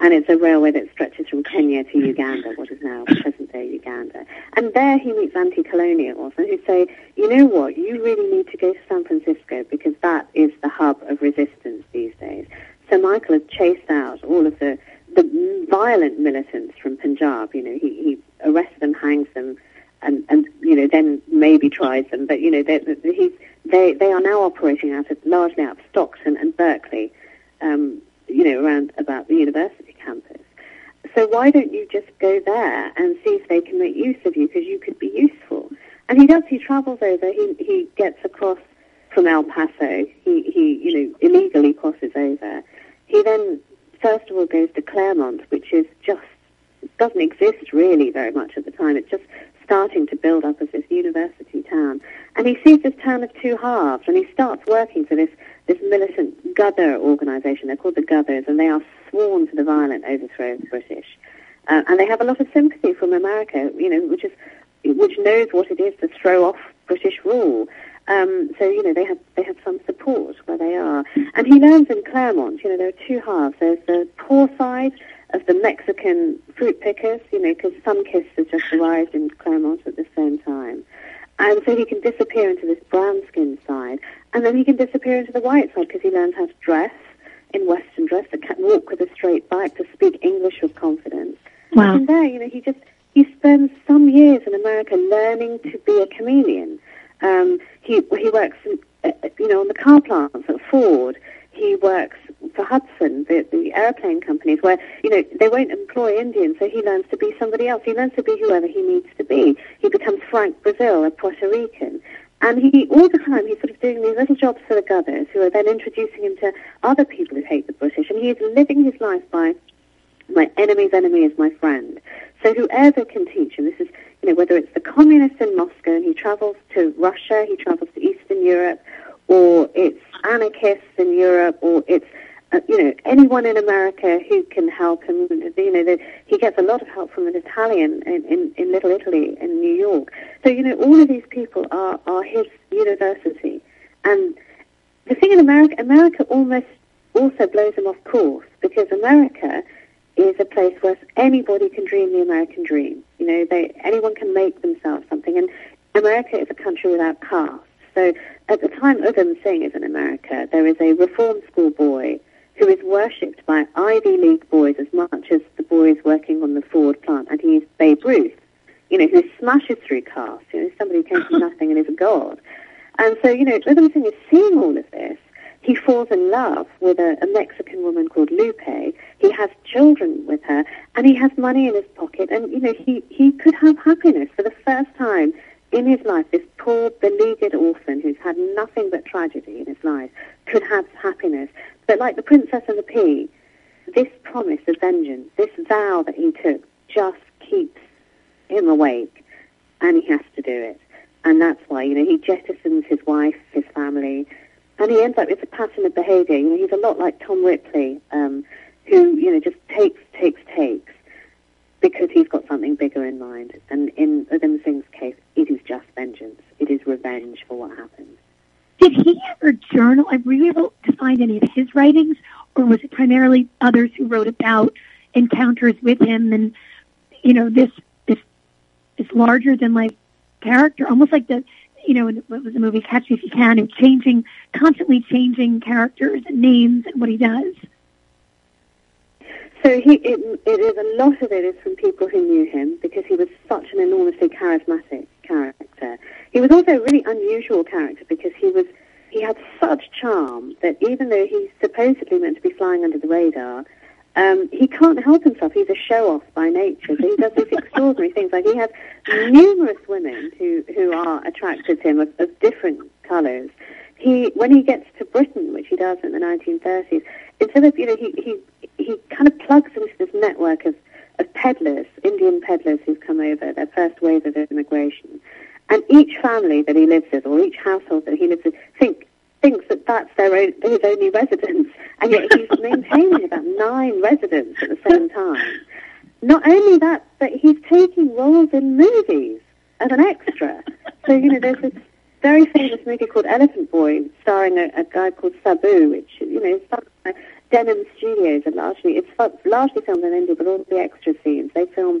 And 0.00 0.14
it's 0.14 0.28
a 0.28 0.36
railway 0.36 0.70
that 0.70 0.90
stretches 0.92 1.28
from 1.28 1.42
Kenya 1.42 1.82
to 1.84 1.98
Uganda, 1.98 2.52
what 2.54 2.70
is 2.70 2.80
now 2.80 3.04
present-day 3.04 3.66
Uganda. 3.68 4.24
And 4.56 4.72
there 4.74 4.98
he 4.98 5.12
meets 5.12 5.34
anti-colonials 5.34 6.32
who 6.36 6.60
say, 6.66 6.86
you 7.16 7.28
know 7.28 7.46
what, 7.46 7.76
you 7.76 8.02
really 8.02 8.36
need 8.36 8.48
to 8.48 8.56
go 8.56 8.72
to 8.72 8.78
San 8.88 9.04
Francisco 9.04 9.64
because 9.68 9.94
that 10.02 10.28
is 10.34 10.52
the 10.62 10.68
hub 10.68 11.02
of 11.08 11.20
resistance 11.20 11.84
these 11.92 12.14
days. 12.20 12.46
So 12.88 13.00
Michael 13.00 13.34
has 13.34 13.42
chased 13.48 13.90
out 13.90 14.22
all 14.22 14.46
of 14.46 14.58
the, 14.60 14.78
the 15.16 15.66
violent 15.68 16.20
militants 16.20 16.74
from 16.80 16.96
Punjab. 16.98 17.54
You 17.54 17.62
know, 17.64 17.78
he, 17.80 17.88
he 18.04 18.18
arrests 18.44 18.78
them, 18.80 18.94
hangs 18.94 19.28
them, 19.34 19.56
and, 20.02 20.24
and 20.28 20.46
you 20.60 20.76
know, 20.76 20.86
then 20.86 21.20
maybe 21.28 21.68
tries 21.68 22.08
them. 22.10 22.26
But, 22.26 22.40
you 22.40 22.50
know, 22.50 22.62
he's 23.02 23.32
they 23.64 23.94
they 23.94 24.12
are 24.12 24.20
now 24.20 24.42
operating 24.42 24.92
out 24.92 25.10
of 25.10 25.18
largely 25.24 25.64
out 25.64 25.78
of 25.78 25.84
Stockton 25.90 26.36
and 26.36 26.56
Berkeley, 26.56 27.12
um, 27.60 28.00
you 28.28 28.44
know, 28.44 28.64
around 28.64 28.92
about 28.98 29.28
the 29.28 29.34
university 29.34 29.94
campus. 30.04 30.40
So 31.14 31.26
why 31.26 31.50
don't 31.50 31.72
you 31.72 31.86
just 31.90 32.06
go 32.20 32.40
there 32.44 32.92
and 32.96 33.16
see 33.24 33.30
if 33.30 33.48
they 33.48 33.60
can 33.60 33.78
make 33.78 33.94
use 33.94 34.16
of 34.24 34.36
you 34.36 34.46
because 34.48 34.64
you 34.64 34.78
could 34.78 34.98
be 34.98 35.12
useful? 35.14 35.70
And 36.08 36.20
he 36.20 36.26
does. 36.26 36.42
He 36.48 36.58
travels 36.58 36.98
over. 37.02 37.32
He 37.32 37.54
he 37.58 37.88
gets 37.96 38.18
across 38.24 38.58
from 39.10 39.26
El 39.26 39.44
Paso. 39.44 40.06
He 40.24 40.42
he 40.42 40.80
you 40.82 40.94
know 41.08 41.18
illegally 41.20 41.72
crosses 41.72 42.12
over. 42.14 42.62
He 43.06 43.22
then 43.22 43.60
first 44.00 44.28
of 44.30 44.36
all 44.36 44.46
goes 44.46 44.68
to 44.74 44.82
Claremont, 44.82 45.42
which 45.50 45.72
is 45.72 45.86
just 46.04 46.20
doesn't 46.98 47.20
exist 47.20 47.72
really 47.72 48.10
very 48.10 48.32
much 48.32 48.52
at 48.56 48.64
the 48.64 48.70
time. 48.70 48.96
It's 48.96 49.10
just 49.10 49.24
starting 49.64 50.06
to 50.08 50.16
build 50.16 50.44
up 50.44 50.60
as 50.60 50.68
this 50.70 50.84
university 50.90 51.62
town. 51.62 52.00
And 52.36 52.46
he 52.46 52.58
sees 52.64 52.82
this 52.82 52.94
town 53.04 53.22
of 53.22 53.30
two 53.40 53.56
halves, 53.56 54.04
and 54.06 54.16
he 54.16 54.26
starts 54.32 54.62
working 54.66 55.04
for 55.04 55.14
this, 55.16 55.28
this 55.66 55.78
militant 55.82 56.54
Ghadar 56.54 56.98
organization. 56.98 57.68
They're 57.68 57.76
called 57.76 57.96
the 57.96 58.02
Ghadars, 58.02 58.48
and 58.48 58.58
they 58.58 58.68
are 58.68 58.80
sworn 59.10 59.46
to 59.48 59.56
the 59.56 59.64
violent 59.64 60.04
overthrow 60.04 60.54
of 60.54 60.60
the 60.60 60.66
British. 60.66 61.06
Uh, 61.68 61.82
and 61.86 62.00
they 62.00 62.06
have 62.06 62.20
a 62.20 62.24
lot 62.24 62.40
of 62.40 62.48
sympathy 62.52 62.94
from 62.94 63.12
America, 63.12 63.70
you 63.76 63.88
know, 63.88 64.06
which 64.08 64.24
is 64.24 64.32
which 64.84 65.16
knows 65.18 65.48
what 65.52 65.70
it 65.70 65.78
is 65.78 65.94
to 66.00 66.08
throw 66.08 66.44
off 66.44 66.56
British 66.86 67.20
rule. 67.24 67.68
Um, 68.08 68.50
so 68.58 68.68
you 68.68 68.82
know 68.82 68.92
they 68.92 69.04
have 69.04 69.18
they 69.36 69.44
have 69.44 69.56
some 69.64 69.78
support 69.86 70.36
where 70.46 70.58
they 70.58 70.74
are. 70.74 71.04
And 71.34 71.46
he 71.46 71.60
learns 71.60 71.88
in 71.88 72.02
Claremont, 72.10 72.62
you 72.64 72.70
know, 72.70 72.76
there 72.76 72.88
are 72.88 73.06
two 73.06 73.20
halves. 73.20 73.54
There's 73.60 73.78
the 73.86 74.08
poor 74.16 74.50
side 74.58 74.92
of 75.30 75.46
the 75.46 75.54
Mexican 75.54 76.38
fruit 76.56 76.80
pickers, 76.80 77.20
you 77.32 77.40
know, 77.40 77.54
because 77.54 77.72
Sunkist 77.84 78.26
has 78.36 78.46
just 78.48 78.72
arrived 78.72 79.14
in 79.14 79.30
Claremont 79.30 79.82
at 79.86 79.96
the 79.96 80.06
same 80.16 80.38
time. 80.40 80.84
And 81.38 81.60
so 81.64 81.76
he 81.76 81.84
can 81.84 82.00
disappear 82.00 82.50
into 82.50 82.66
this 82.66 82.82
brown 82.90 83.20
skin 83.28 83.58
side, 83.66 83.98
and 84.32 84.44
then 84.44 84.56
he 84.56 84.64
can 84.64 84.76
disappear 84.76 85.18
into 85.18 85.32
the 85.32 85.40
white 85.40 85.74
side 85.74 85.88
because 85.88 86.02
he 86.02 86.10
learns 86.10 86.34
how 86.36 86.46
to 86.46 86.54
dress 86.60 86.92
in 87.52 87.66
Western 87.66 88.06
dress, 88.06 88.26
to 88.30 88.38
walk 88.58 88.90
with 88.90 89.00
a 89.00 89.08
straight 89.14 89.48
back, 89.50 89.76
to 89.76 89.84
speak 89.92 90.18
English 90.22 90.60
with 90.62 90.74
confidence. 90.74 91.36
Wow. 91.72 91.96
And 91.96 92.08
there, 92.08 92.24
you 92.24 92.38
know, 92.38 92.48
he 92.48 92.60
just 92.60 92.78
he 93.14 93.30
spends 93.36 93.70
some 93.86 94.08
years 94.08 94.42
in 94.46 94.54
America 94.54 94.96
learning 94.96 95.58
to 95.60 95.78
be 95.84 96.00
a 96.00 96.06
chameleon. 96.06 96.78
Um, 97.20 97.58
he 97.82 98.02
he 98.18 98.30
works, 98.30 98.56
in, 98.64 98.78
uh, 99.04 99.12
you 99.38 99.48
know, 99.48 99.60
on 99.60 99.68
the 99.68 99.74
car 99.74 100.00
plants 100.00 100.48
at 100.48 100.60
Ford. 100.70 101.18
He 101.50 101.76
works 101.76 102.16
for 102.54 102.64
Hudson, 102.64 103.24
the, 103.28 103.46
the 103.50 103.72
airplane 103.74 104.20
companies, 104.20 104.58
where, 104.62 104.78
you 105.02 105.10
know, 105.10 105.24
they 105.38 105.48
won't 105.48 105.70
employ 105.70 106.16
Indians, 106.18 106.56
so 106.58 106.68
he 106.68 106.82
learns 106.82 107.04
to 107.10 107.16
be 107.16 107.34
somebody 107.38 107.68
else. 107.68 107.82
He 107.84 107.94
learns 107.94 108.14
to 108.16 108.22
be 108.22 108.38
whoever 108.38 108.66
he 108.66 108.82
needs 108.82 109.08
to 109.18 109.24
be. 109.24 109.56
He 109.78 109.88
becomes 109.88 110.20
Frank 110.30 110.62
Brazil, 110.62 111.04
a 111.04 111.10
Puerto 111.10 111.48
Rican. 111.48 112.00
And 112.40 112.58
he, 112.58 112.88
all 112.88 113.08
the 113.08 113.18
time, 113.18 113.46
he's 113.46 113.58
sort 113.58 113.70
of 113.70 113.80
doing 113.80 114.02
these 114.02 114.16
little 114.16 114.34
jobs 114.34 114.60
for 114.66 114.74
the 114.74 114.82
Ghadars, 114.82 115.28
who 115.28 115.42
are 115.42 115.50
then 115.50 115.68
introducing 115.68 116.24
him 116.24 116.36
to 116.38 116.52
other 116.82 117.04
people 117.04 117.36
who 117.36 117.44
hate 117.44 117.68
the 117.68 117.72
British. 117.72 118.10
And 118.10 118.18
he 118.18 118.30
is 118.30 118.36
living 118.54 118.84
his 118.84 119.00
life 119.00 119.22
by, 119.30 119.54
my 120.34 120.50
enemy's 120.56 120.92
enemy 120.92 121.20
is 121.20 121.38
my 121.38 121.50
friend. 121.50 122.00
So 122.42 122.52
whoever 122.52 123.04
can 123.04 123.26
teach 123.26 123.54
him, 123.54 123.66
this 123.66 123.78
is, 123.78 123.88
you 124.22 124.28
know, 124.30 124.34
whether 124.34 124.56
it's 124.56 124.74
the 124.74 124.80
communists 124.80 125.40
in 125.40 125.56
Moscow 125.56 125.94
and 125.94 126.04
he 126.04 126.14
travels 126.14 126.56
to 126.74 126.92
Russia, 126.98 127.44
he 127.48 127.56
travels 127.56 127.90
to 127.94 128.02
Eastern 128.02 128.44
Europe, 128.44 128.82
or 129.28 129.70
it's 129.74 130.00
anarchists 130.24 130.84
in 130.98 131.16
Europe, 131.16 131.58
or 131.60 131.84
it's 131.86 132.06
uh, 132.52 132.60
you 132.68 132.82
know, 132.82 132.94
anyone 133.04 133.46
in 133.46 133.56
America 133.56 134.20
who 134.28 134.42
can 134.44 134.68
help 134.68 135.02
him. 135.04 135.26
You 135.30 135.72
know, 135.72 135.84
that 135.84 135.98
he 136.26 136.38
gets 136.38 136.58
a 136.58 136.62
lot 136.62 136.82
of 136.82 136.88
help 136.88 137.12
from 137.12 137.26
an 137.26 137.36
Italian 137.36 138.02
in, 138.06 138.24
in, 138.24 138.52
in 138.56 138.72
Little 138.72 138.90
Italy 138.90 139.36
in 139.40 139.60
New 139.60 139.74
York. 139.74 140.12
So, 140.44 140.50
you 140.50 140.62
know, 140.62 140.74
all 140.74 141.00
of 141.00 141.08
these 141.08 141.24
people 141.30 141.66
are, 141.70 141.98
are 142.06 142.22
his 142.22 142.46
university. 142.70 143.60
And 144.04 144.34
the 145.06 145.14
thing 145.14 145.32
in 145.32 145.40
America, 145.40 145.76
America 145.78 146.24
almost 146.24 146.66
also 147.14 147.46
blows 147.46 147.74
him 147.74 147.86
off 147.86 148.02
course 148.04 148.46
because 148.60 148.90
America 148.90 149.62
is 150.16 150.34
a 150.38 150.44
place 150.44 150.76
where 150.82 150.96
anybody 151.16 151.68
can 151.68 151.86
dream 151.86 152.12
the 152.12 152.20
American 152.20 152.64
dream. 152.64 153.02
You 153.18 153.26
know, 153.26 153.46
they, 153.48 153.72
anyone 153.84 154.14
can 154.14 154.34
make 154.34 154.60
themselves 154.62 155.04
something. 155.08 155.36
And 155.38 155.48
America 155.94 156.38
is 156.38 156.48
a 156.50 156.54
country 156.54 156.90
without 156.90 157.20
caste. 157.20 157.62
So 157.94 158.14
at 158.48 158.60
the 158.60 158.68
time 158.68 159.02
Udham 159.02 159.42
Singh 159.42 159.62
is 159.62 159.74
in 159.74 159.84
America, 159.84 160.48
there 160.50 160.66
is 160.66 160.76
a 160.80 160.92
reform 160.94 161.38
school 161.50 161.70
boy 161.70 162.20
who 162.62 162.68
is 162.68 162.78
worshipped 162.84 163.44
by 163.44 163.66
Ivy 163.74 164.18
League 164.18 164.48
boys 164.48 164.76
as 164.78 164.86
much 164.92 165.32
as 165.32 165.40
the 165.56 165.64
boys 165.64 165.96
working 166.04 166.44
on 166.44 166.54
the 166.54 166.62
Ford 166.62 167.00
plant, 167.02 167.26
and 167.28 167.40
he 167.40 167.56
is 167.56 167.64
Babe 167.76 168.04
Ruth, 168.04 168.38
you 168.88 168.98
know, 168.98 169.08
who 169.08 169.24
smashes 169.40 169.78
through 169.84 170.02
cars, 170.02 170.40
you 170.52 170.62
know, 170.62 170.70
somebody 170.78 171.00
who 171.00 171.02
came 171.02 171.24
from 171.24 171.38
nothing 171.50 171.72
and 171.72 171.78
is 171.80 171.88
a 171.88 171.96
god. 171.96 172.40
And 173.00 173.16
so, 173.20 173.30
you 173.30 173.44
know, 173.44 173.58
Singh 173.66 174.06
is 174.06 174.14
seeing 174.30 174.58
all 174.58 174.78
of 174.78 174.88
this. 174.92 175.18
He 175.62 175.74
falls 175.74 176.06
in 176.12 176.30
love 176.30 176.68
with 176.78 177.00
a, 177.00 177.16
a 177.20 177.26
Mexican 177.32 177.82
woman 177.82 178.08
called 178.08 178.30
Lupe. 178.30 178.94
He 179.18 179.32
has 179.32 179.50
children 179.64 180.24
with 180.28 180.42
her, 180.44 180.64
and 180.94 181.04
he 181.04 181.16
has 181.16 181.32
money 181.36 181.66
in 181.66 181.74
his 181.74 181.86
pocket. 181.96 182.30
And, 182.30 182.52
you 182.52 182.60
know, 182.60 182.74
he, 182.74 183.02
he 183.08 183.32
could 183.32 183.56
have 183.56 183.76
happiness 183.78 184.28
for 184.36 184.44
the 184.44 184.54
first 184.64 184.94
time 184.96 185.32
in 185.72 185.86
his 185.86 186.00
life, 186.04 186.26
this 186.30 186.42
poor, 186.58 186.90
beleaguered 186.90 187.54
orphan 187.54 188.00
who's 188.00 188.16
had 188.22 188.36
nothing 188.54 188.90
but 188.90 189.04
tragedy 189.04 189.60
in 189.60 189.66
his 189.66 189.82
life 189.82 190.10
could 190.46 190.62
have 190.64 190.86
happiness. 191.00 191.48
But 191.86 191.98
like 191.98 192.16
the 192.16 192.22
Princess 192.22 192.62
and 192.68 192.78
the 192.78 192.82
Pea, 192.82 193.28
this 193.94 194.08
promise 194.22 194.60
of 194.68 194.76
vengeance, 194.80 195.28
this 195.36 195.50
vow 195.66 196.02
that 196.06 196.14
he 196.14 196.32
took, 196.32 196.62
just 196.88 197.18
keeps 197.40 197.80
him 198.48 198.68
awake, 198.68 199.24
and 199.80 200.02
he 200.02 200.08
has 200.08 200.20
to 200.36 200.42
do 200.42 200.52
it. 200.52 200.80
And 201.24 201.40
that's 201.40 201.60
why, 201.68 201.82
you 201.82 201.94
know, 201.94 202.04
he 202.04 202.18
jettisons 202.18 202.84
his 202.84 202.98
wife, 203.06 203.36
his 203.52 203.64
family, 203.74 204.26
and 204.78 204.90
he 204.90 205.02
ends 205.02 205.16
up, 205.16 205.28
with 205.28 205.42
a 205.42 205.46
pattern 205.46 205.86
of 205.86 205.94
behavior. 205.94 206.36
You 206.36 206.50
know, 206.50 206.56
he's 206.56 206.72
a 206.72 206.76
lot 206.76 206.98
like 206.98 207.24
Tom 207.24 207.44
Ripley, 207.44 208.00
um, 208.10 208.44
who, 208.86 209.16
you 209.16 209.32
know, 209.32 209.40
just 209.40 209.56
takes, 209.68 210.00
takes, 210.12 210.40
takes 210.54 210.92
because 211.82 212.08
he's 212.10 212.28
got 212.28 212.46
something 212.46 212.76
bigger 212.76 213.04
in 213.04 213.18
mind. 213.18 213.52
And 213.68 213.90
in 213.90 214.24
Udham 214.26 214.62
Singh's 214.64 214.86
case, 214.92 215.16
it 215.36 215.50
is 215.50 215.60
just 215.66 215.84
vengeance. 215.94 216.40
It 216.58 216.70
is 216.70 216.80
revenge 216.86 217.44
for 217.46 217.58
what 217.58 217.76
happened. 217.76 218.16
Did 218.80 218.92
he 218.92 219.20
ever 219.30 219.52
journal? 219.52 220.06
Were 220.24 220.32
you 220.32 220.48
able 220.48 220.72
to 220.84 220.92
find 220.96 221.20
any 221.20 221.36
of 221.36 221.48
his 221.54 221.74
writings, 221.74 222.16
or 222.56 222.64
was 222.64 222.80
it 222.82 222.90
primarily 222.90 223.48
others 223.60 223.90
who 223.96 224.06
wrote 224.06 224.28
about 224.28 224.74
encounters 225.14 225.74
with 225.82 226.00
him 226.00 226.32
and, 226.32 226.54
you 227.22 227.34
know, 227.34 227.50
this 227.50 227.70
this 228.06 228.18
this 228.96 229.06
larger 229.12 229.56
than 229.56 229.74
life 229.74 229.92
character, 230.40 230.88
almost 230.88 231.12
like 231.12 231.28
the, 231.28 231.44
you 231.86 231.94
know, 231.94 232.22
what 232.26 232.42
was 232.44 232.54
the 232.54 232.60
movie 232.60 232.80
Catch 232.80 233.10
Me 233.10 233.16
If 233.16 233.22
You 233.22 233.30
Can, 233.30 233.58
and 233.58 233.70
changing, 233.70 234.24
constantly 234.52 235.00
changing 235.00 235.60
characters 235.60 236.22
and 236.26 236.40
names 236.40 236.86
and 236.86 237.00
what 237.00 237.08
he 237.08 237.16
does. 237.16 237.54
So 239.62 239.80
he, 239.80 239.94
it, 239.94 240.40
it 240.44 240.60
is 240.60 240.76
a 240.76 241.02
lot 241.02 241.22
of 241.22 241.30
it 241.30 241.44
is 241.44 241.54
from 241.62 241.76
people 241.76 242.08
who 242.08 242.20
knew 242.20 242.50
him 242.50 242.78
because 242.82 243.04
he 243.06 243.14
was 243.14 243.28
such 243.48 243.66
an 243.72 243.80
enormously 243.80 244.28
charismatic 244.28 245.06
character. 245.22 245.98
He 246.32 246.40
was 246.40 246.50
also 246.50 246.72
a 246.72 246.80
really 246.80 247.04
unusual 247.06 247.62
character 247.62 248.04
because 248.08 248.32
he 248.36 248.50
was 248.50 248.66
he 249.10 249.22
had 249.22 249.36
such 249.60 249.90
charm 250.00 250.56
that 250.62 250.78
even 250.80 251.10
though 251.10 251.26
he's 251.26 251.50
supposedly 251.60 252.18
meant 252.18 252.36
to 252.36 252.42
be 252.42 252.50
flying 252.50 252.82
under 252.82 252.98
the 252.98 253.06
radar, 253.06 253.64
um, 254.16 254.48
he 254.50 254.66
can't 254.66 255.02
help 255.02 255.22
himself. 255.22 255.52
He's 255.52 255.68
a 255.68 255.74
show-off 255.74 256.22
by 256.34 256.48
nature. 256.48 256.96
So 256.98 257.08
he 257.08 257.16
does 257.16 257.32
these 257.36 257.46
extraordinary 257.52 258.10
things. 258.12 258.32
Like 258.32 258.46
he 258.46 258.56
has 258.56 258.70
numerous 259.30 259.76
women 259.86 260.32
who, 260.38 260.64
who 260.74 260.92
are 260.92 261.24
attracted 261.26 261.82
to 261.82 261.88
him 261.88 262.00
of, 262.00 262.08
of 262.18 262.38
different 262.40 262.90
colours. 263.02 263.50
He, 263.96 264.32
when 264.34 264.50
he 264.50 264.62
gets 264.62 264.86
to 264.98 265.04
Britain, 265.04 265.52
which 265.54 265.68
he 265.68 265.76
does 265.76 265.98
in 266.02 266.12
the 266.12 266.18
1930s, 266.18 267.02
instead 267.42 267.64
of, 267.64 267.78
you 267.78 267.86
know, 267.86 267.96
he, 267.96 268.12
he, 268.16 268.38
he 268.78 268.96
kind 269.10 269.28
of 269.28 269.38
plugs 269.40 269.70
into 269.74 269.92
this 269.98 270.10
network 270.14 270.64
of, 270.64 270.74
of 271.18 271.32
peddlers, 271.34 271.86
Indian 272.02 272.40
peddlers 272.40 272.78
who've 272.86 273.00
come 273.00 273.20
over, 273.20 273.52
their 273.52 273.66
first 273.68 274.00
wave 274.00 274.24
of 274.26 274.36
immigration. 274.36 275.20
And 275.70 275.82
each 275.88 276.20
family 276.20 276.62
that 276.62 276.76
he 276.76 276.86
lives 276.86 277.06
with, 277.12 277.26
or 277.26 277.40
each 277.40 277.56
household 277.56 278.06
that 278.06 278.14
he 278.14 278.28
lives 278.28 278.42
with, 278.44 278.54
think, 278.78 279.08
thinks 279.40 279.66
that 279.68 279.86
that's 279.86 280.10
their 280.16 280.34
own, 280.34 280.52
his 280.62 280.78
only 280.84 281.10
residence. 281.10 281.68
And 282.00 282.12
yet 282.12 282.32
he's 282.32 282.48
maintaining 282.60 283.24
about 283.24 283.44
nine 283.44 284.00
residents 284.02 284.62
at 284.62 284.70
the 284.70 284.78
same 284.88 285.08
time. 285.08 285.60
Not 286.22 286.46
only 286.46 286.78
that, 286.78 287.04
but 287.18 287.32
he's 287.32 287.56
taking 287.68 288.14
roles 288.14 288.50
in 288.52 288.76
movies 288.76 289.40
as 289.80 289.90
an 289.90 290.00
extra. 290.00 290.62
So, 291.06 291.14
you 291.14 291.32
know, 291.32 291.40
there's 291.40 291.60
this 291.60 291.82
very 292.22 292.46
famous 292.46 292.78
movie 292.86 293.06
called 293.06 293.26
Elephant 293.26 293.70
Boy, 293.72 294.02
starring 294.22 294.56
a, 294.56 294.70
a 294.76 294.84
guy 294.84 295.10
called 295.10 295.34
Sabu, 295.42 295.90
which, 295.90 296.10
you 296.20 296.40
know, 296.40 296.56
is 296.56 296.62
Denham 297.52 297.84
Studios 297.98 298.42
are 298.46 298.52
largely, 298.52 298.96
it's 298.96 299.08
largely 299.44 299.82
filmed 299.82 300.02
in 300.04 300.14
India, 300.14 300.34
but 300.34 300.46
all 300.46 300.64
the 300.68 300.78
extra 300.78 301.12
scenes, 301.22 301.50
they 301.54 301.66
film 301.66 302.00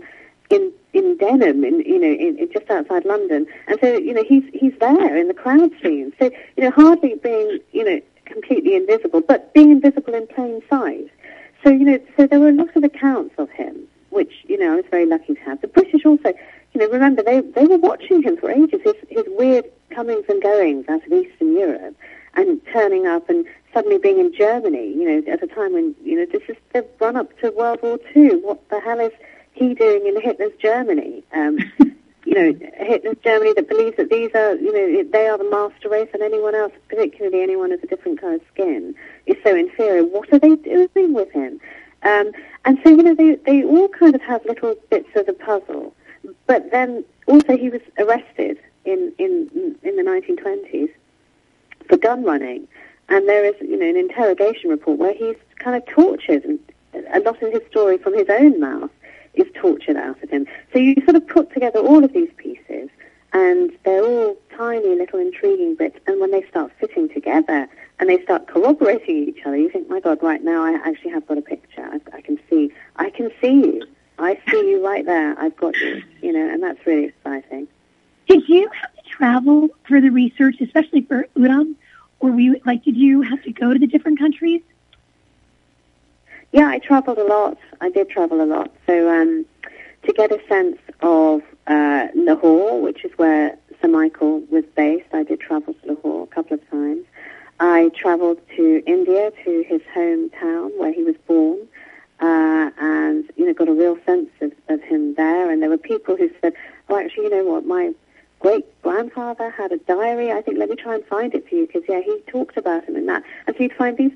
in 0.50 0.72
in 0.92 1.16
Denham, 1.16 1.64
in 1.64 1.80
you 1.80 1.98
know, 1.98 2.12
in, 2.12 2.38
in 2.38 2.52
just 2.52 2.70
outside 2.70 3.04
London, 3.04 3.46
and 3.66 3.78
so 3.80 3.94
you 3.94 4.14
know 4.14 4.24
he's 4.24 4.44
he's 4.52 4.72
there 4.80 5.16
in 5.16 5.28
the 5.28 5.34
crowd 5.34 5.70
scenes. 5.82 6.14
So 6.18 6.30
you 6.56 6.64
know, 6.64 6.70
hardly 6.70 7.14
being 7.22 7.58
you 7.72 7.84
know 7.84 8.00
completely 8.24 8.76
invisible, 8.76 9.20
but 9.20 9.52
being 9.54 9.70
invisible 9.70 10.14
in 10.14 10.26
plain 10.26 10.62
sight. 10.68 11.10
So 11.62 11.70
you 11.70 11.84
know, 11.84 11.98
so 12.16 12.26
there 12.26 12.40
were 12.40 12.48
a 12.48 12.52
lot 12.52 12.74
of 12.74 12.84
accounts 12.84 13.34
of 13.38 13.50
him, 13.50 13.86
which 14.10 14.32
you 14.46 14.58
know 14.58 14.72
I 14.72 14.76
was 14.76 14.84
very 14.90 15.06
lucky 15.06 15.34
to 15.34 15.40
have. 15.40 15.60
The 15.60 15.68
British 15.68 16.04
also, 16.04 16.32
you 16.72 16.80
know, 16.80 16.88
remember 16.88 17.22
they 17.22 17.40
they 17.40 17.66
were 17.66 17.78
watching 17.78 18.22
him 18.22 18.36
for 18.36 18.50
ages. 18.50 18.80
His 18.84 18.96
his 19.08 19.24
weird 19.28 19.64
comings 19.90 20.24
and 20.28 20.42
goings 20.42 20.86
out 20.88 21.06
of 21.06 21.12
Eastern 21.12 21.54
Europe, 21.54 21.96
and 22.34 22.60
turning 22.72 23.06
up 23.06 23.28
and 23.28 23.44
suddenly 23.72 23.98
being 23.98 24.18
in 24.18 24.34
Germany. 24.34 24.92
You 24.94 25.04
know, 25.04 25.32
at 25.32 25.42
a 25.42 25.46
time 25.46 25.72
when 25.72 25.94
you 26.04 26.16
know 26.16 26.26
this 26.26 26.42
is 26.48 26.56
the 26.72 26.86
run 27.00 27.16
up 27.16 27.38
to 27.40 27.50
World 27.50 27.80
War 27.82 27.98
Two. 28.12 28.40
What 28.42 28.68
the 28.68 28.80
hell 28.80 29.00
is 29.00 29.12
he 29.52 29.74
doing 29.74 30.06
in 30.06 30.20
Hitler's 30.20 30.52
Germany? 30.60 31.22
Um, 31.34 31.58
you 32.24 32.34
know, 32.34 32.68
Hitler's 32.78 33.16
Germany 33.22 33.52
that 33.54 33.68
believes 33.68 33.96
that 33.96 34.10
these 34.10 34.30
are, 34.34 34.54
you 34.56 34.72
know, 34.72 35.10
they 35.10 35.26
are 35.26 35.38
the 35.38 35.48
master 35.50 35.88
race 35.88 36.08
and 36.14 36.22
anyone 36.22 36.54
else, 36.54 36.72
particularly 36.88 37.42
anyone 37.42 37.70
with 37.70 37.82
a 37.82 37.86
different 37.86 38.20
kind 38.20 38.34
of 38.34 38.40
skin, 38.52 38.94
is 39.26 39.36
so 39.44 39.54
inferior. 39.54 40.04
What 40.04 40.32
are 40.32 40.38
they 40.38 40.56
doing 40.56 41.12
with 41.12 41.30
him? 41.32 41.60
Um, 42.04 42.32
and 42.64 42.78
so, 42.84 42.90
you 42.90 43.02
know, 43.02 43.14
they, 43.14 43.36
they 43.46 43.64
all 43.64 43.88
kind 43.88 44.14
of 44.14 44.22
have 44.22 44.44
little 44.44 44.74
bits 44.90 45.08
of 45.14 45.26
the 45.26 45.32
puzzle. 45.32 45.94
But 46.46 46.70
then 46.70 47.04
also 47.26 47.56
he 47.56 47.68
was 47.68 47.82
arrested 47.98 48.58
in, 48.84 49.12
in, 49.18 49.76
in 49.82 49.96
the 49.96 50.02
1920s 50.02 50.90
for 51.92 51.98
gun 51.98 52.24
running. 52.24 52.66
And 53.10 53.28
there 53.28 53.44
is, 53.44 53.54
you 53.60 53.76
know, 53.76 53.86
an 53.86 53.96
interrogation 53.96 54.70
report 54.70 54.98
where 54.98 55.12
he's 55.12 55.36
kind 55.58 55.76
of 55.76 55.84
tortured 55.86 56.44
and 56.44 56.58
a 57.12 57.20
lot 57.20 57.42
of 57.42 57.52
his 57.52 57.60
story 57.70 57.98
from 57.98 58.16
his 58.16 58.28
own 58.30 58.58
mouth 58.58 58.90
is 59.34 59.46
tortured 59.54 59.96
out 59.96 60.22
of 60.22 60.30
him. 60.30 60.46
So 60.72 60.78
you 60.78 60.94
sort 61.04 61.16
of 61.16 61.26
put 61.26 61.52
together 61.52 61.80
all 61.80 62.02
of 62.04 62.12
these 62.12 62.30
pieces, 62.36 62.88
and 63.32 63.70
they're 63.84 64.04
all 64.04 64.36
tiny 64.56 64.94
little 64.94 65.18
intriguing 65.18 65.74
bits. 65.74 65.98
And 66.06 66.20
when 66.20 66.30
they 66.30 66.42
start 66.48 66.72
fitting 66.80 67.08
together 67.10 67.68
and 67.98 68.08
they 68.08 68.22
start 68.22 68.46
corroborating 68.46 69.28
each 69.28 69.44
other, 69.44 69.56
you 69.56 69.70
think, 69.70 69.88
my 69.88 70.00
God, 70.00 70.22
right 70.22 70.42
now 70.42 70.64
I 70.64 70.74
actually 70.84 71.12
have 71.12 71.26
got 71.26 71.38
a 71.38 71.42
picture. 71.42 71.82
I, 71.82 72.00
I 72.16 72.20
can 72.20 72.38
see, 72.48 72.72
I 72.96 73.10
can 73.10 73.30
see 73.40 73.52
you. 73.52 73.82
I 74.18 74.38
see 74.50 74.70
you 74.70 74.84
right 74.84 75.04
there. 75.04 75.38
I've 75.38 75.56
got 75.56 75.76
you. 75.76 76.02
You 76.22 76.32
know, 76.32 76.48
and 76.48 76.62
that's 76.62 76.86
really 76.86 77.06
exciting. 77.06 77.68
Did 78.28 78.48
you 78.48 78.70
have 78.80 78.94
to 78.94 79.02
travel 79.10 79.68
for 79.88 80.00
the 80.00 80.10
research, 80.10 80.56
especially 80.60 81.02
for 81.02 81.26
Udham, 81.36 81.74
or 81.74 81.74
were 82.22 82.32
we 82.32 82.60
like, 82.64 82.84
did 82.84 82.96
you 82.96 83.22
have 83.22 83.42
to 83.42 83.52
go 83.52 83.72
to 83.72 83.78
the 83.78 83.86
different 83.86 84.18
countries? 84.18 84.62
Yeah, 86.52 86.68
I 86.68 86.78
travelled 86.78 87.18
a 87.18 87.24
lot. 87.24 87.58
I 87.80 87.90
did 87.90 88.10
travel 88.10 88.42
a 88.42 88.44
lot. 88.46 88.70
So 88.86 89.10
um, 89.10 89.46
to 90.04 90.12
get 90.12 90.30
a 90.30 90.40
sense 90.48 90.78
of 91.00 91.42
uh, 91.66 92.08
Lahore, 92.14 92.80
which 92.80 93.04
is 93.04 93.12
where 93.16 93.56
Sir 93.80 93.88
Michael 93.88 94.40
was 94.50 94.64
based, 94.76 95.08
I 95.12 95.22
did 95.22 95.40
travel 95.40 95.74
to 95.74 95.86
Lahore 95.86 96.24
a 96.24 96.26
couple 96.26 96.54
of 96.54 96.70
times. 96.70 97.04
I 97.58 97.90
travelled 97.94 98.40
to 98.56 98.82
India, 98.86 99.32
to 99.44 99.64
his 99.66 99.80
hometown 99.94 100.76
where 100.78 100.92
he 100.92 101.02
was 101.04 101.14
born, 101.26 101.58
uh, 102.20 102.70
and 102.80 103.24
you 103.36 103.46
know 103.46 103.54
got 103.54 103.68
a 103.68 103.72
real 103.72 103.96
sense 104.04 104.30
of, 104.40 104.52
of 104.68 104.82
him 104.82 105.14
there. 105.14 105.50
And 105.50 105.62
there 105.62 105.70
were 105.70 105.78
people 105.78 106.16
who 106.16 106.30
said, 106.40 106.54
"Oh, 106.88 106.98
actually, 106.98 107.24
you 107.24 107.30
know 107.30 107.44
what? 107.44 107.64
My 107.64 107.92
great 108.42 108.82
grandfather 108.82 109.50
had 109.50 109.70
a 109.70 109.78
diary. 109.78 110.32
I 110.32 110.42
think 110.42 110.58
let 110.58 110.68
me 110.68 110.76
try 110.76 110.96
and 110.96 111.04
find 111.06 111.32
it 111.32 111.48
for 111.48 111.54
you 111.54 111.66
because 111.66 111.84
yeah, 111.88 112.00
he 112.00 112.18
talked 112.26 112.56
about 112.56 112.84
him 112.84 112.96
in 112.96 113.06
that." 113.06 113.22
And 113.46 113.56
so 113.56 113.62
you'd 113.62 113.72
find 113.74 113.96
these 113.96 114.12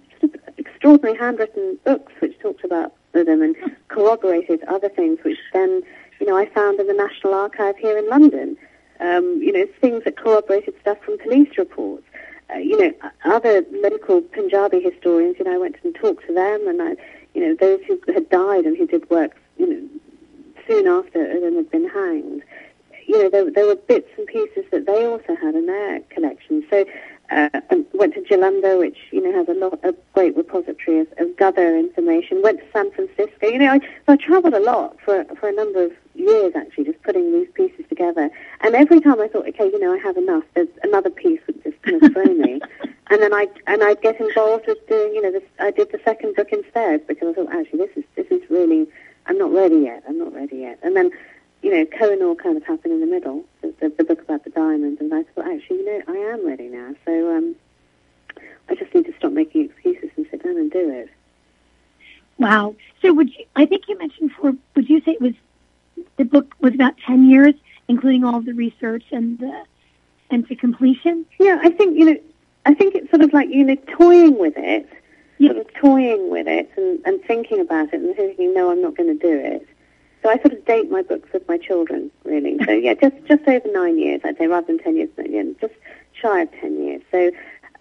extraordinary 0.59 1.17
handwritten 1.17 1.79
books 1.85 2.13
which 2.21 2.39
talked 2.41 2.65
about 2.65 2.93
them 3.13 3.41
and 3.41 3.57
corroborated 3.89 4.63
other 4.65 4.89
things, 4.89 5.19
which 5.25 5.39
then, 5.53 5.83
you 6.21 6.27
know, 6.27 6.37
I 6.37 6.47
found 6.47 6.81
in 6.81 6.87
the 6.87 6.93
National 6.93 7.35
Archive 7.35 7.77
here 7.77 7.97
in 7.97 8.09
London. 8.09 8.57
Um, 8.99 9.41
you 9.43 9.53
know, 9.53 9.67
things 9.81 10.05
that 10.05 10.17
corroborated 10.17 10.75
stuff 10.81 10.99
from 11.05 11.19
police 11.19 11.59
reports. 11.59 12.05
Uh, 12.49 12.59
you 12.59 12.79
know, 12.79 12.93
other 13.25 13.65
local 13.71 14.23
Punjabi 14.23 14.81
historians, 14.81 15.37
you 15.39 15.45
know, 15.45 15.55
I 15.55 15.59
went 15.59 15.77
and 15.85 15.95
talked 15.95 16.27
to 16.27 16.33
them, 16.33 16.67
and 16.67 16.81
I, 16.81 16.97
you 17.35 17.43
know, 17.43 17.55
those 17.61 17.81
who 17.87 18.01
had 18.13 18.31
died 18.31 18.65
and 18.65 18.77
who 18.77 18.87
did 18.87 19.09
work, 19.11 19.33
you 19.59 19.67
know, 19.67 19.89
soon 20.67 20.87
after 20.87 21.41
them 21.41 21.57
had 21.57 21.71
been 21.71 21.89
hanged. 21.89 22.43
You 23.07 23.23
know, 23.23 23.31
there, 23.31 23.51
there 23.51 23.67
were 23.67 23.77
bits 23.77 24.09
and 24.19 24.27
pieces 24.27 24.65
that 24.73 24.87
they 24.87 25.07
also 25.07 25.37
had 25.37 25.55
in 25.55 25.67
their 25.67 26.01
collection. 26.11 26.65
So 26.71 26.85
uh, 27.31 27.49
went 27.95 28.15
to 28.15 28.21
Jalandhar, 28.21 28.79
which 28.79 28.99
you 29.11 29.21
know 29.21 29.33
has 29.33 29.49
a 29.49 29.59
lot 29.59 29.79
a 29.83 29.95
great 30.15 30.37
repository 30.37 31.01
of, 31.01 31.09
of 31.19 31.29
Gadar 31.37 31.79
information. 31.79 32.43
Went 32.43 32.61
to 32.61 32.67
San 32.73 32.91
Francisco. 32.93 33.47
You 33.47 33.59
know, 33.59 33.73
I, 33.73 33.81
I 34.09 34.17
travelled 34.17 34.55
a 34.55 34.61
lot 34.61 34.97
for 35.05 35.25
for 35.39 35.49
a 35.49 35.53
number 35.53 35.85
of 35.85 35.93
years 36.15 36.53
actually, 36.55 36.85
just 36.85 37.03
putting 37.03 37.33
these 37.33 37.49
pieces 37.55 37.85
together. 37.89 38.31
And 38.61 38.75
every 38.75 39.01
time 39.01 39.21
I 39.21 39.29
thought, 39.29 39.49
okay, 39.49 39.67
you 39.67 39.81
know, 39.81 39.95
I 39.95 39.99
have 39.99 40.17
enough. 40.17 40.45
There's 40.55 40.69
another 40.83 41.11
piece 41.11 41.41
would 41.47 41.63
just 41.63 41.81
kind 41.83 42.03
of 42.03 42.13
throw 42.13 42.25
me. 42.25 42.61
And 43.09 43.23
then 43.23 43.33
I 43.33 43.47
and 43.69 43.85
I'd 43.85 44.03
get 44.03 44.21
involved 44.21 44.67
with 44.67 44.85
doing, 44.89 45.15
you 45.15 45.23
know, 45.23 45.31
this. 45.31 45.45
I 45.61 45.71
did 45.71 45.93
the 45.93 46.01
second 46.05 46.35
book 46.35 46.49
instead 46.51 47.07
because 47.07 47.29
I 47.29 47.33
thought, 47.35 47.55
actually, 47.55 47.87
this 47.87 47.97
is 47.97 48.05
this 48.17 48.27
is 48.31 48.51
really. 48.51 48.89
I'm 49.27 49.39
not 49.39 49.53
ready 49.53 49.77
yet. 49.77 50.03
I'm 50.09 50.19
not 50.19 50.35
ready 50.35 50.57
yet. 50.57 50.81
And 50.83 50.97
then 50.97 51.13
you 51.63 51.71
know, 51.71 51.85
Kohinoor 51.87 52.39
kind 52.39 52.57
of 52.57 52.65
happened 52.65 52.95
in 52.95 53.01
the 53.01 53.07
middle, 53.07 53.45
the, 53.63 53.75
the, 53.81 53.89
the, 53.89 54.05
book 54.05 54.21
about 54.21 54.45
the 54.45 54.51
diamond, 54.51 55.01
and 55.01 55.13
I 55.13 55.23
thought, 55.23 55.47
actually, 55.47 55.79
you 55.79 55.87
know, 55.87 56.03
I 56.09 56.17
am 56.33 56.47
ready 56.47 56.69
now. 56.69 56.95
So 57.05 57.37
um, 57.37 57.57
I 58.69 58.75
just 58.75 58.95
need 58.95 59.07
to 59.07 59.15
stop 59.19 59.33
making 59.33 59.67
excuses 59.67 60.11
and 60.17 60.27
sit 60.31 60.45
down 60.45 60.57
and 60.57 60.71
do 60.71 60.91
it. 60.91 61.11
Wow. 62.39 62.77
So 63.01 63.13
would 63.15 63.31
you, 63.31 63.47
I 63.57 63.67
think 63.67 63.85
you 63.89 63.99
mentioned 63.99 64.31
before, 64.31 64.53
would 64.75 64.89
you 64.89 65.01
say 65.01 65.13
it 65.13 65.21
was, 65.21 65.33
the 66.19 66.25
book 66.25 66.55
was 66.61 66.75
about 66.75 66.95
10 67.07 67.31
years, 67.31 67.55
including 67.89 68.25
all 68.25 68.37
of 68.37 68.45
the 68.45 68.53
research 68.53 69.05
and 69.11 69.39
the, 69.39 69.65
and 70.31 70.47
to 70.49 70.55
completion? 70.55 71.25
Yeah, 71.41 71.59
I 71.63 71.71
think, 71.71 71.99
you 71.99 72.05
know, 72.05 72.21
I 72.67 72.75
think 72.75 72.95
it's 72.95 73.11
sort 73.11 73.23
of 73.23 73.33
like, 73.33 73.49
you 73.49 73.65
know, 73.65 73.77
toying 73.97 74.39
with 74.39 74.55
it, 74.57 74.89
yeah. 75.39 75.53
sort 75.53 75.67
of 75.67 75.75
toying 75.75 76.31
with 76.31 76.47
it 76.47 76.71
and, 76.77 77.01
and 77.07 77.23
thinking 77.25 77.61
about 77.61 77.95
it 77.95 78.01
and 78.01 78.15
thinking, 78.15 78.53
no, 78.53 78.71
I'm 78.71 78.83
not 78.83 78.97
going 78.97 79.19
to 79.19 79.27
do 79.27 79.33
it 79.33 79.67
so 80.27 80.33
I 80.33 80.39
sort 80.39 80.55
of 80.55 80.65
date 80.65 80.91
my 80.91 81.03
books 81.03 81.33
with 81.33 81.47
my 81.47 81.57
children, 81.57 82.11
really. 82.25 82.59
So 82.65 82.73
yeah, 82.73 82.95
just 82.95 83.15
just 83.27 83.47
over 83.47 83.71
nine 83.71 83.97
years, 83.97 84.23
I'd 84.25 84.37
say, 84.37 84.49
rather 84.49 84.67
than 84.67 84.79
ten 84.81 84.97
years, 84.97 85.09
yeah, 85.25 85.45
just 85.61 85.75
shy 86.21 86.41
of 86.41 86.51
ten 86.51 86.83
years. 86.83 87.01
So 87.13 87.31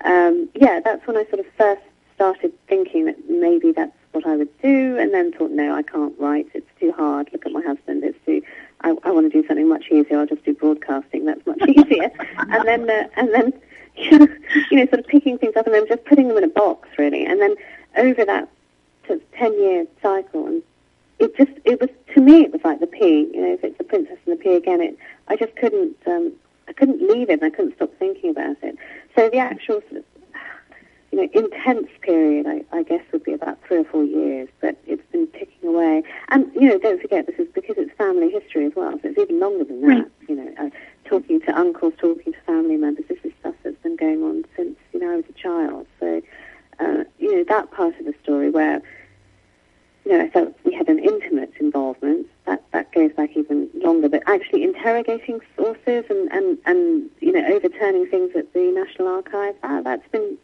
um, 0.04 0.48
yeah, 0.54 0.80
that's 0.80 1.08
when 1.08 1.18
I 1.18 1.26
sort 1.26 1.40
of 1.40 1.48
first 1.58 1.82
started 2.14 2.54
thinking 2.68 3.06
that 3.06 3.18
maybe 3.28 3.72
that's 3.72 3.98
what 4.12 4.28
I 4.28 4.36
would 4.36 4.62
do, 4.62 4.96
and 5.00 5.12
then 5.12 5.34
thought, 5.34 5.50
no, 5.50 5.74
I 5.74 5.82
can't 5.82 6.14
write. 6.20 6.48
It's 6.54 6.70
too 6.80 6.92
hard. 6.92 7.30
Look 7.34 7.48
at 7.48 7.52
my 7.52 7.64
husband. 7.64 8.04
It's 8.04 8.24
too. 8.28 8.44
I, 8.82 8.90
I 9.04 9.10
want 9.10 9.32
to 9.32 9.42
do 9.42 9.48
something 9.48 9.68
much 9.68 9.86
easier. 9.90 10.20
I'll 10.20 10.28
just 10.28 10.46
do 10.46 10.54
broadcasting. 10.54 11.26
That's 11.26 11.44
much 11.48 11.62
easier. 11.68 12.12
and 12.38 12.68
then 12.68 12.88
uh, 12.88 13.08
and 13.16 13.34
then 13.34 13.54
you 13.98 14.78
know, 14.78 14.86
sort 14.86 15.00
of 15.00 15.08
picking 15.08 15.40
things 15.40 15.56
up 15.56 15.66
and 15.66 15.74
then 15.74 15.88
just 15.88 16.06
putting 16.06 16.28
them 16.28 16.38
in 16.38 16.44
a 16.44 16.50
box, 16.50 16.90
really. 17.00 17.26
And 17.26 17.42
then 17.42 17.56
over 17.98 18.24
that 18.24 18.48
sort 19.08 19.20
of 19.20 19.32
ten 19.32 19.52
year 19.60 19.88
cycle 20.04 20.46
and 20.46 20.62
it 21.20 21.36
just 21.38 21.52
it 21.64 21.80
was 21.80 21.90
to 22.14 22.22
me 22.22 22.42
it 22.42 22.52
was 22.52 22.62
like 22.64 22.80
the 22.80 22.88
pea. 22.88 23.30
You 23.34 23.42
know, 23.42 23.54
if 23.54 23.64
it's 23.64 23.78
the 23.78 23.84
princess 23.84 24.18
and 24.26 24.38
the 24.38 24.42
pea 24.44 24.56
again, 24.56 24.82
it 24.82 24.98
I 25.28 25.36
just 25.36 25.56
couldn't 25.56 25.96
um, 26.08 26.34
I 26.68 26.74
couldn't 26.74 27.02
leave 27.02 27.30
it. 27.30 27.42
and 27.42 27.46
I 27.46 27.50
couldn't 27.50 27.76
stop 27.76 27.92
thinking 28.00 28.32
about 28.32 28.58
it. 28.62 28.78
So 29.16 29.30
the 29.30 29.38
actual 29.38 29.82
sort 29.90 29.98
of 29.98 30.04
you 31.12 31.22
know 31.22 31.30
intense 31.34 31.88
period, 32.02 32.46
I, 32.48 32.64
I 32.78 32.84
guess, 32.84 33.02
would 33.12 33.24
be 33.24 33.34
about 33.34 33.58
three 33.66 33.78
or 33.78 33.86
four 33.86 34.04
years. 34.04 34.50
But 34.62 34.78
it's 34.86 35.04
been 35.12 35.28
ticking 35.28 35.70
away. 35.70 36.04
And 36.30 36.52
you 36.54 36.70
know, 36.70 36.78
don't 36.78 37.02
forget 37.02 37.28
this 37.28 37.40
is 37.40 37.48
because 37.54 37.76
it's 37.78 37.96
family 37.98 38.30
history 38.30 38.66
as 38.66 38.74
well. 38.76 38.92
So 39.02 39.10
it's 39.10 39.20
even 39.20 39.40
longer 39.40 39.64
than 39.64 39.82
that. 39.82 39.88
Right. 39.88 40.12
You 40.28 40.36
know, 40.36 40.54
uh, 40.60 40.70
talking 41.06 41.40
to 41.42 41.58
uncles, 41.58 41.94
talking 41.98 42.34
to 42.34 42.40
family 42.42 42.78
members. 42.78 43.06
This 43.08 43.20
is 43.24 43.32
stuff 43.40 43.56
that's 43.64 43.78
been 43.84 43.96
going 43.96 44.24
on 44.24 44.44
since 44.56 44.76
you 44.92 45.00
know 45.00 45.14
I 45.14 45.16
was 45.18 45.26
a 45.30 45.34
child. 45.34 45.88
So 46.00 46.22
uh, 46.80 47.04
you 47.20 47.36
know 47.36 47.44
that 47.48 47.72
part 47.72 47.98
of 48.00 48.06
the 48.06 48.14
story 48.24 48.50
where 48.50 48.82
you 50.06 50.12
know 50.12 50.24
I 50.24 50.30
felt 50.30 50.56
we 50.64 50.74
had 50.74 50.88
an 50.88 51.00
intimate 51.00 51.54
involvement. 51.60 52.28
That 52.46 52.64
that 52.72 52.92
goes 52.92 53.12
back 53.14 53.36
even 53.36 53.70
longer. 53.74 54.10
But 54.10 54.24
actually 54.28 54.64
interrogating 54.64 55.42
sources 55.56 56.06
and 56.10 56.32
and 56.32 56.58
and 56.66 57.10
you 57.20 57.32
know 57.32 57.46
overturning 57.48 58.08
things 58.08 58.36
at 58.36 58.54
the 58.54 58.72
National 58.72 59.08
Archive. 59.08 59.56
Uh, 59.64 59.82
that's 59.82 60.08
been 60.10 60.38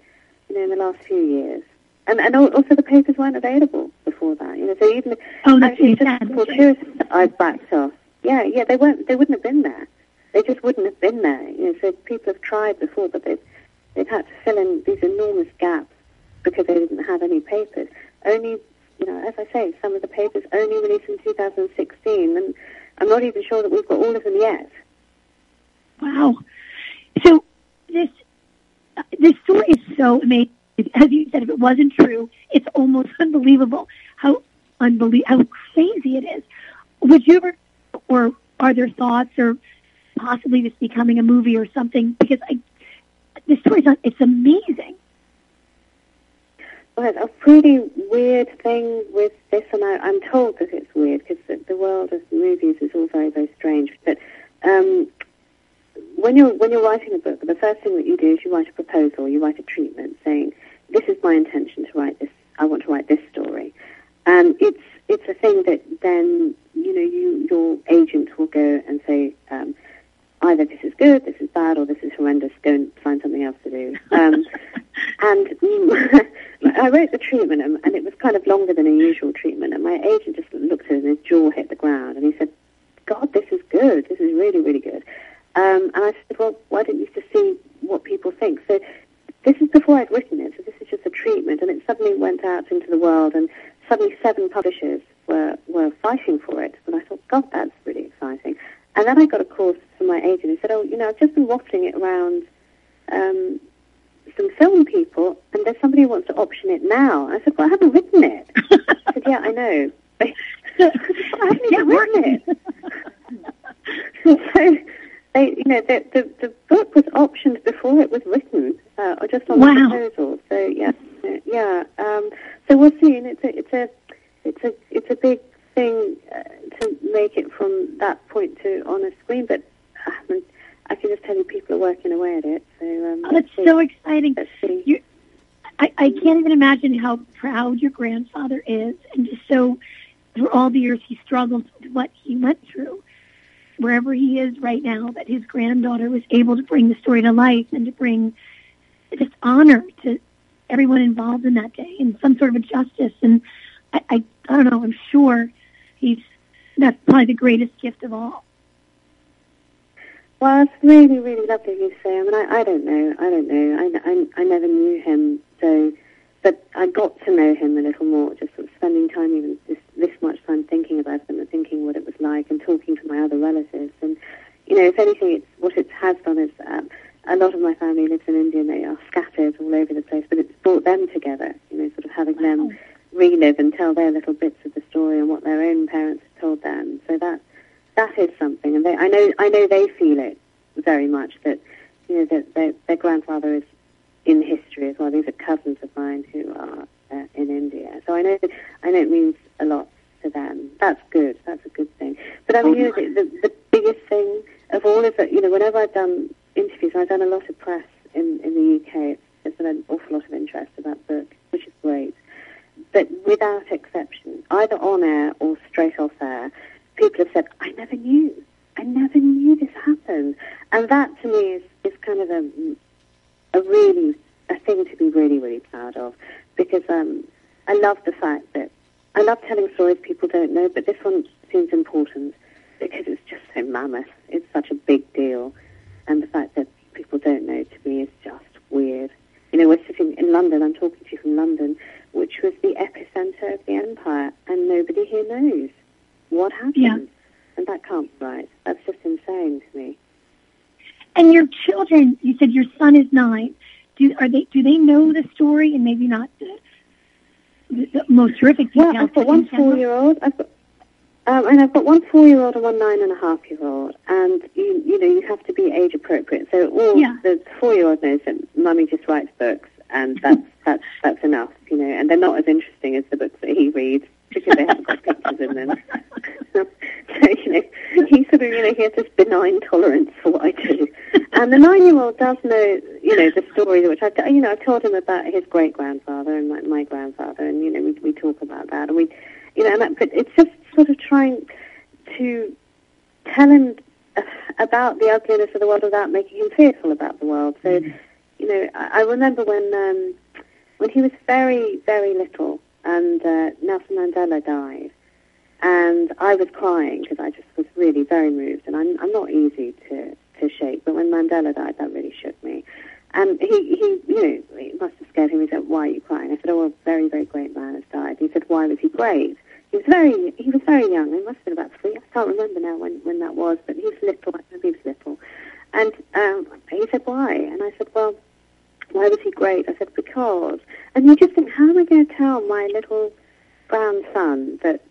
you 0.49 0.55
know 0.55 0.63
in 0.63 0.69
the 0.69 0.75
last 0.75 0.99
few 1.03 1.17
years. 1.21 1.63
And, 2.07 2.19
and 2.19 2.35
also 2.35 2.75
the 2.75 2.83
papers 2.83 3.15
weren't 3.15 3.37
available 3.37 3.91
before 4.05 4.35
that. 4.35 4.57
You 4.57 4.65
know, 4.65 4.75
so 4.79 4.89
even 4.91 5.15
oh, 5.45 5.63
actually 5.63 5.95
just 5.95 6.33
fortuitous 6.33 6.83
I 7.11 7.27
backed 7.27 7.71
off. 7.71 7.91
Yeah, 8.23 8.43
yeah, 8.43 8.63
they 8.63 8.75
weren't. 8.75 9.07
They 9.07 9.15
wouldn't 9.15 9.37
have 9.37 9.43
been 9.43 9.61
there. 9.61 9.87
They 10.33 10.41
just 10.41 10.63
wouldn't 10.63 10.85
have 10.85 10.99
been 10.99 11.21
there. 11.21 11.49
You 11.49 11.73
know, 11.73 11.75
so 11.79 11.91
people 11.91 12.33
have 12.33 12.41
tried 12.41 12.79
before, 12.79 13.09
but 13.09 13.23
they've 13.23 13.39
they've 13.93 14.07
had 14.07 14.25
to 14.25 14.33
fill 14.43 14.57
in 14.57 14.83
these 14.85 14.99
enormous 15.03 15.47
gaps 15.59 15.93
because 16.43 16.65
they 16.65 16.73
didn't 16.73 17.03
have 17.03 17.21
any 17.21 17.39
papers. 17.39 17.87
Only, 18.25 18.57
you 19.01 19.07
know, 19.07 19.27
as 19.27 19.33
I 19.37 19.51
say, 19.51 19.73
some 19.81 19.95
of 19.95 20.01
the 20.01 20.07
papers 20.07 20.43
only 20.53 20.77
released 20.77 21.09
in 21.09 21.17
2016, 21.19 22.37
and 22.37 22.53
I'm 22.99 23.09
not 23.09 23.23
even 23.23 23.43
sure 23.43 23.63
that 23.63 23.71
we've 23.71 23.87
got 23.87 23.97
all 23.97 24.15
of 24.15 24.23
them 24.23 24.35
yet. 24.37 24.71
Wow. 26.01 26.37
So 27.25 27.43
this 27.89 28.09
this 29.19 29.33
story 29.43 29.65
is 29.69 29.97
so 29.97 30.21
amazing. 30.21 30.51
As 30.93 31.11
you 31.11 31.29
said, 31.31 31.43
if 31.43 31.49
it 31.49 31.59
wasn't 31.59 31.93
true, 31.93 32.29
it's 32.51 32.67
almost 32.75 33.09
unbelievable 33.19 33.87
how 34.15 34.43
unbelie- 34.79 35.25
how 35.25 35.43
crazy 35.73 36.17
it 36.17 36.23
is. 36.23 36.43
Would 37.01 37.25
you 37.25 37.37
ever, 37.37 37.55
or 38.07 38.33
are 38.59 38.73
there 38.73 38.89
thoughts 38.89 39.37
or 39.37 39.57
possibly 40.15 40.61
this 40.61 40.73
becoming 40.79 41.19
a 41.19 41.23
movie 41.23 41.57
or 41.57 41.65
something? 41.73 42.13
Because 42.13 42.39
I, 42.47 42.59
the 43.47 43.57
story's 43.57 43.85
not, 43.85 43.97
it's 44.03 44.21
amazing. 44.21 44.95
Well, 47.01 47.17
a 47.17 47.27
pretty 47.27 47.79
weird 48.11 48.59
thing 48.61 49.03
with 49.11 49.31
this, 49.49 49.63
and 49.73 49.83
I, 49.83 50.07
am 50.07 50.21
told 50.21 50.59
that 50.59 50.69
it's 50.71 50.93
weird 50.93 51.21
because 51.27 51.43
the, 51.47 51.59
the, 51.67 51.75
world 51.75 52.13
of 52.13 52.21
movies 52.31 52.75
is 52.79 52.91
all 52.93 53.07
very, 53.07 53.31
very 53.31 53.49
strange. 53.57 53.89
But 54.05 54.19
um, 54.61 55.07
when 56.15 56.37
you're 56.37 56.53
when 56.53 56.69
you're 56.69 56.83
writing 56.83 57.15
a 57.15 57.17
book, 57.17 57.41
the 57.41 57.55
first 57.55 57.81
thing 57.81 57.97
that 57.97 58.05
you 58.05 58.17
do 58.17 58.33
is 58.33 58.45
you 58.45 58.53
write 58.53 58.69
a 58.69 58.73
proposal, 58.73 59.27
you 59.27 59.43
write 59.43 59.57
a 59.57 59.63
treatment, 59.63 60.15
saying, 60.23 60.53
"This 60.91 61.01
is 61.07 61.17
my 61.23 61.33
intention 61.33 61.87
to 61.87 61.91
write 61.95 62.19
this. 62.19 62.29
I 62.59 62.65
want 62.65 62.83
to 62.83 62.91
write 62.91 63.07
this 63.07 63.19
story." 63.31 63.73
And 64.27 64.55
it's 64.59 64.83
it's 65.07 65.27
a 65.27 65.33
thing 65.33 65.63
that 65.63 65.81
then 66.03 66.53
you 66.75 66.93
know 66.93 67.01
you 67.01 67.47
your 67.49 67.77
agent 67.87 68.37
will 68.37 68.45
go 68.45 68.79
and 68.87 69.01
say. 69.07 69.33
Um, 69.49 69.73
either 70.43 70.65
this 70.65 70.79
is 70.83 70.93
good, 70.97 71.25
this 71.25 71.35
is 71.39 71.49
bad, 71.49 71.77
or 71.77 71.85
this 71.85 71.97
is 72.01 72.11
horrendous. 72.17 72.51
Go 72.63 72.71
and 72.71 72.91
find 73.03 73.21
something 73.21 73.43
else 73.43 73.55
to 73.63 73.69
do. 73.69 73.97
Um, 74.11 74.45
and 75.21 75.55
I 76.77 76.89
wrote 76.89 77.11
the 77.11 77.19
treatment, 77.19 77.61
and 77.61 77.95
it 77.95 78.03
was 78.03 78.13
kind 78.19 78.35
of 78.35 78.45
longer 78.47 78.73
than 78.73 78.87
a 78.87 78.91
usual 78.91 79.33
treatment. 79.33 79.73
And 79.73 79.83
my 79.83 79.95
agent 80.03 80.35
just 80.35 80.51
looked 80.53 80.85
at 80.85 80.91
it, 80.91 81.03
and 81.03 81.17
his 81.17 81.25
jaw 81.25 81.51
hit 81.51 81.69
the 81.69 81.75
ground, 81.75 82.17
and 82.17 82.25
he 82.25 82.37
said, 82.37 82.49
"God, 83.05 83.33
this 83.33 83.45
is 83.51 83.61
good. 83.69 84.07
This 84.09 84.19
is 84.19 84.33
really, 84.33 84.61
really 84.61 84.79
good." 84.79 85.03
Um, 85.55 85.91
and 85.93 86.03
I 86.05 86.13
said, 86.27 86.39
"Well, 86.39 86.55
why 86.69 86.83
don't 86.83 86.99
you 86.99 87.07
just 87.13 87.31
see 87.33 87.57
what 87.81 88.03
people 88.03 88.31
think?" 88.31 88.61
So 88.67 88.79
this 89.43 89.57
is 89.57 89.69
before 89.69 89.97
I'd 89.97 90.11
written 90.11 90.39
it, 90.39 90.53
so 90.57 90.63
this 90.63 90.75
is 90.81 90.87
just 90.87 91.05
a 91.05 91.09
treatment, 91.09 91.61
and 91.61 91.69
it 91.69 91.81
suddenly 91.85 92.15
went 92.15 92.43
out 92.43 92.71
into 92.71 92.87
the 92.89 92.97
world, 92.97 93.33
and 93.33 93.49
suddenly 93.89 94.15
seven 94.21 94.49
publishers 94.49 95.01
were 95.27 95.57
were 95.67 95.91
fighting 96.01 96.39
for 96.39 96.63
it. 96.63 96.75
And 96.85 96.95
I 96.95 97.01
thought, 97.01 97.21
God, 97.27 97.51
that's 97.51 97.71
really 97.85 98.05
exciting. 98.05 98.55
And 98.95 99.07
then 99.07 99.19
I 99.21 99.25
got 99.25 99.41
a 99.41 99.45
call 99.45 99.75
from 99.97 100.07
my 100.07 100.17
agent 100.17 100.43
who 100.43 100.57
said, 100.61 100.71
"Oh, 100.71 100.83
you 100.83 100.97
know, 100.97 101.09
I've 101.09 101.19
just 101.19 101.35
been 101.35 101.47
waffling 101.47 101.87
it 101.87 101.95
around 101.95 102.43
um, 103.11 103.59
some 104.37 104.49
film 104.55 104.85
people, 104.85 105.39
and 105.53 105.65
there's 105.65 105.79
somebody 105.79 106.03
who 106.03 106.09
wants 106.09 106.27
to 106.27 106.35
option 106.35 106.69
it 106.69 106.81
now." 106.83 107.29
I 107.29 107.41
said, 107.43 107.53
"Well, 107.57 107.67
I 107.67 107.71
haven't 107.71 107.91
written 107.91 108.23
it." 108.23 108.49
I 109.07 109.13
said, 109.13 109.23
"Yeah, 109.25 109.39
I 109.39 109.51
know." 109.51 109.91
I 110.21 110.33
haven't 111.39 111.73
even 111.73 111.87
written 111.87 112.41
it. 112.45 112.57
so 114.53 114.77
they, 115.33 115.55
you 115.57 115.63
know, 115.65 115.81
the, 115.81 116.05
the 116.13 116.29
the 116.41 116.53
book 116.67 116.93
was 116.95 117.05
optioned 117.05 117.63
before 117.63 117.99
it 118.01 118.11
was 118.11 118.21
written, 118.25 118.77
uh, 118.97 119.15
or 119.21 119.27
just 119.27 119.49
on 119.49 119.59
wow. 119.59 119.73
the 119.73 119.89
proposal. 119.89 120.39
So 120.49 120.67
yeah, 120.67 120.91
yeah. 121.45 121.83
Um, 121.97 122.29
so 122.67 122.77
we'll 122.77 122.91
see, 122.99 123.15
and 123.17 123.27
it's 123.27 123.43
a 123.43 123.57
it's 123.57 123.73
a 123.73 123.89
it's 124.43 124.63
a 124.63 124.73
it's 124.89 125.09
a 125.09 125.15
big 125.15 125.39
thing 125.75 126.17
uh, 126.33 126.43
to 126.79 126.97
make 127.13 127.37
it 127.37 127.51
from 127.51 127.97
that 127.99 128.27
point 128.29 128.59
to 128.61 128.83
on 128.85 129.03
a 129.03 129.11
screen, 129.23 129.45
but 129.45 129.63
I, 130.05 130.13
mean, 130.29 130.43
I 130.87 130.95
can 130.95 131.09
just 131.09 131.23
tell 131.23 131.35
you 131.35 131.43
people 131.43 131.75
are 131.75 131.79
working 131.79 132.11
away 132.11 132.37
at 132.37 132.45
it. 132.45 132.65
So 132.79 132.85
um, 132.85 133.25
oh, 133.25 133.31
that's 133.31 133.49
so 133.55 133.79
exciting. 133.79 134.35
I, 135.79 135.91
I 135.97 136.09
can't 136.11 136.39
even 136.39 136.51
imagine 136.51 136.97
how 136.97 137.17
proud 137.35 137.79
your 137.79 137.91
grandfather 137.91 138.63
is, 138.65 138.95
and 139.13 139.25
just 139.25 139.41
so 139.47 139.79
through 140.35 140.49
all 140.49 140.69
the 140.69 140.79
years 140.79 140.99
he 141.07 141.19
struggled 141.25 141.65
with 141.79 141.91
what 141.91 142.11
he 142.13 142.37
went 142.37 142.65
through, 142.67 143.03
wherever 143.77 144.13
he 144.13 144.39
is 144.39 144.57
right 144.59 144.81
now, 144.81 145.09
that 145.11 145.27
his 145.27 145.43
granddaughter 145.45 146.09
was 146.09 146.23
able 146.29 146.55
to 146.55 146.63
bring 146.63 146.89
the 146.89 146.95
story 146.95 147.21
to 147.21 147.31
life 147.31 147.65
and 147.71 147.85
to 147.85 147.91
bring 147.91 148.33
just 149.17 149.31
honor 149.43 149.83
to 150.03 150.19
everyone 150.69 151.01
involved 151.01 151.45
in 151.45 151.55
that 151.55 151.73
day 151.73 151.97
and 151.99 152.17
some 152.21 152.37
sort 152.37 152.51
of 152.51 152.55
a 152.55 152.59
justice. 152.59 153.13
And 153.21 153.41
I, 153.91 154.01
I, 154.09 154.23
I 154.47 154.55
don't 154.55 154.69
know. 154.69 154.83
I'm 154.83 154.95
sure 155.09 155.51
he's 156.01 156.19
that's 156.77 156.97
probably 157.05 157.25
the 157.25 157.33
greatest 157.33 157.79
gift 157.79 158.03
of 158.03 158.11
all. 158.11 158.43
Well, 160.39 160.63
it's 160.63 160.71
really, 160.81 161.19
really 161.19 161.45
lovely 161.45 161.73
of 161.73 161.79
you 161.79 161.89
to 161.89 161.95
say. 162.03 162.17
I 162.17 162.23
mean, 162.23 162.33
I, 162.33 162.59
I 162.59 162.63
don't 162.63 162.83
know. 162.83 163.13
I 163.19 163.29
don't 163.29 163.47
know. 163.47 163.77
I, 163.79 164.09
I, 164.09 164.41
I 164.41 164.43
never 164.43 164.67
knew 164.67 164.99
him, 164.99 165.39
so, 165.59 165.93
but 166.41 166.65
I 166.73 166.87
got 166.87 167.23
to 167.25 167.35
know 167.35 167.53
him 167.53 167.77
a 167.77 167.81
little 167.81 168.07
more, 168.07 168.33
just 168.33 168.55
sort 168.55 168.67
of 168.67 168.73
spending 168.75 169.07
time, 169.07 169.35
even 169.37 169.57
this, 169.67 169.77
this 169.95 170.09
much 170.21 170.39
time 170.47 170.63
thinking 170.63 170.99
about 170.99 171.21
him 171.29 171.39
and 171.39 171.47
thinking 171.47 171.85
what 171.85 171.95
it 171.95 172.07
was 172.07 172.15
like 172.19 172.49
and 172.49 172.59
talking 172.59 172.95
to 172.97 173.07
my 173.07 173.19
other 173.19 173.37
relatives. 173.37 173.93
And, 174.01 174.17
you 174.65 174.75
know, 174.75 174.85
if 174.85 174.97
anything, 174.97 175.33
it's, 175.33 175.45
what 175.59 175.77
it 175.77 175.91
has 175.91 176.17
done 176.25 176.39
is 176.39 176.49
um, 176.65 176.89
a 177.27 177.35
lot 177.35 177.53
of 177.53 177.61
my 177.61 177.75
family 177.75 178.07
lives 178.07 178.23
in 178.25 178.33
India 178.33 178.61
and 178.61 178.69
they 178.71 178.83
are 178.83 178.97
scattered 179.09 179.55
all 179.59 179.75
over 179.75 179.93
the 179.93 180.01
place, 180.01 180.25
but 180.27 180.39
it's 180.39 180.51
brought 180.63 180.85
them 180.85 181.07
together, 181.09 181.53
you 181.69 181.77
know, 181.77 181.89
sort 181.89 182.05
of 182.05 182.11
having 182.11 182.37
them 182.37 182.75
relive 183.13 183.59
and 183.59 183.73
tell 183.73 183.93
their 183.93 184.11
little 184.11 184.33
bits 184.33 184.63
of 184.65 184.73
the 184.73 184.81
story 184.89 185.19
and 185.19 185.29
what 185.29 185.43
their 185.43 185.61
own 185.61 185.87
parents 185.87 186.23
have 186.23 186.41
told 186.41 186.63
them. 186.63 186.99
So 187.07 187.17
that 187.17 187.41
that 187.95 188.17
is 188.17 188.29
something, 188.39 188.75
and 188.75 188.85
they, 188.85 188.95
I 188.95 189.07
know 189.07 189.33
I 189.37 189.49
know 189.49 189.67
they 189.67 189.87
feel 189.89 190.19
it 190.19 190.37
very 190.77 191.07
much 191.07 191.33
that 191.43 191.59
you 192.07 192.19
know 192.19 192.25
that 192.25 192.53
their, 192.53 192.73
their 192.87 192.95
grandfather 192.95 193.55
is 193.55 193.63
in 194.25 194.41
history 194.41 194.89
as 194.89 194.97
well. 194.97 195.11
These 195.11 195.27
are 195.27 195.33
cousins 195.33 195.77
of 195.81 195.89
mine 195.95 196.23
who 196.31 196.53
are 196.53 196.87
uh, 197.11 197.27
in 197.35 197.49
India, 197.49 198.01
so 198.05 198.15
I 198.15 198.21
know 198.21 198.39
I 198.83 198.91
know 198.91 199.01
it 199.01 199.11
means 199.11 199.35
a 199.59 199.65
lot 199.65 199.87
to 200.23 200.29
them. 200.29 200.69
That's 200.79 201.01
good. 201.09 201.37
That's 201.45 201.65
a 201.65 201.69
good 201.69 201.95
thing. 201.97 202.17
But 202.47 202.55
I 202.55 202.63
mean, 202.63 202.75
you 202.75 202.83
know, 202.83 202.93
the, 202.93 203.29
the, 203.41 203.51
biggest 203.71 204.05
thing 204.07 204.43
of 204.71 204.85
all 204.85 205.03
is 205.05 205.13
that 205.17 205.31
you 205.31 205.41
know 205.41 205.49
whenever 205.49 205.77
I've 205.77 205.93
done 205.93 206.33
interviews, 206.55 206.93
I've 206.95 207.09
done 207.09 207.21
a 207.21 207.25
lot 207.25 207.47
of 207.49 207.59
press 207.59 207.85
in 208.13 208.39
in 208.43 208.55
the 208.55 208.81
UK. 208.85 209.17
There's 209.43 209.55
been 209.55 209.65
an 209.65 209.83
awful 209.89 210.17
lot 210.17 210.25
of 210.25 210.33
interest 210.33 210.71
about 210.77 211.05
the 211.07 211.13
book, 211.15 211.35
which 211.49 211.65
is 211.65 211.73
great 211.81 212.15
but 212.91 213.07
without 213.25 213.71
exception, 213.71 214.43
either 214.51 214.77
on 214.77 215.03
air 215.03 215.33
or 215.39 215.57
straight 215.69 215.97
off 215.99 216.11
air, 216.21 216.51
people 216.95 217.25
have 217.25 217.33
said, 217.33 217.45
I 217.61 217.71
never 217.71 217.95
knew. 217.95 218.43
I 218.77 218.83
never 218.83 219.17
knew 219.17 219.55
this 219.55 219.69
happened. 219.85 220.35
And 220.71 220.89
that 220.89 221.09
to 221.21 221.27
me 221.27 221.53
is, 221.53 221.63
is 221.83 221.93
kind 222.01 222.21
of 222.21 222.29
a, 222.29 223.57
a 223.57 223.61
really, 223.61 224.15
a 224.49 224.59
thing 224.59 224.85
to 224.85 224.95
be 224.95 225.09
really, 225.09 225.39
really 225.39 225.59
proud 225.59 225.95
of 225.97 226.13
because 226.55 226.83
um, 226.89 227.23
I 227.67 227.73
love 227.73 227.97
the 228.05 228.11
fact 228.11 228.53
that 228.53 228.71
I 229.15 229.21
love 229.21 229.39
telling 229.47 229.69
stories 229.73 229.97
people 230.01 230.27
don't 230.27 230.53
know, 230.53 230.69
but 230.69 230.85
this 230.85 230.97
one 231.01 231.25
seems 231.51 231.73
important 231.73 232.33
because 232.79 233.05
it's 233.07 233.21
just 233.29 233.43
so 233.53 233.63
mammoth. 233.63 234.05
It's 234.29 234.45
such 234.53 234.71
a 234.71 234.75
big 234.75 235.11
deal. 235.13 235.53
And 236.07 236.23
the 236.23 236.27
fact 236.27 236.55
that 236.55 236.67
people 236.93 237.19
don't 237.19 237.45
know 237.45 237.63
to 237.63 237.89
me 237.89 238.01
is 238.03 238.09
just 238.23 238.45
weird. 238.69 239.11
You 239.51 239.59
know, 239.59 239.67
we're 239.67 239.85
sitting 239.85 240.13
in 240.17 240.31
London, 240.31 240.63
I'm 240.63 240.73
talking 240.73 240.99
to 241.03 241.11
you 241.11 241.17
from 241.17 241.35
London, 241.35 241.75
which 242.13 242.39
was 242.41 242.53
the 242.61 242.75
epicenter 242.75 243.53
of 243.53 243.65
the 243.65 243.73
empire, 243.73 244.31
and 244.47 244.67
nobody 244.67 245.05
here 245.05 245.27
knows 245.27 245.69
what 246.29 246.53
happened. 246.53 246.75
Yeah. 246.75 246.97
And 247.57 247.67
that 247.67 247.83
can't 247.83 248.17
be 248.19 248.25
right. 248.25 248.49
That's 248.65 248.79
just 248.85 248.99
insane 249.03 249.61
to 249.61 249.77
me. 249.77 249.97
And 251.15 251.33
your 251.33 251.47
children, 251.65 252.17
you 252.21 252.37
said 252.37 252.51
your 252.51 252.65
son 252.79 252.95
is 252.95 253.07
nine. 253.11 253.53
Do 253.97 254.15
are 254.19 254.29
they? 254.29 254.47
Do 254.51 254.63
they 254.63 254.77
know 254.77 255.11
the 255.11 255.27
story 255.35 255.75
and 255.75 255.83
maybe 255.83 256.07
not 256.07 256.29
the, 256.39 256.59
the, 257.69 258.05
most 258.07 258.39
terrific 258.39 258.67
details? 258.67 258.93
Well, 258.93 259.03
I've 259.03 259.13
got 259.13 259.27
one 259.27 259.47
four-year-old. 259.47 260.19
I've 260.21 260.37
got, 260.37 260.47
um, 261.27 261.47
and 261.47 261.61
I've 261.61 261.71
got 261.71 261.85
one 261.85 262.01
four-year-old 262.07 262.55
and 262.55 262.63
one 262.63 262.79
nine 262.79 263.01
and 263.01 263.11
a 263.11 263.15
half-year-old. 263.15 263.95
And 264.07 264.41
you, 264.55 264.83
you 264.85 264.99
know, 264.99 265.05
you 265.05 265.27
have 265.27 265.43
to 265.45 265.53
be 265.53 265.71
age 265.71 265.93
appropriate. 265.93 266.47
So 266.51 266.69
all 266.69 266.97
yeah. 266.97 267.15
the 267.21 267.41
four-year-old 267.59 268.01
knows 268.01 268.21
that 268.25 268.35
mummy 268.57 268.87
just 268.87 269.07
writes 269.07 269.29
books, 269.37 269.69
and 269.91 270.19
that's 270.23 270.41
that's 270.65 270.83
that's 271.03 271.23
enough, 271.23 271.51
you 271.69 271.77
know. 271.77 271.85
And 271.85 272.09
they're 272.09 272.17
not 272.17 272.39
as 272.39 272.47
interesting 272.47 272.95
as 272.95 273.03
the 273.11 273.17
books 273.17 273.35
that 273.41 273.51
he 273.51 273.69
reads 273.69 274.05
because 274.29 274.55
they 274.55 274.65
haven't 274.65 274.87
got 274.87 275.03
pictures 275.03 275.39
in 275.39 275.53
them. 275.55 275.75
so 276.53 276.65
you 277.21 277.53
know, 277.53 277.61
he 278.07 278.23
sort 278.23 278.41
of, 278.41 278.41
you 278.41 278.61
know, 278.61 278.73
he 278.73 278.83
has 278.83 278.93
this 278.95 279.07
benign 279.15 279.59
tolerance 279.61 280.09
for 280.23 280.31
what 280.31 280.41
I 280.43 280.51
do. 280.51 280.87
And 281.33 281.53
the 281.53 281.59
nine-year-old 281.59 282.17
does 282.17 282.37
know, 282.43 282.81
you 283.03 283.15
know, 283.15 283.29
the 283.29 283.45
story 283.53 283.87
which 283.87 284.01
I, 284.01 284.11
you 284.27 284.41
know, 284.41 284.51
I've 284.51 284.63
told 284.63 284.83
him 284.83 284.95
about 284.95 285.25
his 285.25 285.43
great 285.49 285.73
grandfather 285.73 286.35
and 286.35 286.49
my, 286.49 286.61
my 286.61 286.83
grandfather, 286.83 287.45
and 287.47 287.63
you 287.63 287.71
know, 287.71 287.81
we 287.81 287.91
we 288.01 288.11
talk 288.11 288.41
about 288.41 288.71
that, 288.71 288.89
and 288.89 288.97
we, 288.97 289.07
you 289.55 289.63
know, 289.63 289.73
and 289.73 289.81
that, 289.81 289.99
but 289.99 290.09
it's 290.13 290.31
just 290.35 290.49
sort 290.75 290.89
of 290.89 290.97
trying 290.99 291.45
to 292.17 292.55
tell 293.33 293.49
him 293.49 293.75
about 294.59 294.99
the 294.99 295.09
ugliness 295.09 295.49
of 295.53 295.61
the 295.61 295.67
world 295.67 295.83
without 295.83 296.09
making 296.09 296.37
him 296.37 296.49
fearful 296.55 296.91
about 296.91 297.19
the 297.19 297.25
world. 297.25 297.55
So, 297.63 297.79
mm-hmm. 297.79 297.97
you 298.39 298.47
know, 298.47 298.69
I, 298.75 298.99
I 298.99 299.01
remember 299.01 299.43
when 299.43 299.73
um, 299.73 300.13
when 300.77 300.89
he 300.89 301.01
was 301.01 301.11
very 301.27 301.77
very 301.85 302.13
little, 302.17 302.59
and 302.83 303.21
uh, 303.25 303.51
Nelson 303.61 303.97
Mandela 303.97 304.43
died 304.45 304.91
and 305.61 306.11
I 306.19 306.35
was 306.35 306.47
crying 306.53 307.01
because 307.03 307.19
I 307.19 307.29
just 307.31 307.47
was 307.55 307.65
really 307.75 308.03
very 308.03 308.31
moved, 308.31 308.63
and 308.65 308.75
I'm 308.75 308.99
I'm 308.99 309.11
not 309.11 309.29
easy 309.29 309.73
to 309.89 310.15
to 310.39 310.49
shake. 310.49 310.83
But 310.85 310.95
when 310.95 311.11
Mandela 311.11 311.55
died, 311.55 311.75
that 311.77 311.93
really 311.93 312.13
shook 312.19 312.41
me. 312.43 312.63
And 313.13 313.39
he, 313.41 313.75
he, 313.75 313.99
you 314.07 314.15
know, 314.15 314.41
it 314.57 314.79
must 314.79 314.95
have 314.99 315.07
scared 315.09 315.31
him. 315.31 315.41
He 315.41 315.47
said, 315.47 315.67
"Why 315.67 315.81
are 315.81 315.87
you 315.87 316.01
crying?" 316.01 316.31
I 316.31 316.35
said, 316.37 316.49
"Oh, 316.49 316.65
a 316.65 316.71
very, 316.85 317.09
very 317.09 317.25
great 317.25 317.55
man 317.55 317.75
has 317.75 317.83
died." 317.91 318.17
He 318.19 318.29
said, 318.31 318.43
"Why 318.47 318.65
was 318.67 318.79
he 318.79 318.89
great?" 318.89 319.37
He 319.71 319.77
was 319.77 319.85
very, 319.87 320.33
he 320.37 320.49
was 320.51 320.61
very 320.65 320.91
young. 320.91 321.13
He 321.13 321.21
must 321.23 321.37
have 321.37 321.45
been 321.45 321.53
about 321.53 321.71
three. 321.79 321.95
I 321.95 322.13
can't 322.13 322.27
remember 322.27 322.59
now 322.59 322.77
when 322.77 322.99
when 323.03 323.19
that 323.19 323.35
was, 323.35 323.57
but 323.65 323.77
he 323.77 323.83
was 323.83 323.95
little. 324.03 324.35
I 324.35 324.41
he 324.61 324.71
was 324.71 324.79
little. 324.85 325.17
And 325.73 325.93
um, 326.13 326.47
he 326.69 326.85
said, 326.91 327.01
"Why?" 327.05 327.33
And 327.33 327.63
I 327.63 327.71
said, 327.77 327.87
"Well, 327.93 328.13
why 328.91 329.07
was 329.07 329.19
he 329.23 329.31
great?" 329.31 329.69
I 329.69 329.75
said, 329.77 329.93
"Because." 329.95 330.59
And 330.93 331.05
you 331.05 331.15
just 331.15 331.33
think, 331.33 331.49
how 331.51 331.69
am 331.69 331.77
I 331.77 331.85
going 331.85 332.05
to 332.05 332.13
tell 332.15 332.41
my 332.41 332.69
little 332.73 333.13
brown 333.69 334.03
son 334.13 334.59
that 334.63 334.81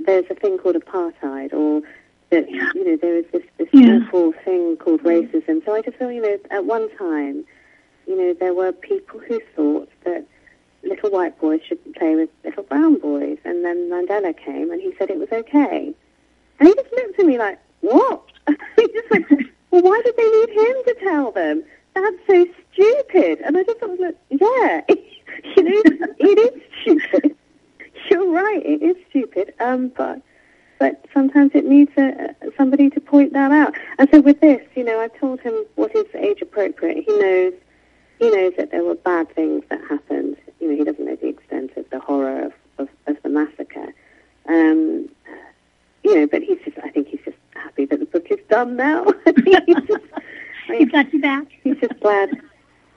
there's 0.00 0.24
a 0.28 0.34
thing 0.34 0.58
called 0.58 0.74
apartheid, 0.74 1.52
or 1.52 1.82
that 2.30 2.50
you 2.50 2.84
know 2.84 2.96
there 2.96 3.16
is 3.16 3.26
this 3.32 3.44
this 3.58 3.68
yeah. 3.72 4.00
awful 4.00 4.32
thing 4.44 4.76
called 4.76 5.02
racism. 5.04 5.64
So 5.64 5.74
I 5.74 5.82
just 5.82 5.96
feel, 5.96 6.10
you 6.10 6.22
know, 6.22 6.38
at 6.50 6.64
one 6.64 6.88
time, 6.96 7.44
you 8.06 8.16
know, 8.16 8.34
there 8.34 8.54
were 8.54 8.72
people 8.72 9.20
who 9.20 9.40
thought 9.54 9.88
that 10.04 10.26
little 10.84 11.10
white 11.10 11.38
boys 11.40 11.60
should 11.66 11.78
play 11.94 12.14
with 12.14 12.30
little 12.44 12.62
brown 12.62 12.98
boys, 12.98 13.38
and 13.44 13.64
then 13.64 13.90
Mandela 13.90 14.36
came 14.36 14.70
and 14.70 14.80
he 14.80 14.94
said 14.98 15.10
it 15.10 15.18
was 15.18 15.32
okay, 15.32 15.94
and 16.58 16.68
he 16.68 16.74
just 16.74 16.92
looked 16.92 17.18
at 17.18 17.26
me 17.26 17.38
like, 17.38 17.58
what? 17.80 18.22
he 18.76 18.86
just 18.88 19.10
went, 19.10 19.26
well, 19.70 19.82
why 19.82 20.00
did 20.04 20.16
they 20.16 20.28
need 20.28 20.48
him 20.50 20.76
to 20.86 20.96
tell 21.02 21.32
them? 21.32 21.64
That's 21.94 22.16
so 22.26 22.46
stupid. 22.72 23.40
And 23.44 23.56
I 23.56 23.62
just 23.62 23.78
thought, 23.78 24.00
like, 24.00 24.16
yeah, 24.30 24.80
you 25.56 25.62
know, 25.62 26.06
it 26.18 26.54
is 26.54 26.62
stupid. 26.80 27.36
You're 28.10 28.30
right. 28.30 28.64
It 28.64 28.82
is 28.82 28.96
stupid. 29.10 29.54
Um, 29.60 29.88
but 29.88 30.20
but 30.78 31.04
sometimes 31.14 31.52
it 31.54 31.64
needs 31.64 31.92
a, 31.96 32.34
somebody 32.56 32.90
to 32.90 33.00
point 33.00 33.32
that 33.32 33.50
out. 33.52 33.74
And 33.98 34.08
so 34.10 34.20
with 34.20 34.40
this, 34.40 34.60
you 34.74 34.84
know, 34.84 35.00
I've 35.00 35.16
told 35.18 35.40
him 35.40 35.54
what 35.76 35.94
is 35.94 36.06
age 36.14 36.42
appropriate. 36.42 37.04
He 37.06 37.18
knows 37.18 37.54
he 38.24 38.30
knows 38.30 38.52
that 38.56 38.70
there 38.70 38.82
were 38.82 38.94
bad 38.94 39.34
things 39.34 39.64
that 39.68 39.80
happened. 39.88 40.36
You 40.60 40.70
know, 40.70 40.76
he 40.76 40.84
doesn't 40.84 41.04
know 41.04 41.16
the 41.16 41.28
extent 41.28 41.72
of 41.76 41.88
the 41.90 42.00
horror 42.00 42.46
of, 42.46 42.52
of, 42.78 42.88
of 43.06 43.22
the 43.22 43.28
massacre. 43.28 43.92
Um, 44.48 45.08
you 46.02 46.14
know, 46.14 46.26
but 46.26 46.42
he's 46.42 46.58
just, 46.64 46.78
I 46.82 46.90
think 46.90 47.08
he's 47.08 47.20
just 47.24 47.36
happy 47.54 47.84
that 47.86 47.98
the 48.00 48.06
book 48.06 48.26
is 48.30 48.38
done 48.48 48.76
now. 48.76 49.04
he's, 49.44 49.86
just, 49.86 50.04
he's 50.68 50.90
got 50.90 51.12
you 51.12 51.20
back. 51.20 51.46
He's 51.62 51.76
just 51.76 51.98
glad. 52.00 52.30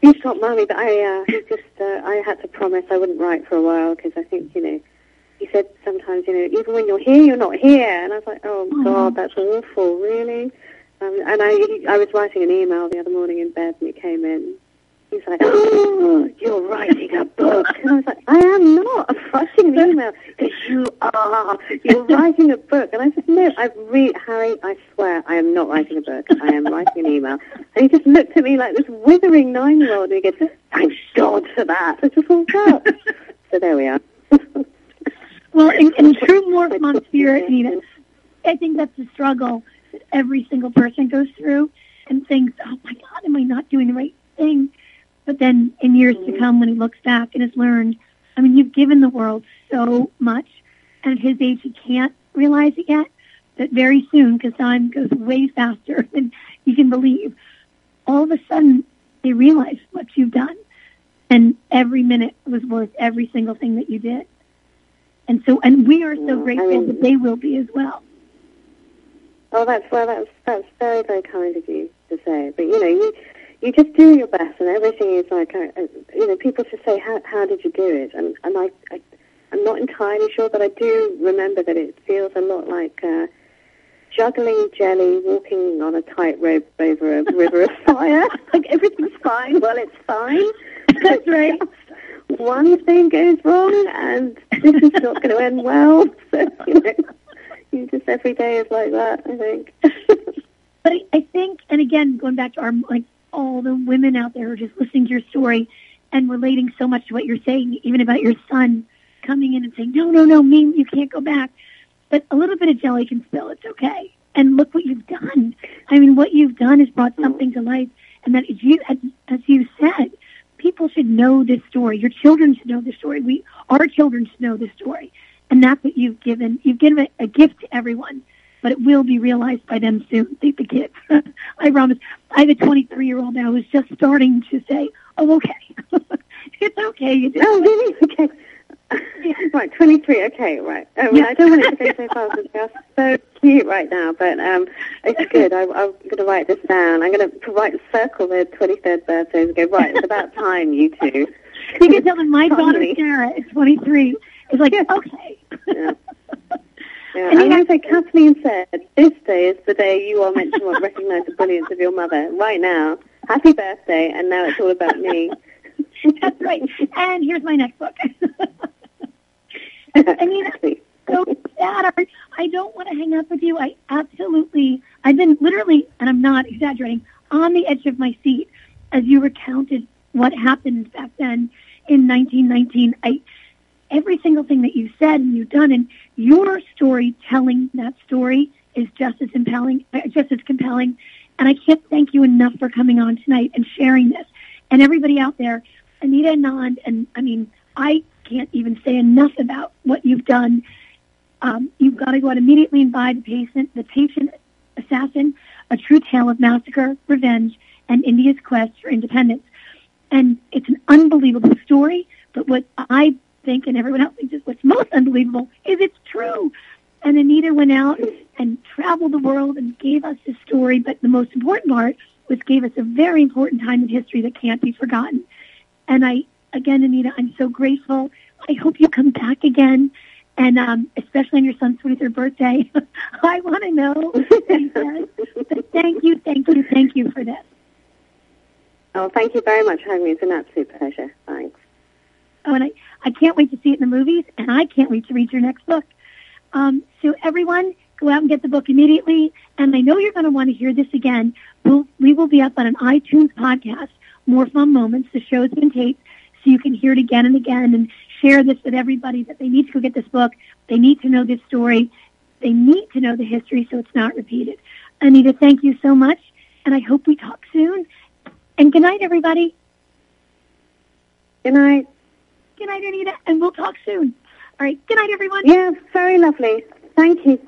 He's 0.01 0.17
got 0.21 0.39
money, 0.39 0.65
but 0.65 0.77
I, 0.77 1.03
uh, 1.03 1.25
just, 1.49 1.63
uh, 1.81 2.01
I 2.05 2.21
had 2.25 2.41
to 2.41 2.47
promise 2.47 2.85
I 2.89 2.97
wouldn't 2.97 3.19
write 3.19 3.47
for 3.47 3.55
a 3.55 3.61
while 3.61 3.95
because 3.95 4.13
I 4.15 4.23
think, 4.23 4.55
you 4.55 4.61
know, 4.61 4.79
he 5.39 5.49
said 5.51 5.67
sometimes, 5.83 6.25
you 6.27 6.33
know, 6.33 6.59
even 6.59 6.73
when 6.73 6.87
you're 6.87 6.99
here, 6.99 7.23
you're 7.23 7.37
not 7.37 7.55
here. 7.55 8.03
And 8.03 8.13
I 8.13 8.17
was 8.17 8.27
like, 8.27 8.41
oh, 8.45 8.69
Aww. 8.71 8.83
God, 8.83 9.15
that's 9.15 9.33
awful, 9.35 9.97
really? 9.97 10.51
Um, 11.01 11.19
and 11.25 11.41
I, 11.41 11.93
I 11.93 11.97
was 11.97 12.07
writing 12.13 12.43
an 12.43 12.51
email 12.51 12.89
the 12.89 12.99
other 12.99 13.09
morning 13.09 13.39
in 13.39 13.51
bed, 13.51 13.75
and 13.79 13.89
it 13.89 14.01
came 14.01 14.23
in. 14.25 14.55
He's 15.09 15.21
like, 15.25 15.39
oh, 15.41 16.29
you're 16.39 16.61
writing 16.67 17.15
a 17.15 17.23
book. 17.23 17.65
And 17.81 17.89
I 17.89 17.93
was 17.93 18.05
like, 18.05 18.17
I 18.27 18.37
am 18.37 18.75
not. 18.75 19.05
I'm 19.09 19.31
writing 19.31 19.77
an 19.77 19.89
email. 19.89 20.11
Because 20.37 20.53
you 20.67 20.85
are. 21.01 21.57
You're 21.83 22.03
writing 22.03 22.51
a 22.51 22.57
book. 22.57 22.89
And 22.91 23.01
I 23.01 23.11
said, 23.11 23.27
no, 23.27 23.51
I've 23.57 23.71
read, 23.77 24.15
Harry, 24.25 24.57
I 24.63 24.75
swear, 24.93 25.23
I 25.27 25.35
am 25.35 25.53
not 25.53 25.69
writing 25.69 25.97
a 25.97 26.01
book. 26.01 26.25
I 26.41 26.47
am 26.47 26.65
writing 26.65 27.05
an 27.05 27.11
email. 27.11 27.37
And 27.75 27.83
he 27.83 27.87
just 27.87 28.05
looked 28.05 28.35
at 28.35 28.43
me 28.43 28.57
like 28.57 28.75
this 28.75 28.85
withering 28.89 29.53
nine-year-old, 29.53 30.11
and 30.11 30.23
he 30.23 30.31
goes, 30.31 30.49
thank 30.73 30.93
God 31.15 31.47
for 31.55 31.63
that. 31.63 31.99
I 32.03 32.09
just 32.09 32.27
walked 32.27 32.53
out. 32.55 32.85
so 33.51 33.59
there 33.59 33.77
we 33.77 33.87
are. 33.87 34.01
Well, 35.53 35.69
in, 35.71 35.91
in 35.97 36.13
true 36.15 36.41
Morph 36.43 37.05
spirit, 37.07 37.49
Nina, 37.49 37.79
I 38.45 38.57
think 38.57 38.77
that's 38.77 38.95
the 38.95 39.07
struggle 39.13 39.63
that 39.91 40.03
every 40.11 40.45
single 40.51 40.69
person 40.69 41.07
goes 41.07 41.27
through 41.37 41.71
and 42.07 42.27
thinks, 42.27 42.53
oh 42.65 42.77
my 42.83 42.93
God, 42.93 43.25
am 43.25 43.35
I 43.35 43.41
not 43.41 43.67
doing 43.69 43.87
the 43.87 43.93
right 43.93 44.13
thing? 44.35 44.69
But 45.27 45.39
then 45.39 45.73
in 45.81 45.93
years 45.93 46.15
to 46.15 46.21
mm-hmm. 46.21 46.39
come, 46.39 46.59
when 46.61 46.69
he 46.69 46.75
looks 46.75 46.97
back 47.03 47.31
and 47.33 47.43
has 47.43 47.51
learned, 47.55 47.97
I 48.37 48.41
mean, 48.41 48.57
you've 48.57 48.71
given 48.71 49.01
the 49.01 49.09
world 49.09 49.43
so 49.69 50.09
much, 50.19 50.47
and 51.03 51.19
at 51.19 51.19
his 51.19 51.35
age, 51.41 51.59
he 51.61 51.71
can't 51.85 52.15
realize 52.33 52.73
it 52.77 52.85
yet. 52.87 53.07
That 53.57 53.71
very 53.71 54.07
soon, 54.09 54.37
because 54.37 54.53
time 54.53 54.89
goes 54.89 55.09
way 55.09 55.49
faster 55.49 56.07
than 56.13 56.31
you 56.63 56.75
can 56.75 56.89
believe, 56.89 57.35
all 58.07 58.23
of 58.23 58.31
a 58.31 58.39
sudden 58.47 58.85
they 59.21 59.33
realize 59.33 59.79
what 59.91 60.05
you've 60.15 60.31
done, 60.31 60.55
and 61.29 61.57
every 61.71 62.03
minute 62.03 62.35
was 62.45 62.63
worth 62.63 62.91
every 62.97 63.29
single 63.33 63.55
thing 63.55 63.75
that 63.75 63.89
you 63.89 63.99
did. 63.99 64.27
And 65.27 65.43
so, 65.45 65.59
and 65.61 65.85
we 65.85 66.03
are 66.03 66.15
so 66.15 66.21
mm-hmm. 66.21 66.43
grateful 66.43 66.67
I 66.67 66.69
mean, 66.69 66.87
that 66.87 67.01
they 67.01 67.17
will 67.17 67.35
be 67.35 67.57
as 67.57 67.67
well. 67.75 68.01
Oh, 69.51 69.65
that's 69.65 69.91
well, 69.91 70.07
that's 70.07 70.29
that's 70.45 70.67
very 70.79 71.03
very 71.03 71.21
kind 71.21 71.57
of 71.57 71.67
you 71.67 71.89
to 72.07 72.19
say. 72.23 72.53
But 72.55 72.63
you 72.63 72.79
know, 72.79 72.87
you 72.87 73.13
you 73.61 73.71
just 73.71 73.93
do 73.93 74.15
your 74.15 74.27
best, 74.27 74.59
and 74.59 74.69
everything 74.69 75.15
is 75.15 75.25
like, 75.31 75.53
uh, 75.55 75.81
uh, 75.81 75.87
you 76.15 76.27
know, 76.27 76.35
people 76.35 76.63
just 76.69 76.83
say, 76.85 76.99
how 76.99 77.21
how 77.25 77.45
did 77.45 77.63
you 77.63 77.71
do 77.71 77.87
it? 77.87 78.11
And 78.13 78.35
and 78.43 78.57
I, 78.57 78.69
I 78.91 79.01
I'm 79.51 79.63
not 79.63 79.79
entirely 79.79 80.31
sure, 80.33 80.49
but 80.49 80.61
I 80.61 80.69
do 80.69 81.17
remember 81.21 81.63
that 81.63 81.77
it 81.77 81.97
feels 82.05 82.31
a 82.35 82.41
lot 82.41 82.67
like. 82.67 82.99
Uh, 83.03 83.27
juggling 84.09 84.69
jelly, 84.75 85.19
walking 85.25 85.79
on 85.81 85.93
a 85.93 86.01
tightrope 86.01 86.65
over 86.79 87.19
a 87.19 87.23
river 87.33 87.63
of 87.63 87.69
fire. 87.85 88.25
like 88.53 88.65
everything's 88.67 89.11
fine. 89.21 89.59
Well, 89.59 89.77
it's 89.77 89.95
fine. 90.07 90.41
That's 91.03 91.27
right 91.27 91.59
one 92.37 92.83
thing 92.85 93.09
goes 93.09 93.37
wrong 93.43 93.87
and 93.93 94.37
this 94.61 94.75
is 94.75 94.91
not 95.01 95.21
going 95.21 95.29
to 95.29 95.37
end 95.37 95.63
well. 95.63 96.05
So, 96.31 96.45
you 96.67 96.73
know, 96.81 96.93
you 97.71 97.87
just 97.87 98.07
every 98.07 98.33
day 98.33 98.57
is 98.57 98.67
like 98.69 98.91
that, 98.91 99.21
I 99.25 99.37
think. 99.37 99.73
but 100.83 100.91
I, 100.91 100.99
I 101.13 101.21
think, 101.31 101.61
and 101.69 101.79
again, 101.79 102.17
going 102.17 102.35
back 102.35 102.53
to 102.53 102.61
our, 102.61 102.73
like, 102.89 103.03
all 103.31 103.61
the 103.61 103.75
women 103.75 104.15
out 104.15 104.33
there 104.33 104.47
who 104.47 104.53
are 104.53 104.55
just 104.55 104.77
listening 104.77 105.05
to 105.05 105.11
your 105.11 105.21
story 105.29 105.69
and 106.11 106.29
relating 106.29 106.73
so 106.77 106.87
much 106.87 107.07
to 107.07 107.13
what 107.13 107.25
you're 107.25 107.43
saying, 107.45 107.79
even 107.83 108.01
about 108.01 108.21
your 108.21 108.35
son 108.49 108.85
coming 109.23 109.53
in 109.53 109.63
and 109.63 109.73
saying, 109.75 109.91
no, 109.91 110.09
no, 110.09 110.25
no, 110.25 110.41
me, 110.41 110.59
you 110.75 110.85
can't 110.85 111.11
go 111.11 111.21
back. 111.21 111.51
But 112.09 112.25
a 112.31 112.35
little 112.35 112.57
bit 112.57 112.69
of 112.69 112.81
jelly 112.81 113.05
can 113.05 113.25
spill. 113.25 113.49
It's 113.49 113.65
okay. 113.65 114.13
And 114.35 114.55
look 114.55 114.73
what 114.73 114.85
you've 114.85 115.07
done. 115.07 115.55
I 115.89 115.99
mean, 115.99 116.15
what 116.15 116.31
you've 116.31 116.57
done 116.57 116.79
is 116.79 116.89
brought 116.89 117.13
something 117.19 117.51
to 117.53 117.61
life. 117.61 117.89
And 118.23 118.35
that 118.35 118.49
is 118.49 118.61
you, 118.61 118.79
as, 118.87 118.97
as 119.27 119.39
you 119.47 119.67
said, 119.79 120.11
people 120.57 120.89
should 120.89 121.07
know 121.07 121.43
this 121.43 121.61
story. 121.69 121.97
Your 121.97 122.09
children 122.09 122.55
should 122.55 122.67
know 122.67 122.81
this 122.81 122.95
story. 122.95 123.21
We, 123.21 123.43
our 123.69 123.87
children 123.87 124.25
should 124.25 124.41
know 124.41 124.57
this 124.57 124.71
story. 124.75 125.11
And 125.49 125.63
that's 125.63 125.83
what 125.83 125.97
you've 125.97 126.19
given. 126.19 126.59
You've 126.63 126.77
given 126.77 126.99
a, 127.19 127.23
a 127.23 127.27
gift 127.27 127.61
to 127.61 127.75
everyone, 127.75 128.21
but 128.61 128.71
it 128.71 128.81
will 128.81 129.03
be 129.03 129.19
realized 129.19 129.65
by 129.67 129.79
them 129.79 130.05
soon, 130.09 130.37
the, 130.41 130.51
the 130.51 130.65
kids. 130.65 130.93
I 131.59 131.71
promise. 131.71 131.97
I 132.31 132.41
have 132.41 132.49
a 132.49 132.55
23 132.55 133.07
year 133.07 133.19
old 133.19 133.33
now 133.33 133.51
who's 133.51 133.67
just 133.67 133.93
starting 133.93 134.43
to 134.51 134.61
say, 134.69 134.89
oh, 135.17 135.35
okay. 135.35 135.75
it's 136.59 136.77
okay. 136.77 137.13
You 137.13 137.29
did 137.29 137.43
oh, 137.45 137.59
really? 137.61 137.95
Okay. 138.03 138.29
right, 139.53 139.71
23. 139.73 140.25
Okay, 140.25 140.59
right. 140.59 140.87
Um, 140.97 141.15
yeah. 141.15 141.25
I 141.25 141.33
don't 141.33 141.51
want 141.51 141.63
it 141.63 141.77
to 141.77 141.93
go 141.93 142.07
so 142.07 142.29
fast. 142.53 142.73
It's 142.75 142.95
so 142.95 143.17
cute 143.41 143.65
right 143.65 143.89
now, 143.89 144.13
but 144.13 144.39
um, 144.39 144.67
it's 145.03 145.31
good. 145.31 145.51
I, 145.51 145.63
I'm 145.63 145.91
going 145.91 146.17
to 146.17 146.25
write 146.25 146.47
this 146.47 146.59
down. 146.67 147.03
I'm 147.03 147.11
going 147.11 147.29
to 147.29 147.51
write 147.51 147.75
a 147.75 147.79
circle 147.91 148.27
their 148.27 148.45
23rd 148.45 149.05
birthdays 149.05 149.47
and 149.47 149.55
go, 149.55 149.65
right, 149.65 149.95
it's 149.95 150.05
about 150.05 150.33
time, 150.33 150.73
you 150.73 150.89
two. 151.01 151.27
You 151.81 151.89
can 151.89 152.03
tell 152.03 152.15
them 152.15 152.29
my 152.29 152.47
daughter, 152.47 152.81
Sarah, 152.95 153.31
is 153.31 153.43
23. 153.51 154.15
It's 154.51 154.59
like, 154.59 154.73
okay. 154.89 155.97
Yeah. 157.17 157.31
Yeah, 157.31 157.39
I'm 157.39 157.65
going 157.65 157.65
to 157.65 157.79
Kathleen 157.79 158.35
said, 158.43 158.67
this 158.95 159.11
day 159.25 159.47
is 159.47 159.57
the 159.65 159.73
day 159.73 160.07
you 160.07 160.21
are 160.21 160.31
meant 160.31 160.53
to 160.53 160.79
recognize 160.79 161.25
the 161.25 161.31
brilliance 161.31 161.67
of 161.71 161.79
your 161.79 161.91
mother. 161.91 162.29
Right 162.31 162.61
now, 162.61 162.99
happy 163.27 163.53
birthday, 163.53 164.11
and 164.11 164.29
now 164.29 164.45
it's 164.45 164.59
all 164.59 164.69
about 164.69 164.99
me. 164.99 165.31
That's 166.21 166.39
right. 166.41 166.61
And 166.95 167.23
here's 167.23 167.41
my 167.41 167.55
next 167.55 167.79
book. 167.79 167.95
I 169.95 170.25
mean, 170.27 170.79
so 171.09 171.25
sad. 171.57 171.91
I 172.37 172.47
don't 172.49 172.75
want 172.75 172.89
to 172.89 172.95
hang 172.95 173.15
up 173.15 173.31
with 173.31 173.41
you. 173.41 173.57
I 173.57 173.75
absolutely, 173.89 174.83
I've 175.03 175.17
been 175.17 175.39
literally, 175.41 175.87
and 175.99 176.09
I'm 176.09 176.21
not 176.21 176.45
exaggerating, 176.45 177.03
on 177.31 177.53
the 177.53 177.65
edge 177.65 177.87
of 177.87 177.97
my 177.97 178.15
seat 178.23 178.47
as 178.91 179.05
you 179.05 179.21
recounted 179.21 179.87
what 180.11 180.33
happened 180.33 180.91
back 180.91 181.09
then 181.17 181.49
in 181.87 182.07
1919. 182.07 182.95
I, 183.01 183.21
every 183.91 184.17
single 184.19 184.43
thing 184.43 184.61
that 184.61 184.75
you've 184.75 184.93
said 184.99 185.21
and 185.21 185.35
you've 185.35 185.49
done, 185.49 185.71
and 185.71 185.87
your 186.15 186.61
story 186.75 187.15
telling 187.29 187.69
that 187.73 187.93
story 188.05 188.51
is 188.75 188.87
just 188.97 189.21
as 189.21 189.29
compelling, 189.31 189.85
uh, 189.93 190.01
just 190.07 190.31
as 190.31 190.39
compelling. 190.45 190.97
And 191.39 191.47
I 191.47 191.53
can't 191.53 191.83
thank 191.89 192.13
you 192.13 192.23
enough 192.23 192.53
for 192.59 192.69
coming 192.69 192.99
on 192.99 193.17
tonight 193.17 193.51
and 193.53 193.65
sharing 193.65 194.09
this. 194.09 194.25
And 194.71 194.81
everybody 194.81 195.19
out 195.19 195.37
there, 195.37 195.63
Anita 196.01 196.29
Anand, 196.29 196.77
and 196.85 197.07
I 197.15 197.21
mean, 197.21 197.51
I 197.75 198.03
can't 198.23 198.49
even 198.51 198.79
say 198.83 198.95
enough 198.95 199.31
about 199.39 199.71
what 199.83 200.05
you've 200.05 200.25
done. 200.25 200.63
Um, 201.41 201.69
you've 201.77 201.97
got 201.97 202.11
to 202.11 202.19
go 202.19 202.29
out 202.29 202.37
immediately 202.37 202.81
and 202.81 202.91
buy 202.91 203.13
the 203.13 203.21
patient, 203.21 203.69
the 203.75 203.83
patient 203.83 204.31
assassin, 204.75 205.35
a 205.69 205.77
true 205.77 205.99
tale 205.99 206.29
of 206.29 206.39
massacre, 206.39 206.97
revenge, 207.07 207.57
and 207.87 208.03
India's 208.03 208.37
quest 208.43 208.73
for 208.81 208.89
independence. 208.89 209.43
And 210.11 210.37
it's 210.51 210.67
an 210.69 210.81
unbelievable 210.87 211.53
story. 211.65 212.07
But 212.33 212.47
what 212.47 212.65
I 212.77 213.15
think, 213.47 213.65
and 213.65 213.77
everyone 213.77 214.01
else 214.01 214.13
thinks, 214.15 214.33
is 214.33 214.41
what's 214.43 214.63
most 214.63 214.91
unbelievable 214.91 215.49
is 215.63 215.79
it's 215.79 215.97
true. 216.03 216.51
And 217.01 217.17
Anita 217.17 217.53
went 217.53 217.71
out 217.71 217.97
and 218.37 218.57
traveled 218.75 219.13
the 219.13 219.19
world 219.19 219.55
and 219.55 219.79
gave 219.79 220.03
us 220.03 220.17
this 220.25 220.35
story. 220.45 220.79
But 220.79 221.01
the 221.01 221.07
most 221.07 221.31
important 221.33 221.71
part 221.71 221.95
was 222.27 222.39
gave 222.39 222.65
us 222.65 222.71
a 222.75 222.83
very 222.83 223.21
important 223.21 223.61
time 223.61 223.83
in 223.83 223.87
history 223.87 224.21
that 224.23 224.39
can't 224.39 224.61
be 224.61 224.73
forgotten. 224.73 225.23
And 225.87 226.05
I, 226.05 226.25
again, 226.51 226.83
Anita, 226.83 227.13
I'm 227.17 227.33
so 227.37 227.47
grateful. 227.47 228.11
I 228.49 228.53
hope 228.53 228.81
you 228.81 228.89
come 228.89 229.11
back 229.11 229.45
again. 229.45 229.91
And 230.37 230.59
um, 230.59 230.91
especially 230.97 231.37
on 231.37 231.45
your 231.45 231.55
son's 231.57 231.79
23rd 231.79 232.13
birthday, 232.13 232.69
I 233.23 233.39
want 233.41 233.63
to 233.63 233.71
know. 233.71 234.11
But 235.49 235.71
thank 235.71 236.03
you, 236.03 236.19
thank 236.19 236.47
you, 236.49 236.63
thank 236.63 236.95
you 236.95 237.09
for 237.11 237.23
this. 237.23 237.45
Oh, 238.93 239.07
thank 239.07 239.33
you 239.33 239.41
very 239.41 239.63
much 239.63 239.83
for 239.83 239.91
having 239.91 240.03
me. 240.03 240.11
It's 240.11 240.21
an 240.21 240.31
absolute 240.31 240.77
pleasure. 240.77 241.15
Thanks. 241.25 241.59
Oh, 242.47 242.55
and 242.55 242.63
I, 242.63 242.71
I 243.03 243.11
can't 243.11 243.35
wait 243.35 243.51
to 243.51 243.59
see 243.61 243.71
it 243.71 243.81
in 243.81 243.89
the 243.89 243.95
movies, 243.95 244.23
and 244.37 244.49
I 244.49 244.65
can't 244.65 244.89
wait 244.89 245.07
to 245.07 245.13
read 245.13 245.31
your 245.31 245.41
next 245.41 245.65
book. 245.65 245.83
Um, 246.53 246.81
so 247.01 247.13
everyone, 247.21 247.75
go 247.97 248.09
out 248.09 248.19
and 248.19 248.29
get 248.29 248.41
the 248.41 248.47
book 248.47 248.69
immediately. 248.69 249.33
And 249.57 249.75
I 249.75 249.81
know 249.81 249.97
you're 249.97 250.13
going 250.13 250.25
to 250.25 250.31
want 250.31 250.49
to 250.49 250.53
hear 250.53 250.73
this 250.73 250.87
again. 250.93 251.33
We'll, 251.65 251.85
we 251.99 252.13
will 252.13 252.27
be 252.27 252.41
up 252.41 252.53
on 252.57 252.67
an 252.67 252.75
iTunes 252.75 253.33
podcast, 253.33 253.89
More 254.25 254.45
Fun 254.47 254.71
Moments. 254.71 255.09
The 255.11 255.21
show's 255.21 255.49
been 255.49 255.71
taped, 255.71 256.01
so 256.43 256.49
you 256.49 256.59
can 256.59 256.73
hear 256.73 256.93
it 256.93 256.99
again 256.99 257.25
and 257.25 257.35
again 257.35 257.73
and 257.73 257.91
share 258.21 258.43
this 258.43 258.57
with 258.63 258.73
everybody 258.73 259.23
that 259.23 259.39
they 259.39 259.49
need 259.49 259.67
to 259.67 259.73
go 259.73 259.79
get 259.79 259.93
this 259.93 260.07
book. 260.07 260.31
They 260.67 260.77
need 260.77 261.01
to 261.01 261.09
know 261.09 261.23
this 261.23 261.41
story. 261.47 261.91
They 262.39 262.51
need 262.51 262.87
to 262.93 263.01
know 263.01 263.15
the 263.15 263.25
history 263.25 263.67
so 263.69 263.79
it's 263.79 263.93
not 263.93 264.15
repeated. 264.15 264.59
Anita, 265.01 265.33
thank 265.33 265.63
you 265.63 265.77
so 265.81 265.93
much, 265.93 266.19
and 266.65 266.73
I 266.73 266.79
hope 266.79 267.07
we 267.07 267.15
talk 267.15 267.45
soon. 267.51 267.85
And 268.57 268.71
good 268.71 268.81
night, 268.81 269.01
everybody. 269.01 269.55
Good 271.43 271.53
night. 271.53 271.87
Good 272.57 272.69
night, 272.69 272.83
Anita, 272.83 273.13
and 273.27 273.39
we'll 273.39 273.51
talk 273.51 273.75
soon. 273.85 274.15
All 274.59 274.65
right. 274.65 274.79
Good 274.87 274.95
night, 274.95 275.11
everyone. 275.13 275.45
Yeah, 275.45 275.71
very 275.93 276.17
lovely. 276.17 276.63
Thank 276.95 277.23
you. 277.25 277.39